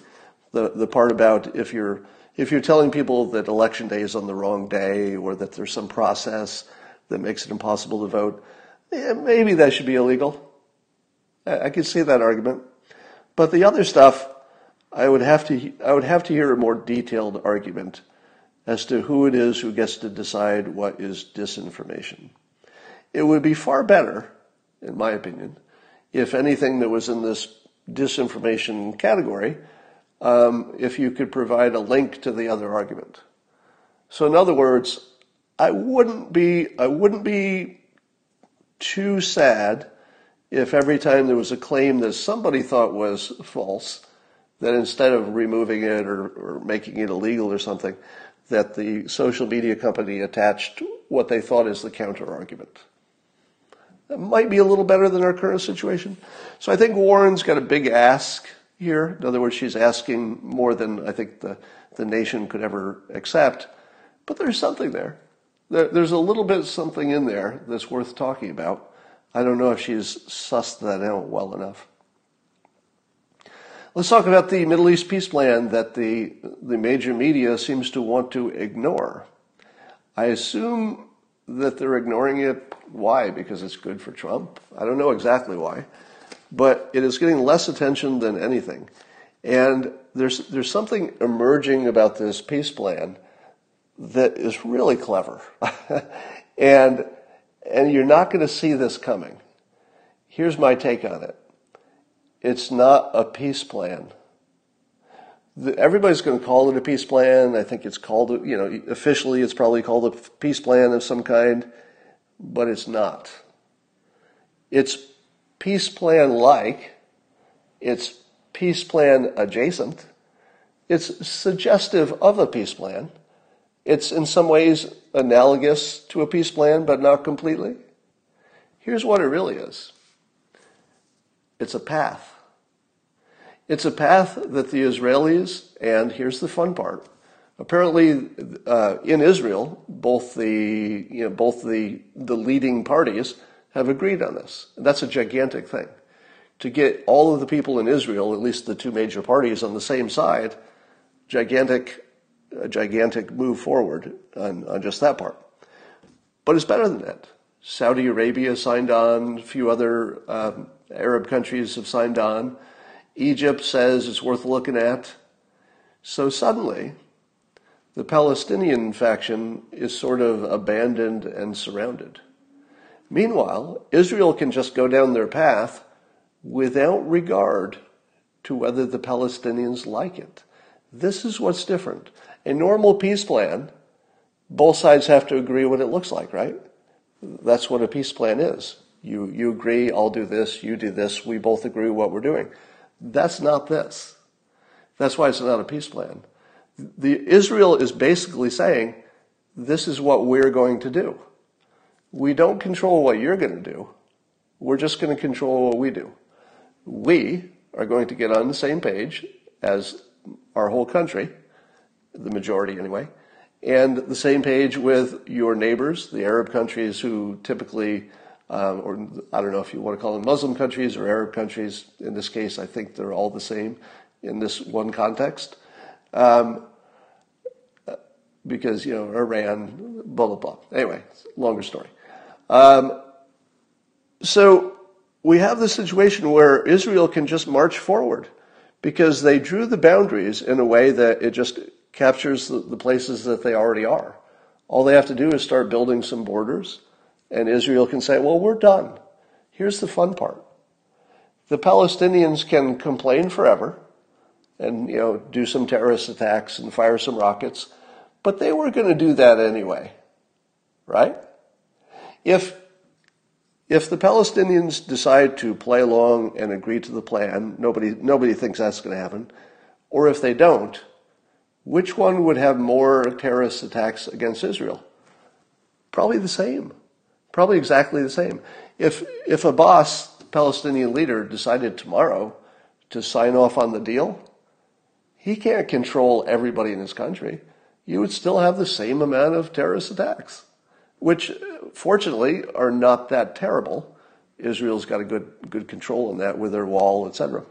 The, 0.52 0.70
the 0.70 0.86
part 0.86 1.12
about 1.12 1.56
if 1.56 1.72
you're, 1.72 2.02
if 2.36 2.50
you're 2.50 2.60
telling 2.60 2.90
people 2.90 3.26
that 3.32 3.48
election 3.48 3.88
day 3.88 4.02
is 4.02 4.14
on 4.14 4.26
the 4.26 4.34
wrong 4.34 4.68
day 4.68 5.16
or 5.16 5.34
that 5.34 5.52
there's 5.52 5.72
some 5.72 5.88
process 5.88 6.64
that 7.08 7.18
makes 7.18 7.44
it 7.44 7.50
impossible 7.50 8.02
to 8.02 8.08
vote, 8.08 8.44
yeah, 8.92 9.12
maybe 9.12 9.54
that 9.54 9.72
should 9.72 9.86
be 9.86 9.94
illegal. 9.94 10.52
I, 11.46 11.60
I 11.60 11.70
could 11.70 11.86
see 11.86 12.02
that 12.02 12.22
argument. 12.22 12.62
But 13.34 13.50
the 13.50 13.64
other 13.64 13.84
stuff, 13.84 14.28
I 14.92 15.08
would 15.08 15.20
have 15.20 15.46
to 15.48 15.72
I 15.84 15.92
would 15.92 16.04
have 16.04 16.24
to 16.24 16.32
hear 16.32 16.52
a 16.52 16.56
more 16.56 16.74
detailed 16.74 17.42
argument 17.44 18.00
as 18.66 18.86
to 18.86 19.02
who 19.02 19.26
it 19.26 19.34
is 19.34 19.60
who 19.60 19.72
gets 19.72 19.98
to 19.98 20.08
decide 20.08 20.68
what 20.68 21.00
is 21.00 21.24
disinformation. 21.34 22.30
It 23.12 23.22
would 23.22 23.42
be 23.42 23.54
far 23.54 23.82
better, 23.82 24.30
in 24.82 24.96
my 24.96 25.12
opinion, 25.12 25.56
if 26.12 26.34
anything 26.34 26.80
that 26.80 26.88
was 26.88 27.08
in 27.08 27.22
this 27.22 27.48
disinformation 27.90 28.98
category, 28.98 29.56
um, 30.20 30.74
if 30.78 30.98
you 30.98 31.10
could 31.10 31.30
provide 31.30 31.74
a 31.74 31.80
link 31.80 32.22
to 32.22 32.32
the 32.32 32.48
other 32.48 32.72
argument. 32.72 33.20
So, 34.08 34.26
in 34.26 34.34
other 34.34 34.54
words, 34.54 35.00
I 35.58 35.70
wouldn't 35.70 36.32
be 36.32 36.78
I 36.78 36.86
wouldn't 36.86 37.24
be 37.24 37.80
too 38.78 39.20
sad 39.20 39.90
if 40.50 40.74
every 40.74 40.98
time 40.98 41.26
there 41.26 41.36
was 41.36 41.52
a 41.52 41.56
claim 41.56 41.98
that 42.00 42.12
somebody 42.12 42.62
thought 42.62 42.92
was 42.92 43.32
false, 43.42 44.06
that 44.60 44.74
instead 44.74 45.12
of 45.12 45.34
removing 45.34 45.82
it 45.82 46.06
or, 46.06 46.28
or 46.28 46.62
making 46.64 46.98
it 46.98 47.10
illegal 47.10 47.52
or 47.52 47.58
something, 47.58 47.96
that 48.48 48.74
the 48.74 49.08
social 49.08 49.46
media 49.46 49.74
company 49.74 50.20
attached 50.20 50.82
what 51.08 51.28
they 51.28 51.40
thought 51.40 51.66
is 51.66 51.82
the 51.82 51.90
counter 51.90 52.32
argument. 52.32 52.78
That 54.08 54.18
might 54.18 54.48
be 54.50 54.58
a 54.58 54.64
little 54.64 54.84
better 54.84 55.08
than 55.08 55.24
our 55.24 55.32
current 55.32 55.60
situation. 55.60 56.16
So 56.58 56.72
I 56.72 56.76
think 56.76 56.94
Warren's 56.94 57.42
got 57.42 57.58
a 57.58 57.62
big 57.62 57.88
ask 57.88 58.48
here. 58.78 59.16
In 59.20 59.26
other 59.26 59.40
words, 59.40 59.54
she's 59.54 59.74
asking 59.76 60.38
more 60.42 60.74
than 60.74 61.08
I 61.08 61.12
think 61.12 61.40
the, 61.40 61.56
the 61.96 62.04
nation 62.04 62.46
could 62.46 62.62
ever 62.62 63.02
accept. 63.12 63.66
But 64.26 64.38
there's 64.38 64.58
something 64.58 64.92
there. 64.92 65.18
there. 65.70 65.88
There's 65.88 66.12
a 66.12 66.18
little 66.18 66.44
bit 66.44 66.64
something 66.64 67.10
in 67.10 67.26
there 67.26 67.62
that's 67.66 67.90
worth 67.90 68.14
talking 68.14 68.50
about. 68.50 68.92
I 69.34 69.42
don't 69.42 69.58
know 69.58 69.72
if 69.72 69.80
she's 69.80 70.18
sussed 70.26 70.80
that 70.80 71.02
out 71.02 71.28
well 71.28 71.54
enough. 71.54 71.88
Let's 73.94 74.10
talk 74.10 74.26
about 74.26 74.50
the 74.50 74.66
Middle 74.66 74.90
East 74.90 75.08
peace 75.08 75.26
plan 75.26 75.70
that 75.70 75.94
the, 75.94 76.34
the 76.62 76.76
major 76.76 77.14
media 77.14 77.56
seems 77.56 77.90
to 77.92 78.02
want 78.02 78.30
to 78.32 78.50
ignore. 78.50 79.26
I 80.16 80.26
assume 80.26 81.05
that 81.48 81.78
they're 81.78 81.96
ignoring 81.96 82.38
it. 82.38 82.74
Why? 82.90 83.30
Because 83.30 83.62
it's 83.62 83.76
good 83.76 84.00
for 84.00 84.12
Trump? 84.12 84.60
I 84.76 84.84
don't 84.84 84.98
know 84.98 85.10
exactly 85.10 85.56
why. 85.56 85.84
But 86.50 86.90
it 86.92 87.04
is 87.04 87.18
getting 87.18 87.38
less 87.38 87.68
attention 87.68 88.18
than 88.18 88.40
anything. 88.40 88.88
And 89.44 89.92
there's, 90.14 90.48
there's 90.48 90.70
something 90.70 91.14
emerging 91.20 91.86
about 91.86 92.18
this 92.18 92.40
peace 92.40 92.70
plan 92.70 93.16
that 93.98 94.36
is 94.36 94.64
really 94.64 94.96
clever. 94.96 95.40
and, 96.58 97.04
and 97.70 97.92
you're 97.92 98.04
not 98.04 98.30
going 98.30 98.46
to 98.46 98.52
see 98.52 98.74
this 98.74 98.98
coming. 98.98 99.40
Here's 100.26 100.58
my 100.58 100.74
take 100.74 101.04
on 101.04 101.22
it 101.22 101.36
it's 102.42 102.70
not 102.70 103.10
a 103.14 103.24
peace 103.24 103.64
plan. 103.64 104.12
The, 105.56 105.76
everybody's 105.78 106.20
going 106.20 106.38
to 106.38 106.44
call 106.44 106.70
it 106.70 106.76
a 106.76 106.80
peace 106.80 107.04
plan. 107.04 107.56
I 107.56 107.62
think 107.62 107.86
it's 107.86 107.98
called, 107.98 108.30
you 108.46 108.56
know, 108.56 108.82
officially 108.88 109.40
it's 109.40 109.54
probably 109.54 109.82
called 109.82 110.14
a 110.14 110.18
peace 110.38 110.60
plan 110.60 110.92
of 110.92 111.02
some 111.02 111.22
kind, 111.22 111.70
but 112.38 112.68
it's 112.68 112.86
not. 112.86 113.32
It's 114.70 114.98
peace 115.58 115.88
plan 115.88 116.32
like, 116.32 116.92
it's 117.80 118.14
peace 118.52 118.84
plan 118.84 119.32
adjacent, 119.36 120.06
it's 120.88 121.26
suggestive 121.26 122.12
of 122.22 122.38
a 122.38 122.46
peace 122.46 122.74
plan. 122.74 123.10
It's 123.84 124.10
in 124.10 124.26
some 124.26 124.48
ways 124.48 124.92
analogous 125.14 126.00
to 126.08 126.20
a 126.20 126.26
peace 126.26 126.50
plan, 126.50 126.84
but 126.84 127.00
not 127.00 127.22
completely. 127.24 127.76
Here's 128.80 129.04
what 129.04 129.20
it 129.20 129.26
really 129.26 129.56
is 129.56 129.92
it's 131.58 131.74
a 131.74 131.80
path. 131.80 132.35
It's 133.68 133.84
a 133.84 133.90
path 133.90 134.38
that 134.40 134.70
the 134.70 134.82
Israelis, 134.82 135.76
and 135.80 136.12
here's 136.12 136.40
the 136.40 136.48
fun 136.48 136.74
part. 136.74 137.08
Apparently, 137.58 138.28
uh, 138.66 138.98
in 139.02 139.20
Israel, 139.20 139.82
both 139.88 140.34
the 140.34 141.06
you 141.10 141.24
know 141.24 141.30
both 141.30 141.62
the 141.62 142.02
the 142.14 142.36
leading 142.36 142.84
parties 142.84 143.34
have 143.70 143.88
agreed 143.88 144.22
on 144.22 144.34
this. 144.34 144.68
That's 144.76 145.02
a 145.02 145.06
gigantic 145.06 145.68
thing. 145.68 145.88
To 146.60 146.70
get 146.70 147.02
all 147.06 147.34
of 147.34 147.40
the 147.40 147.46
people 147.46 147.78
in 147.78 147.88
Israel, 147.88 148.32
at 148.32 148.40
least 148.40 148.66
the 148.66 148.74
two 148.74 148.90
major 148.90 149.20
parties, 149.20 149.62
on 149.62 149.74
the 149.74 149.80
same 149.80 150.08
side, 150.08 150.54
gigantic, 151.28 152.04
a 152.58 152.68
gigantic 152.68 153.30
move 153.30 153.60
forward 153.60 154.14
on, 154.36 154.66
on 154.68 154.80
just 154.80 155.00
that 155.00 155.18
part. 155.18 155.38
But 156.44 156.56
it's 156.56 156.64
better 156.64 156.88
than 156.88 157.02
that. 157.02 157.26
Saudi 157.60 158.06
Arabia 158.06 158.54
signed 158.54 158.90
on. 158.90 159.38
A 159.38 159.42
few 159.42 159.70
other 159.70 160.22
um, 160.30 160.68
Arab 160.94 161.26
countries 161.26 161.74
have 161.74 161.86
signed 161.86 162.18
on. 162.18 162.56
Egypt 163.16 163.64
says 163.64 164.06
it's 164.06 164.22
worth 164.22 164.44
looking 164.44 164.76
at. 164.76 165.14
So 166.02 166.28
suddenly, 166.28 166.92
the 167.94 168.04
Palestinian 168.04 168.92
faction 168.92 169.62
is 169.72 169.98
sort 169.98 170.20
of 170.20 170.44
abandoned 170.44 171.24
and 171.24 171.56
surrounded. 171.56 172.20
Meanwhile, 173.08 173.86
Israel 173.90 174.34
can 174.34 174.50
just 174.50 174.74
go 174.74 174.86
down 174.86 175.14
their 175.14 175.26
path 175.26 175.82
without 176.42 177.08
regard 177.08 177.78
to 178.44 178.54
whether 178.54 178.84
the 178.84 178.98
Palestinians 178.98 179.86
like 179.86 180.18
it. 180.18 180.42
This 180.92 181.24
is 181.24 181.40
what's 181.40 181.64
different. 181.64 182.10
A 182.44 182.52
normal 182.52 182.94
peace 182.94 183.24
plan, 183.24 183.70
both 184.50 184.76
sides 184.76 185.06
have 185.06 185.26
to 185.28 185.36
agree 185.36 185.64
what 185.64 185.80
it 185.80 185.86
looks 185.86 186.12
like, 186.12 186.32
right? 186.32 186.56
That's 187.22 187.70
what 187.70 187.82
a 187.82 187.88
peace 187.88 188.12
plan 188.12 188.40
is. 188.40 188.76
You, 189.02 189.26
you 189.26 189.50
agree, 189.52 189.90
I'll 189.90 190.10
do 190.10 190.26
this, 190.26 190.62
you 190.62 190.76
do 190.76 190.90
this, 190.90 191.24
we 191.24 191.38
both 191.38 191.64
agree 191.64 191.90
what 191.90 192.10
we're 192.10 192.20
doing. 192.20 192.48
That's 193.00 193.40
not 193.40 193.66
this. 193.66 194.16
That's 194.98 195.18
why 195.18 195.28
it's 195.28 195.40
not 195.40 195.60
a 195.60 195.64
peace 195.64 195.88
plan. 195.88 196.22
The, 196.78 197.26
Israel 197.26 197.76
is 197.76 197.92
basically 197.92 198.50
saying, 198.50 198.94
this 199.56 199.88
is 199.88 200.00
what 200.00 200.26
we're 200.26 200.50
going 200.50 200.80
to 200.80 200.90
do. 200.90 201.20
We 202.12 202.34
don't 202.34 202.58
control 202.58 203.02
what 203.02 203.18
you're 203.18 203.36
going 203.36 203.62
to 203.62 203.70
do. 203.70 203.90
We're 204.58 204.76
just 204.76 205.00
going 205.00 205.14
to 205.14 205.20
control 205.20 205.68
what 205.68 205.78
we 205.78 205.90
do. 205.90 206.12
We 206.84 207.50
are 207.74 207.86
going 207.86 208.08
to 208.08 208.14
get 208.14 208.32
on 208.32 208.48
the 208.48 208.54
same 208.54 208.80
page 208.80 209.26
as 209.62 210.02
our 210.54 210.68
whole 210.68 210.86
country, 210.86 211.28
the 212.14 212.30
majority 212.30 212.78
anyway, 212.78 213.08
and 213.62 213.96
the 213.96 214.14
same 214.14 214.42
page 214.42 214.76
with 214.76 215.28
your 215.28 215.54
neighbors, 215.54 216.10
the 216.10 216.24
Arab 216.24 216.50
countries 216.50 217.00
who 217.00 217.38
typically, 217.42 218.10
um, 218.48 218.80
or 218.84 219.08
I 219.32 219.40
don't 219.40 219.52
know 219.52 219.60
if 219.60 219.74
you 219.74 219.80
want 219.80 219.98
to 219.98 220.02
call 220.02 220.14
them 220.14 220.24
Muslim 220.24 220.54
countries 220.54 220.96
or 220.96 221.08
Arab 221.08 221.32
countries. 221.32 221.86
In 222.00 222.14
this 222.14 222.28
case, 222.28 222.58
I 222.58 222.66
think 222.66 222.94
they're 222.94 223.12
all 223.12 223.30
the 223.30 223.40
same 223.40 223.76
in 224.22 224.38
this 224.38 224.60
one 224.60 224.90
context. 224.90 225.56
Um, 226.12 226.62
because, 228.46 228.86
you 228.86 228.94
know, 228.94 229.08
Iran, 229.12 230.02
blah, 230.04 230.26
blah, 230.28 230.36
blah. 230.36 230.56
Anyway, 230.72 231.02
longer 231.36 231.62
story. 231.62 231.88
Um, 232.48 233.00
so 234.22 234.76
we 235.22 235.38
have 235.38 235.58
the 235.58 235.68
situation 235.68 236.30
where 236.30 236.62
Israel 236.62 237.08
can 237.08 237.26
just 237.26 237.48
march 237.48 237.78
forward 237.78 238.28
because 238.82 239.22
they 239.22 239.38
drew 239.38 239.66
the 239.66 239.76
boundaries 239.76 240.42
in 240.42 240.60
a 240.60 240.64
way 240.64 240.92
that 240.92 241.22
it 241.22 241.32
just 241.32 241.58
captures 241.92 242.48
the, 242.48 242.60
the 242.60 242.76
places 242.76 243.24
that 243.24 243.42
they 243.42 243.54
already 243.54 243.84
are. 243.84 244.16
All 244.68 244.84
they 244.84 244.94
have 244.94 245.06
to 245.06 245.14
do 245.14 245.30
is 245.30 245.42
start 245.42 245.68
building 245.68 246.02
some 246.02 246.24
borders, 246.24 246.80
and 247.30 247.48
Israel 247.48 247.86
can 247.86 248.00
say, 248.00 248.18
well, 248.18 248.38
we're 248.38 248.58
done. 248.58 248.98
Here's 249.50 249.80
the 249.80 249.88
fun 249.88 250.14
part. 250.14 250.44
The 251.48 251.58
Palestinians 251.58 252.46
can 252.46 252.78
complain 252.78 253.30
forever 253.30 253.78
and, 254.58 254.88
you 254.88 254.96
know, 254.96 255.16
do 255.18 255.46
some 255.46 255.66
terrorist 255.66 256.08
attacks 256.08 256.58
and 256.58 256.72
fire 256.72 256.98
some 256.98 257.16
rockets, 257.16 257.68
but 258.22 258.38
they 258.38 258.52
were 258.52 258.70
going 258.70 258.88
to 258.88 258.94
do 258.94 259.14
that 259.14 259.38
anyway. 259.38 259.92
Right? 260.86 261.16
If 262.24 262.56
if 263.68 263.90
the 263.90 263.98
Palestinians 263.98 264.86
decide 264.86 265.38
to 265.38 265.54
play 265.54 265.80
along 265.80 266.38
and 266.38 266.52
agree 266.52 266.78
to 266.78 266.92
the 266.92 267.02
plan, 267.02 267.56
nobody, 267.58 267.96
nobody 268.00 268.32
thinks 268.32 268.60
that's 268.60 268.80
going 268.80 268.94
to 268.94 269.02
happen, 269.02 269.30
or 269.90 270.06
if 270.06 270.20
they 270.20 270.34
don't, 270.34 270.80
which 271.64 271.98
one 271.98 272.22
would 272.22 272.36
have 272.36 272.58
more 272.58 273.02
terrorist 273.18 273.64
attacks 273.64 274.06
against 274.06 274.44
Israel? 274.44 274.84
Probably 275.90 276.18
the 276.18 276.28
same. 276.28 276.74
Probably 277.36 277.58
exactly 277.58 278.02
the 278.02 278.08
same. 278.08 278.40
If, 278.78 279.04
if 279.26 279.44
Abbas, 279.44 280.06
the 280.18 280.24
Palestinian 280.24 280.94
leader, 280.94 281.22
decided 281.22 281.76
tomorrow 281.76 282.34
to 282.88 283.02
sign 283.02 283.36
off 283.36 283.58
on 283.58 283.72
the 283.72 283.78
deal, 283.78 284.18
he 285.16 285.36
can't 285.36 285.68
control 285.68 286.24
everybody 286.26 286.72
in 286.72 286.78
his 286.78 286.94
country. 286.94 287.42
You 287.84 288.00
would 288.00 288.10
still 288.10 288.38
have 288.38 288.56
the 288.56 288.64
same 288.64 289.02
amount 289.02 289.34
of 289.34 289.52
terrorist 289.52 289.90
attacks 289.90 290.46
which 290.98 291.30
fortunately 291.74 292.44
are 292.54 292.70
not 292.70 293.10
that 293.10 293.36
terrible. 293.36 293.96
Israel's 294.38 294.86
got 294.86 295.00
a 295.00 295.04
good, 295.04 295.30
good 295.48 295.68
control 295.68 296.10
on 296.10 296.18
that 296.18 296.38
with 296.38 296.52
their 296.52 296.66
wall, 296.66 297.06
etc. 297.06 297.44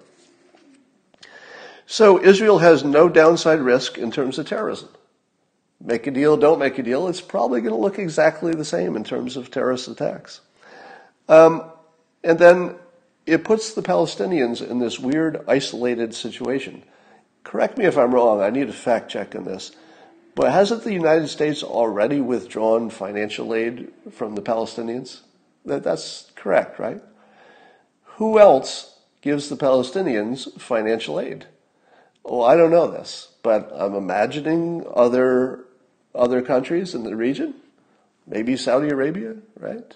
So 1.85 2.21
Israel 2.21 2.59
has 2.59 2.83
no 2.83 3.09
downside 3.09 3.59
risk 3.59 3.97
in 3.97 4.11
terms 4.11 4.39
of 4.39 4.47
terrorism. 4.47 4.89
Make 5.83 6.07
a 6.07 6.11
deal, 6.11 6.37
don't 6.37 6.59
make 6.59 6.77
a 6.77 6.83
deal, 6.83 7.07
it's 7.07 7.21
probably 7.21 7.61
going 7.61 7.73
to 7.73 7.79
look 7.79 7.99
exactly 7.99 8.53
the 8.53 8.65
same 8.65 8.95
in 8.95 9.03
terms 9.03 9.37
of 9.37 9.51
terrorist 9.51 9.87
attacks. 9.87 10.41
Um, 11.27 11.63
and 12.23 12.39
then 12.39 12.75
it 13.25 13.43
puts 13.43 13.73
the 13.73 13.81
Palestinians 13.81 14.67
in 14.67 14.79
this 14.79 14.99
weird, 14.99 15.43
isolated 15.47 16.13
situation. 16.13 16.83
Correct 17.43 17.77
me 17.77 17.85
if 17.85 17.97
I'm 17.97 18.13
wrong, 18.13 18.41
I 18.41 18.49
need 18.49 18.69
a 18.69 18.73
fact 18.73 19.11
check 19.11 19.35
on 19.35 19.45
this. 19.45 19.71
But 20.33 20.51
hasn't 20.51 20.83
the 20.83 20.93
United 20.93 21.29
States 21.29 21.63
already 21.63 22.19
withdrawn 22.19 22.89
financial 22.89 23.53
aid 23.53 23.91
from 24.11 24.35
the 24.35 24.41
Palestinians? 24.41 25.21
That, 25.65 25.83
that's 25.83 26.31
correct, 26.35 26.77
right? 26.77 27.01
Who 28.17 28.39
else 28.39 28.99
gives 29.21 29.49
the 29.49 29.55
Palestinians 29.55 30.59
financial 30.59 31.19
aid? 31.19 31.47
Well, 32.23 32.43
I 32.43 32.55
don't 32.55 32.71
know 32.71 32.87
this, 32.87 33.29
but 33.43 33.71
I'm 33.73 33.93
imagining 33.93 34.85
other 34.93 35.64
other 36.15 36.41
countries 36.41 36.95
in 36.95 37.03
the 37.03 37.15
region, 37.15 37.53
maybe 38.25 38.57
Saudi 38.57 38.89
Arabia, 38.89 39.35
right? 39.59 39.95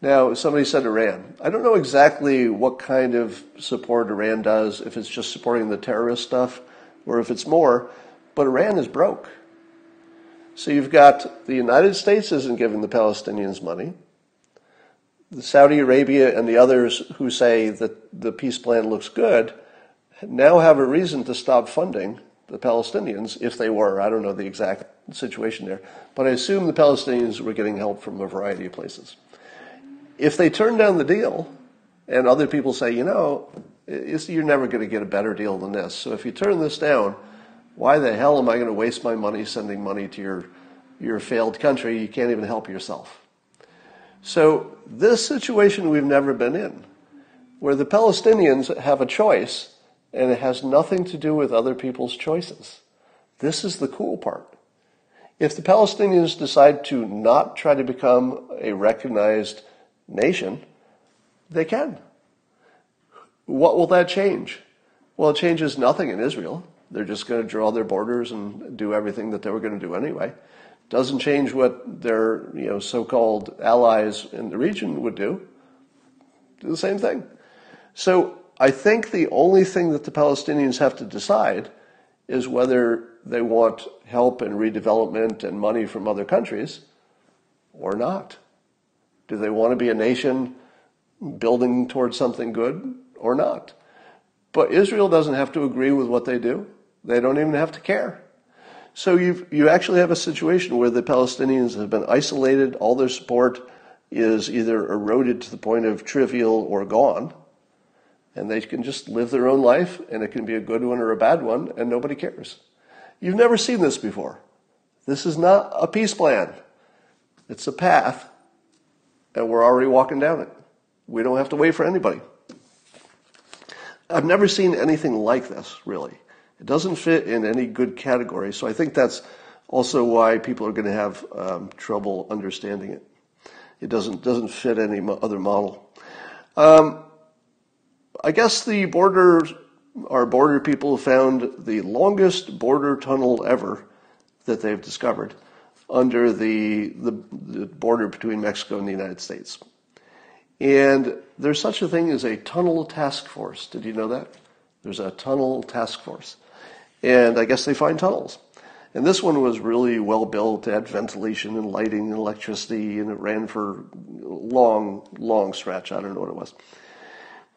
Now, 0.00 0.34
somebody 0.34 0.64
said 0.64 0.84
Iran. 0.84 1.34
I 1.40 1.50
don't 1.50 1.62
know 1.62 1.74
exactly 1.74 2.48
what 2.48 2.78
kind 2.78 3.14
of 3.14 3.42
support 3.58 4.10
Iran 4.10 4.42
does, 4.42 4.80
if 4.80 4.96
it's 4.96 5.08
just 5.08 5.30
supporting 5.30 5.68
the 5.68 5.76
terrorist 5.76 6.24
stuff 6.24 6.60
or 7.06 7.20
if 7.20 7.30
it's 7.30 7.46
more, 7.46 7.90
but 8.34 8.46
Iran 8.46 8.78
is 8.78 8.88
broke. 8.88 9.28
So 10.54 10.70
you've 10.70 10.90
got 10.90 11.46
the 11.46 11.54
United 11.54 11.94
States 11.94 12.32
isn't 12.32 12.56
giving 12.56 12.80
the 12.80 12.88
Palestinians 12.88 13.62
money. 13.62 13.94
Saudi 15.40 15.78
Arabia 15.78 16.36
and 16.36 16.46
the 16.48 16.58
others 16.58 17.02
who 17.16 17.30
say 17.30 17.70
that 17.70 18.20
the 18.20 18.32
peace 18.32 18.58
plan 18.58 18.90
looks 18.90 19.08
good 19.08 19.54
now 20.20 20.58
have 20.58 20.78
a 20.78 20.84
reason 20.84 21.24
to 21.24 21.34
stop 21.34 21.68
funding 21.68 22.20
the 22.52 22.58
Palestinians 22.58 23.40
if 23.40 23.56
they 23.56 23.70
were. 23.70 23.98
I 23.98 24.10
don't 24.10 24.20
know 24.20 24.34
the 24.34 24.46
exact 24.46 24.84
situation 25.14 25.66
there, 25.66 25.80
but 26.14 26.26
I 26.26 26.30
assume 26.30 26.66
the 26.66 26.74
Palestinians 26.74 27.40
were 27.40 27.54
getting 27.54 27.78
help 27.78 28.02
from 28.02 28.20
a 28.20 28.26
variety 28.28 28.66
of 28.66 28.72
places. 28.72 29.16
If 30.18 30.36
they 30.36 30.50
turn 30.50 30.76
down 30.76 30.98
the 30.98 31.04
deal 31.04 31.50
and 32.06 32.28
other 32.28 32.46
people 32.46 32.74
say, 32.74 32.92
you 32.92 33.04
know, 33.04 33.48
you're 33.86 34.44
never 34.44 34.66
going 34.66 34.82
to 34.82 34.86
get 34.86 35.00
a 35.00 35.06
better 35.06 35.32
deal 35.32 35.56
than 35.56 35.72
this. 35.72 35.94
So 35.94 36.12
if 36.12 36.26
you 36.26 36.30
turn 36.30 36.60
this 36.60 36.76
down, 36.76 37.16
why 37.74 37.98
the 37.98 38.14
hell 38.14 38.38
am 38.38 38.50
I 38.50 38.56
going 38.56 38.66
to 38.66 38.72
waste 38.74 39.02
my 39.02 39.14
money 39.14 39.46
sending 39.46 39.82
money 39.82 40.06
to 40.08 40.20
your, 40.20 40.44
your 41.00 41.20
failed 41.20 41.58
country? 41.58 41.98
You 41.98 42.08
can't 42.08 42.30
even 42.30 42.44
help 42.44 42.68
yourself. 42.68 43.18
So, 44.20 44.76
this 44.86 45.26
situation 45.26 45.88
we've 45.88 46.04
never 46.04 46.32
been 46.32 46.54
in, 46.54 46.84
where 47.58 47.74
the 47.74 47.86
Palestinians 47.86 48.76
have 48.76 49.00
a 49.00 49.06
choice 49.06 49.71
and 50.12 50.30
it 50.30 50.40
has 50.40 50.62
nothing 50.62 51.04
to 51.04 51.18
do 51.18 51.34
with 51.34 51.52
other 51.52 51.74
people's 51.74 52.16
choices. 52.16 52.80
This 53.38 53.64
is 53.64 53.76
the 53.76 53.88
cool 53.88 54.16
part. 54.16 54.46
If 55.38 55.56
the 55.56 55.62
Palestinians 55.62 56.38
decide 56.38 56.84
to 56.86 57.04
not 57.06 57.56
try 57.56 57.74
to 57.74 57.82
become 57.82 58.48
a 58.60 58.72
recognized 58.72 59.62
nation, 60.06 60.64
they 61.50 61.64
can. 61.64 61.98
What 63.46 63.76
will 63.76 63.88
that 63.88 64.08
change? 64.08 64.60
Well, 65.16 65.30
it 65.30 65.36
changes 65.36 65.76
nothing 65.76 66.10
in 66.10 66.20
Israel. 66.20 66.64
They're 66.90 67.04
just 67.04 67.26
going 67.26 67.42
to 67.42 67.48
draw 67.48 67.70
their 67.70 67.84
borders 67.84 68.30
and 68.30 68.76
do 68.76 68.94
everything 68.94 69.30
that 69.30 69.42
they 69.42 69.50
were 69.50 69.60
going 69.60 69.78
to 69.78 69.84
do 69.84 69.94
anyway. 69.94 70.32
Doesn't 70.90 71.20
change 71.20 71.52
what 71.52 72.02
their 72.02 72.54
you 72.54 72.66
know 72.66 72.78
so-called 72.78 73.54
allies 73.62 74.26
in 74.32 74.50
the 74.50 74.58
region 74.58 75.00
would 75.02 75.14
do. 75.14 75.46
Do 76.60 76.68
the 76.68 76.76
same 76.76 76.98
thing. 76.98 77.26
So 77.94 78.41
I 78.58 78.70
think 78.70 79.10
the 79.10 79.28
only 79.30 79.64
thing 79.64 79.90
that 79.92 80.04
the 80.04 80.10
Palestinians 80.10 80.78
have 80.78 80.96
to 80.96 81.04
decide 81.04 81.70
is 82.28 82.48
whether 82.48 83.08
they 83.24 83.42
want 83.42 83.86
help 84.04 84.42
and 84.42 84.54
redevelopment 84.54 85.44
and 85.44 85.58
money 85.58 85.86
from 85.86 86.06
other 86.06 86.24
countries 86.24 86.80
or 87.72 87.94
not. 87.96 88.36
Do 89.28 89.36
they 89.36 89.50
want 89.50 89.72
to 89.72 89.76
be 89.76 89.88
a 89.88 89.94
nation 89.94 90.54
building 91.38 91.88
towards 91.88 92.16
something 92.16 92.52
good 92.52 92.94
or 93.16 93.34
not? 93.34 93.72
But 94.52 94.72
Israel 94.72 95.08
doesn't 95.08 95.34
have 95.34 95.52
to 95.52 95.64
agree 95.64 95.92
with 95.92 96.06
what 96.06 96.24
they 96.24 96.38
do. 96.38 96.66
They 97.04 97.20
don't 97.20 97.38
even 97.38 97.54
have 97.54 97.72
to 97.72 97.80
care. 97.80 98.22
So 98.94 99.16
you 99.16 99.46
you 99.50 99.68
actually 99.68 100.00
have 100.00 100.10
a 100.10 100.16
situation 100.16 100.76
where 100.76 100.90
the 100.90 101.02
Palestinians 101.02 101.76
have 101.76 101.88
been 101.88 102.04
isolated. 102.08 102.74
All 102.76 102.94
their 102.94 103.08
support 103.08 103.60
is 104.10 104.50
either 104.50 104.92
eroded 104.92 105.40
to 105.42 105.50
the 105.50 105.56
point 105.56 105.86
of 105.86 106.04
trivial 106.04 106.66
or 106.68 106.84
gone, 106.84 107.32
and 108.34 108.50
they 108.50 108.60
can 108.60 108.82
just 108.82 109.08
live 109.08 109.30
their 109.30 109.48
own 109.48 109.62
life, 109.62 110.00
and 110.10 110.22
it 110.22 110.28
can 110.28 110.44
be 110.44 110.54
a 110.54 110.60
good 110.60 110.82
one 110.84 110.98
or 110.98 111.10
a 111.10 111.16
bad 111.16 111.42
one, 111.42 111.72
and 111.76 111.90
nobody 111.90 112.14
cares. 112.14 112.60
You've 113.20 113.36
never 113.36 113.56
seen 113.56 113.80
this 113.80 113.98
before. 113.98 114.40
This 115.06 115.26
is 115.26 115.36
not 115.36 115.72
a 115.78 115.86
peace 115.86 116.14
plan. 116.14 116.52
It's 117.48 117.66
a 117.66 117.72
path, 117.72 118.28
and 119.34 119.48
we're 119.48 119.64
already 119.64 119.88
walking 119.88 120.18
down 120.18 120.40
it. 120.40 120.48
We 121.06 121.22
don't 121.22 121.36
have 121.36 121.50
to 121.50 121.56
wait 121.56 121.74
for 121.74 121.84
anybody. 121.84 122.20
I've 124.08 124.24
never 124.24 124.48
seen 124.48 124.74
anything 124.74 125.14
like 125.14 125.48
this, 125.48 125.76
really. 125.84 126.14
It 126.60 126.66
doesn't 126.66 126.96
fit 126.96 127.26
in 127.26 127.44
any 127.44 127.66
good 127.66 127.96
category. 127.96 128.52
So 128.52 128.66
I 128.66 128.72
think 128.72 128.94
that's 128.94 129.22
also 129.68 130.04
why 130.04 130.38
people 130.38 130.66
are 130.66 130.72
going 130.72 130.86
to 130.86 130.92
have 130.92 131.24
um, 131.34 131.70
trouble 131.76 132.26
understanding 132.30 132.90
it. 132.90 133.02
It 133.80 133.88
doesn't 133.88 134.22
doesn't 134.22 134.48
fit 134.48 134.78
any 134.78 135.00
other 135.22 135.40
model. 135.40 135.90
Um, 136.56 137.02
I 138.22 138.32
guess 138.32 138.64
the 138.64 138.84
border 138.86 139.40
our 140.08 140.26
border 140.26 140.60
people 140.60 140.96
found 140.96 141.66
the 141.66 141.82
longest 141.82 142.58
border 142.58 142.96
tunnel 142.96 143.44
ever 143.46 143.84
that 144.46 144.60
they've 144.62 144.80
discovered 144.80 145.34
under 145.90 146.32
the, 146.32 146.88
the, 146.88 147.22
the 147.30 147.66
border 147.66 148.08
between 148.08 148.40
Mexico 148.40 148.78
and 148.78 148.88
the 148.88 148.92
United 148.92 149.20
States. 149.20 149.58
And 150.60 151.16
there's 151.38 151.60
such 151.60 151.82
a 151.82 151.88
thing 151.88 152.10
as 152.10 152.24
a 152.24 152.36
tunnel 152.36 152.84
task 152.86 153.26
force. 153.26 153.66
Did 153.66 153.84
you 153.84 153.92
know 153.92 154.08
that? 154.08 154.28
There's 154.82 155.00
a 155.00 155.10
tunnel 155.10 155.62
task 155.62 156.00
force. 156.00 156.36
And 157.02 157.38
I 157.38 157.44
guess 157.44 157.64
they 157.64 157.74
find 157.74 157.98
tunnels. 157.98 158.38
And 158.94 159.06
this 159.06 159.22
one 159.22 159.40
was 159.40 159.58
really 159.58 159.98
well 159.98 160.24
built, 160.26 160.66
had 160.66 160.86
ventilation 160.86 161.56
and 161.56 161.70
lighting 161.70 162.08
and 162.10 162.16
electricity, 162.16 162.98
and 162.98 163.10
it 163.10 163.18
ran 163.18 163.46
for 163.46 163.80
a 163.80 164.28
long, 164.28 165.06
long 165.18 165.52
stretch. 165.52 165.92
I 165.92 166.00
don't 166.00 166.14
know 166.14 166.20
what 166.20 166.28
it 166.28 166.36
was. 166.36 166.54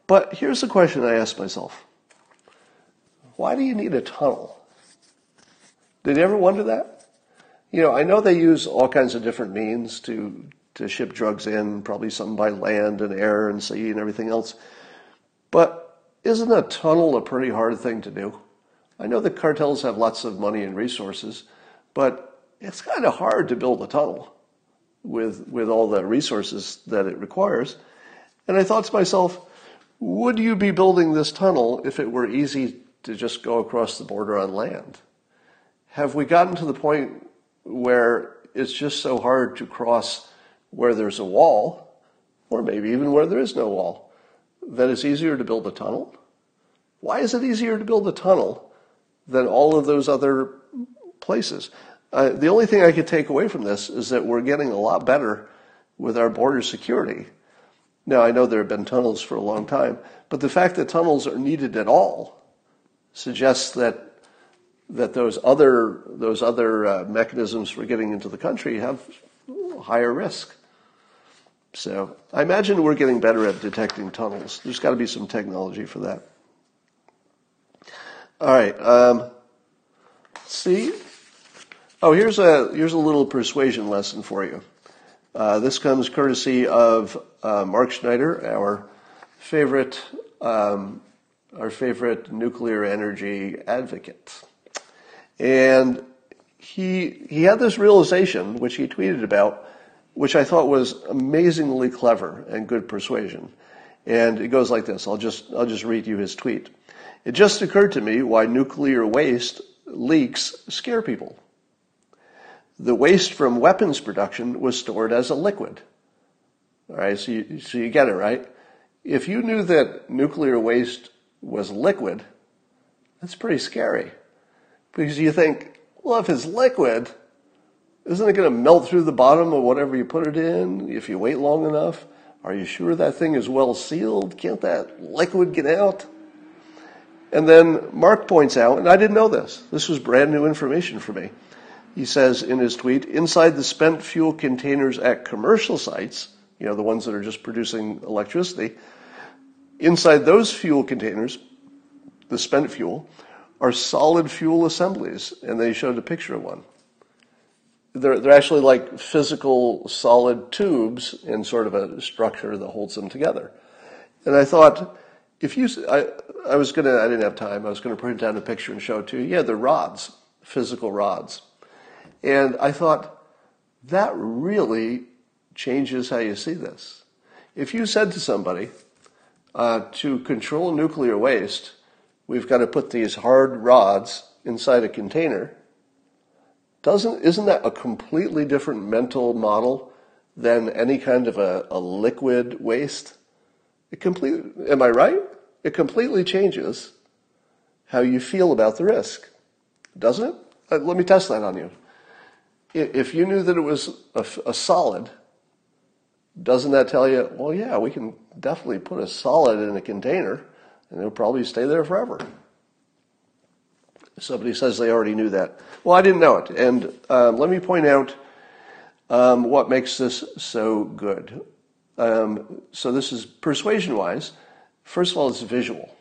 But 0.07 0.35
here's 0.35 0.61
the 0.61 0.67
question 0.67 1.03
I 1.03 1.15
asked 1.15 1.39
myself 1.39 1.85
why 3.35 3.55
do 3.55 3.61
you 3.61 3.75
need 3.75 3.93
a 3.93 4.01
tunnel? 4.01 4.57
Did 6.03 6.17
you 6.17 6.23
ever 6.23 6.37
wonder 6.37 6.63
that? 6.63 7.07
You 7.71 7.81
know, 7.81 7.93
I 7.93 8.03
know 8.03 8.21
they 8.21 8.37
use 8.37 8.67
all 8.67 8.87
kinds 8.87 9.15
of 9.15 9.23
different 9.23 9.51
means 9.51 9.99
to, 10.01 10.45
to 10.75 10.87
ship 10.87 11.13
drugs 11.13 11.47
in, 11.47 11.81
probably 11.81 12.09
some 12.09 12.35
by 12.35 12.49
land 12.49 13.01
and 13.01 13.19
air 13.19 13.49
and 13.49 13.61
sea 13.61 13.89
and 13.89 13.99
everything 13.99 14.29
else. 14.29 14.53
But 15.51 15.99
isn't 16.23 16.51
a 16.51 16.61
tunnel 16.61 17.17
a 17.17 17.21
pretty 17.21 17.49
hard 17.49 17.79
thing 17.79 18.01
to 18.03 18.11
do? 18.11 18.39
I 18.99 19.07
know 19.07 19.19
the 19.19 19.29
cartels 19.29 19.81
have 19.81 19.97
lots 19.97 20.23
of 20.23 20.39
money 20.39 20.63
and 20.63 20.75
resources, 20.75 21.43
but 21.93 22.41
it's 22.61 22.81
kind 22.81 23.05
of 23.05 23.15
hard 23.15 23.49
to 23.49 23.55
build 23.55 23.81
a 23.81 23.87
tunnel 23.87 24.33
with, 25.03 25.47
with 25.49 25.67
all 25.67 25.89
the 25.89 26.05
resources 26.05 26.79
that 26.87 27.07
it 27.07 27.17
requires. 27.17 27.77
And 28.47 28.55
I 28.55 28.63
thought 28.63 28.85
to 28.85 28.93
myself, 28.93 29.45
would 29.99 30.39
you 30.39 30.55
be 30.55 30.71
building 30.71 31.13
this 31.13 31.31
tunnel 31.31 31.81
if 31.85 31.99
it 31.99 32.11
were 32.11 32.29
easy 32.29 32.77
to 33.03 33.15
just 33.15 33.43
go 33.43 33.59
across 33.59 33.97
the 33.97 34.03
border 34.03 34.37
on 34.37 34.53
land? 34.53 34.99
Have 35.89 36.15
we 36.15 36.25
gotten 36.25 36.55
to 36.55 36.65
the 36.65 36.73
point 36.73 37.27
where 37.63 38.35
it's 38.53 38.73
just 38.73 39.01
so 39.01 39.19
hard 39.19 39.57
to 39.57 39.65
cross 39.65 40.27
where 40.71 40.93
there's 40.93 41.19
a 41.19 41.23
wall, 41.23 41.93
or 42.49 42.61
maybe 42.61 42.89
even 42.89 43.11
where 43.11 43.25
there 43.25 43.39
is 43.39 43.55
no 43.55 43.69
wall, 43.69 44.11
that 44.67 44.89
it's 44.89 45.05
easier 45.05 45.37
to 45.37 45.43
build 45.43 45.67
a 45.67 45.71
tunnel? 45.71 46.15
Why 46.99 47.19
is 47.19 47.33
it 47.33 47.43
easier 47.43 47.77
to 47.77 47.85
build 47.85 48.07
a 48.07 48.11
tunnel 48.11 48.71
than 49.27 49.47
all 49.47 49.77
of 49.77 49.85
those 49.85 50.09
other 50.09 50.49
places? 51.19 51.69
Uh, 52.11 52.29
the 52.29 52.47
only 52.47 52.65
thing 52.65 52.81
I 52.81 52.91
could 52.91 53.07
take 53.07 53.29
away 53.29 53.47
from 53.47 53.63
this 53.63 53.89
is 53.89 54.09
that 54.09 54.25
we're 54.25 54.41
getting 54.41 54.71
a 54.71 54.79
lot 54.79 55.05
better 55.05 55.49
with 55.97 56.17
our 56.17 56.29
border 56.29 56.61
security. 56.61 57.27
Now, 58.05 58.21
I 58.21 58.31
know 58.31 58.45
there 58.45 58.59
have 58.59 58.67
been 58.67 58.85
tunnels 58.85 59.21
for 59.21 59.35
a 59.35 59.41
long 59.41 59.65
time, 59.65 59.97
but 60.29 60.39
the 60.39 60.49
fact 60.49 60.75
that 60.75 60.89
tunnels 60.89 61.25
are 61.25 61.39
needed 61.39 61.75
at 61.75 61.87
all 61.87 62.41
suggests 63.13 63.71
that 63.71 64.11
that 64.89 65.13
those 65.13 65.39
other 65.43 66.01
those 66.05 66.43
other 66.43 66.85
uh, 66.85 67.03
mechanisms 67.05 67.71
for 67.71 67.85
getting 67.85 68.11
into 68.11 68.29
the 68.29 68.37
country 68.37 68.79
have 68.79 69.01
higher 69.81 70.13
risk. 70.13 70.55
So 71.73 72.15
I 72.31 72.41
imagine 72.41 72.83
we're 72.83 72.95
getting 72.95 73.19
better 73.19 73.47
at 73.47 73.61
detecting 73.61 74.11
tunnels. 74.11 74.61
There's 74.63 74.79
got 74.79 74.91
to 74.91 74.95
be 74.95 75.07
some 75.07 75.27
technology 75.27 75.85
for 75.85 75.99
that. 75.99 76.21
All 78.39 78.53
right. 78.53 78.79
Um, 78.79 79.31
see. 80.45 80.93
Oh, 82.03 82.13
here's 82.13 82.37
a 82.37 82.73
here's 82.73 82.93
a 82.93 82.97
little 82.97 83.25
persuasion 83.25 83.89
lesson 83.89 84.21
for 84.21 84.45
you. 84.45 84.61
Uh, 85.35 85.59
this 85.59 85.79
comes 85.79 86.07
courtesy 86.07 86.65
of 86.65 87.21
uh, 87.43 87.65
Mark 87.65 87.91
Schneider, 87.91 88.47
our 88.47 88.87
favorite 89.37 90.01
um, 90.41 91.01
our 91.57 91.69
favorite 91.69 92.31
nuclear 92.31 92.83
energy 92.83 93.57
advocate. 93.67 94.43
And 95.39 96.03
he, 96.57 97.25
he 97.29 97.43
had 97.43 97.59
this 97.59 97.77
realization, 97.77 98.57
which 98.57 98.75
he 98.75 98.87
tweeted 98.87 99.23
about, 99.23 99.67
which 100.13 100.35
I 100.35 100.43
thought 100.43 100.67
was 100.67 100.93
amazingly 101.03 101.89
clever 101.89 102.45
and 102.49 102.67
good 102.67 102.87
persuasion. 102.87 103.51
And 104.05 104.39
it 104.39 104.49
goes 104.49 104.69
like 104.69 104.85
this. 104.85 105.07
I'll 105.07 105.17
just, 105.17 105.51
I'll 105.53 105.65
just 105.65 105.83
read 105.83 106.07
you 106.07 106.17
his 106.17 106.35
tweet. 106.35 106.69
It 107.23 107.31
just 107.31 107.61
occurred 107.61 107.93
to 107.93 108.01
me 108.01 108.21
why 108.21 108.45
nuclear 108.45 109.05
waste 109.05 109.61
leaks 109.85 110.55
scare 110.69 111.01
people. 111.01 111.37
The 112.79 112.95
waste 112.95 113.33
from 113.33 113.59
weapons 113.59 113.99
production 113.99 114.59
was 114.59 114.77
stored 114.77 115.13
as 115.13 115.29
a 115.29 115.35
liquid. 115.35 115.81
All 116.89 116.97
right, 116.97 117.17
so 117.17 117.31
you, 117.31 117.59
so 117.59 117.77
you 117.77 117.89
get 117.89 118.09
it, 118.09 118.13
right? 118.13 118.47
If 119.03 119.27
you 119.27 119.41
knew 119.41 119.63
that 119.63 120.09
nuclear 120.09 120.59
waste 120.59 121.09
was 121.41 121.71
liquid, 121.71 122.23
that's 123.21 123.35
pretty 123.35 123.59
scary. 123.59 124.11
Because 124.93 125.17
you 125.17 125.31
think, 125.31 125.79
well, 126.03 126.19
if 126.19 126.29
it's 126.29 126.45
liquid, 126.45 127.09
isn't 128.05 128.27
it 128.27 128.33
going 128.33 128.51
to 128.51 128.61
melt 128.61 128.87
through 128.87 129.03
the 129.03 129.11
bottom 129.11 129.53
of 129.53 129.63
whatever 129.63 129.95
you 129.95 130.05
put 130.05 130.27
it 130.27 130.37
in 130.37 130.89
if 130.89 131.09
you 131.09 131.17
wait 131.17 131.37
long 131.37 131.65
enough? 131.65 132.05
Are 132.43 132.53
you 132.53 132.65
sure 132.65 132.95
that 132.95 133.15
thing 133.15 133.35
is 133.35 133.49
well 133.49 133.73
sealed? 133.73 134.37
Can't 134.37 134.61
that 134.61 135.01
liquid 135.01 135.53
get 135.53 135.65
out? 135.65 136.05
And 137.31 137.49
then 137.49 137.89
Mark 137.91 138.27
points 138.27 138.55
out, 138.55 138.77
and 138.77 138.87
I 138.87 138.95
didn't 138.95 139.15
know 139.15 139.27
this, 139.27 139.63
this 139.71 139.89
was 139.89 139.97
brand 139.97 140.31
new 140.31 140.45
information 140.45 140.99
for 140.99 141.13
me. 141.13 141.31
He 141.95 142.05
says 142.05 142.43
in 142.43 142.59
his 142.59 142.75
tweet, 142.75 143.05
inside 143.05 143.55
the 143.55 143.63
spent 143.63 144.03
fuel 144.03 144.33
containers 144.33 144.99
at 144.99 145.25
commercial 145.25 145.77
sites, 145.77 146.29
you 146.59 146.65
know, 146.65 146.75
the 146.75 146.83
ones 146.83 147.05
that 147.05 147.15
are 147.15 147.23
just 147.23 147.41
producing 147.41 148.01
electricity, 148.03 148.75
Inside 149.79 150.19
those 150.19 150.53
fuel 150.53 150.83
containers, 150.83 151.37
the 152.29 152.37
spent 152.37 152.71
fuel, 152.71 153.09
are 153.59 153.71
solid 153.71 154.31
fuel 154.31 154.65
assemblies, 154.65 155.33
and 155.43 155.59
they 155.59 155.73
showed 155.73 155.97
a 155.97 156.01
picture 156.01 156.35
of 156.35 156.43
one. 156.43 156.63
They're, 157.93 158.19
they're 158.19 158.31
actually 158.31 158.61
like 158.61 158.99
physical 158.99 159.87
solid 159.87 160.51
tubes 160.51 161.13
in 161.23 161.43
sort 161.43 161.67
of 161.67 161.73
a 161.73 162.01
structure 162.01 162.57
that 162.57 162.67
holds 162.67 162.95
them 162.95 163.09
together. 163.09 163.51
And 164.25 164.35
I 164.35 164.43
thought, 164.43 164.97
if 165.39 165.57
you, 165.57 165.69
I, 165.89 166.07
I 166.47 166.55
was 166.55 166.71
gonna, 166.71 166.97
I 166.97 167.07
didn't 167.07 167.23
have 167.23 167.35
time, 167.35 167.65
I 167.65 167.69
was 167.69 167.79
gonna 167.79 167.95
print 167.95 168.19
down 168.19 168.37
a 168.37 168.41
picture 168.41 168.71
and 168.71 168.81
show 168.81 168.99
it 168.99 169.07
to 169.07 169.17
you. 169.17 169.23
Yeah, 169.23 169.41
they're 169.41 169.55
rods, 169.55 170.11
physical 170.41 170.91
rods. 170.91 171.41
And 172.25 172.57
I 172.59 172.71
thought, 172.71 173.23
that 173.83 174.11
really 174.15 175.03
changes 175.53 176.09
how 176.09 176.17
you 176.17 176.35
see 176.35 176.55
this. 176.55 177.03
If 177.55 177.73
you 177.73 177.85
said 177.85 178.11
to 178.13 178.19
somebody, 178.19 178.69
uh, 179.53 179.85
to 179.93 180.19
control 180.19 180.73
nuclear 180.73 181.17
waste, 181.17 181.73
we've 182.25 182.49
got 182.49 182.57
to 182.57 182.67
put 182.67 182.89
these 182.89 183.15
hard 183.15 183.57
rods 183.57 184.27
inside 184.43 184.83
a 184.83 184.89
container. 184.89 185.55
Doesn't, 186.81 187.23
isn't 187.23 187.45
that 187.45 187.65
a 187.65 187.71
completely 187.71 188.43
different 188.43 188.83
mental 188.83 189.35
model 189.35 189.93
than 190.35 190.69
any 190.69 190.97
kind 190.97 191.27
of 191.27 191.37
a, 191.37 191.67
a 191.69 191.79
liquid 191.79 192.59
waste? 192.59 193.17
It 193.91 193.99
completely, 194.01 194.69
am 194.69 194.81
I 194.81 194.89
right? 194.89 195.19
It 195.63 195.75
completely 195.75 196.23
changes 196.23 196.93
how 197.85 197.99
you 197.99 198.19
feel 198.19 198.51
about 198.51 198.77
the 198.77 198.85
risk, 198.85 199.29
doesn't 199.97 200.29
it? 200.29 200.35
Uh, 200.71 200.79
let 200.79 200.97
me 200.97 201.03
test 201.03 201.29
that 201.29 201.43
on 201.43 201.55
you. 201.55 201.69
If 202.75 203.13
you 203.13 203.25
knew 203.25 203.41
that 203.41 203.55
it 203.55 203.61
was 203.61 203.89
a, 204.15 204.25
a 204.45 204.53
solid, 204.53 205.09
doesn't 206.43 206.71
that 206.71 206.89
tell 206.89 207.07
you, 207.07 207.29
well, 207.33 207.53
yeah, 207.53 207.77
we 207.77 207.89
can 207.89 208.13
definitely 208.37 208.79
put 208.79 209.01
a 209.01 209.07
solid 209.07 209.59
in 209.59 209.77
a 209.77 209.81
container 209.81 210.45
and 210.89 210.99
it'll 210.99 211.09
probably 211.09 211.45
stay 211.45 211.65
there 211.65 211.85
forever? 211.85 212.19
Somebody 214.19 214.53
says 214.53 214.77
they 214.77 214.91
already 214.91 215.15
knew 215.15 215.29
that. 215.29 215.57
Well, 215.85 215.95
I 215.95 216.01
didn't 216.01 216.19
know 216.19 216.35
it. 216.37 216.49
And 216.49 216.93
um, 217.09 217.37
let 217.37 217.49
me 217.49 217.61
point 217.61 217.85
out 217.85 218.13
um, 219.09 219.45
what 219.45 219.69
makes 219.69 219.97
this 219.97 220.25
so 220.37 220.83
good. 220.83 221.45
Um, 221.97 222.61
so, 222.73 222.91
this 222.91 223.13
is 223.13 223.25
persuasion 223.25 223.95
wise. 223.95 224.33
First 224.83 225.13
of 225.13 225.17
all, 225.17 225.29
it's 225.29 225.39
visual. 225.39 225.95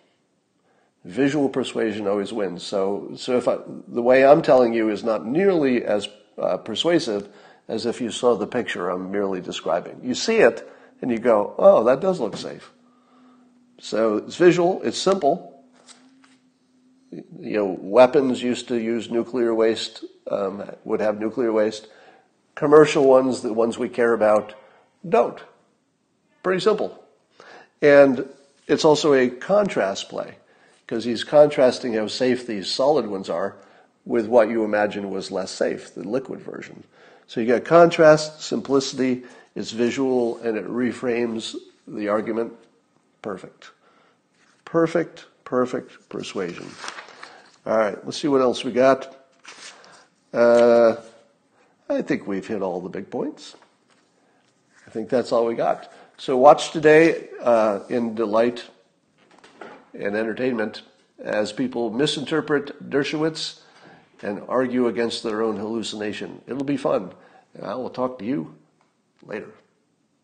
Visual 1.04 1.48
persuasion 1.48 2.08
always 2.08 2.32
wins. 2.32 2.64
So, 2.64 3.12
so 3.16 3.36
if 3.36 3.46
I, 3.46 3.58
the 3.86 4.02
way 4.02 4.26
I'm 4.26 4.42
telling 4.42 4.72
you 4.72 4.88
is 4.88 5.04
not 5.04 5.24
nearly 5.24 5.84
as 5.84 6.08
uh, 6.38 6.56
persuasive, 6.58 7.28
as 7.68 7.86
if 7.86 8.00
you 8.00 8.10
saw 8.10 8.34
the 8.34 8.46
picture 8.46 8.88
I'm 8.88 9.10
merely 9.10 9.40
describing. 9.40 10.00
You 10.02 10.14
see 10.14 10.36
it 10.36 10.68
and 11.00 11.10
you 11.10 11.18
go, 11.18 11.54
oh, 11.58 11.84
that 11.84 12.00
does 12.00 12.20
look 12.20 12.36
safe. 12.36 12.72
So 13.78 14.18
it's 14.18 14.36
visual, 14.36 14.80
it's 14.82 14.98
simple. 14.98 15.62
You 17.10 17.22
know, 17.56 17.78
weapons 17.80 18.42
used 18.42 18.68
to 18.68 18.76
use 18.76 19.10
nuclear 19.10 19.54
waste, 19.54 20.04
um, 20.30 20.68
would 20.84 21.00
have 21.00 21.20
nuclear 21.20 21.52
waste. 21.52 21.88
Commercial 22.54 23.04
ones, 23.04 23.42
the 23.42 23.52
ones 23.52 23.78
we 23.78 23.88
care 23.88 24.12
about, 24.12 24.54
don't. 25.06 25.38
Pretty 26.42 26.60
simple. 26.60 27.04
And 27.82 28.28
it's 28.66 28.84
also 28.84 29.12
a 29.12 29.28
contrast 29.28 30.08
play 30.08 30.36
because 30.86 31.04
he's 31.04 31.24
contrasting 31.24 31.94
how 31.94 32.06
safe 32.06 32.46
these 32.46 32.70
solid 32.70 33.06
ones 33.06 33.28
are 33.28 33.56
with 34.04 34.26
what 34.26 34.48
you 34.48 34.64
imagine 34.64 35.10
was 35.10 35.30
less 35.30 35.50
safe, 35.50 35.94
the 35.94 36.02
liquid 36.02 36.40
version. 36.40 36.84
So 37.26 37.40
you 37.40 37.46
got 37.46 37.64
contrast, 37.64 38.42
simplicity, 38.42 39.24
it's 39.54 39.70
visual, 39.70 40.38
and 40.38 40.58
it 40.58 40.66
reframes 40.66 41.56
the 41.86 42.08
argument. 42.08 42.52
Perfect. 43.22 43.70
Perfect, 44.64 45.26
Perfect 45.44 46.08
persuasion. 46.08 46.66
All 47.66 47.76
right, 47.76 48.02
let's 48.04 48.16
see 48.16 48.28
what 48.28 48.40
else 48.40 48.64
we 48.64 48.72
got. 48.72 49.14
Uh, 50.32 50.96
I 51.88 52.02
think 52.02 52.26
we've 52.26 52.46
hit 52.46 52.62
all 52.62 52.80
the 52.80 52.88
big 52.88 53.10
points. 53.10 53.54
I 54.86 54.90
think 54.90 55.10
that's 55.10 55.32
all 55.32 55.46
we 55.46 55.54
got. 55.54 55.92
So 56.16 56.36
watch 56.36 56.70
today 56.70 57.28
uh, 57.42 57.80
in 57.88 58.14
delight 58.14 58.64
and 59.92 60.16
entertainment 60.16 60.82
as 61.22 61.52
people 61.52 61.90
misinterpret 61.90 62.90
Dershowitz 62.90 63.60
and 64.24 64.42
argue 64.48 64.88
against 64.88 65.22
their 65.22 65.42
own 65.42 65.56
hallucination. 65.56 66.40
It'll 66.46 66.64
be 66.64 66.78
fun. 66.78 67.12
And 67.54 67.64
I 67.66 67.74
will 67.74 67.90
talk 67.90 68.18
to 68.18 68.24
you 68.24 68.54
later. 69.22 69.52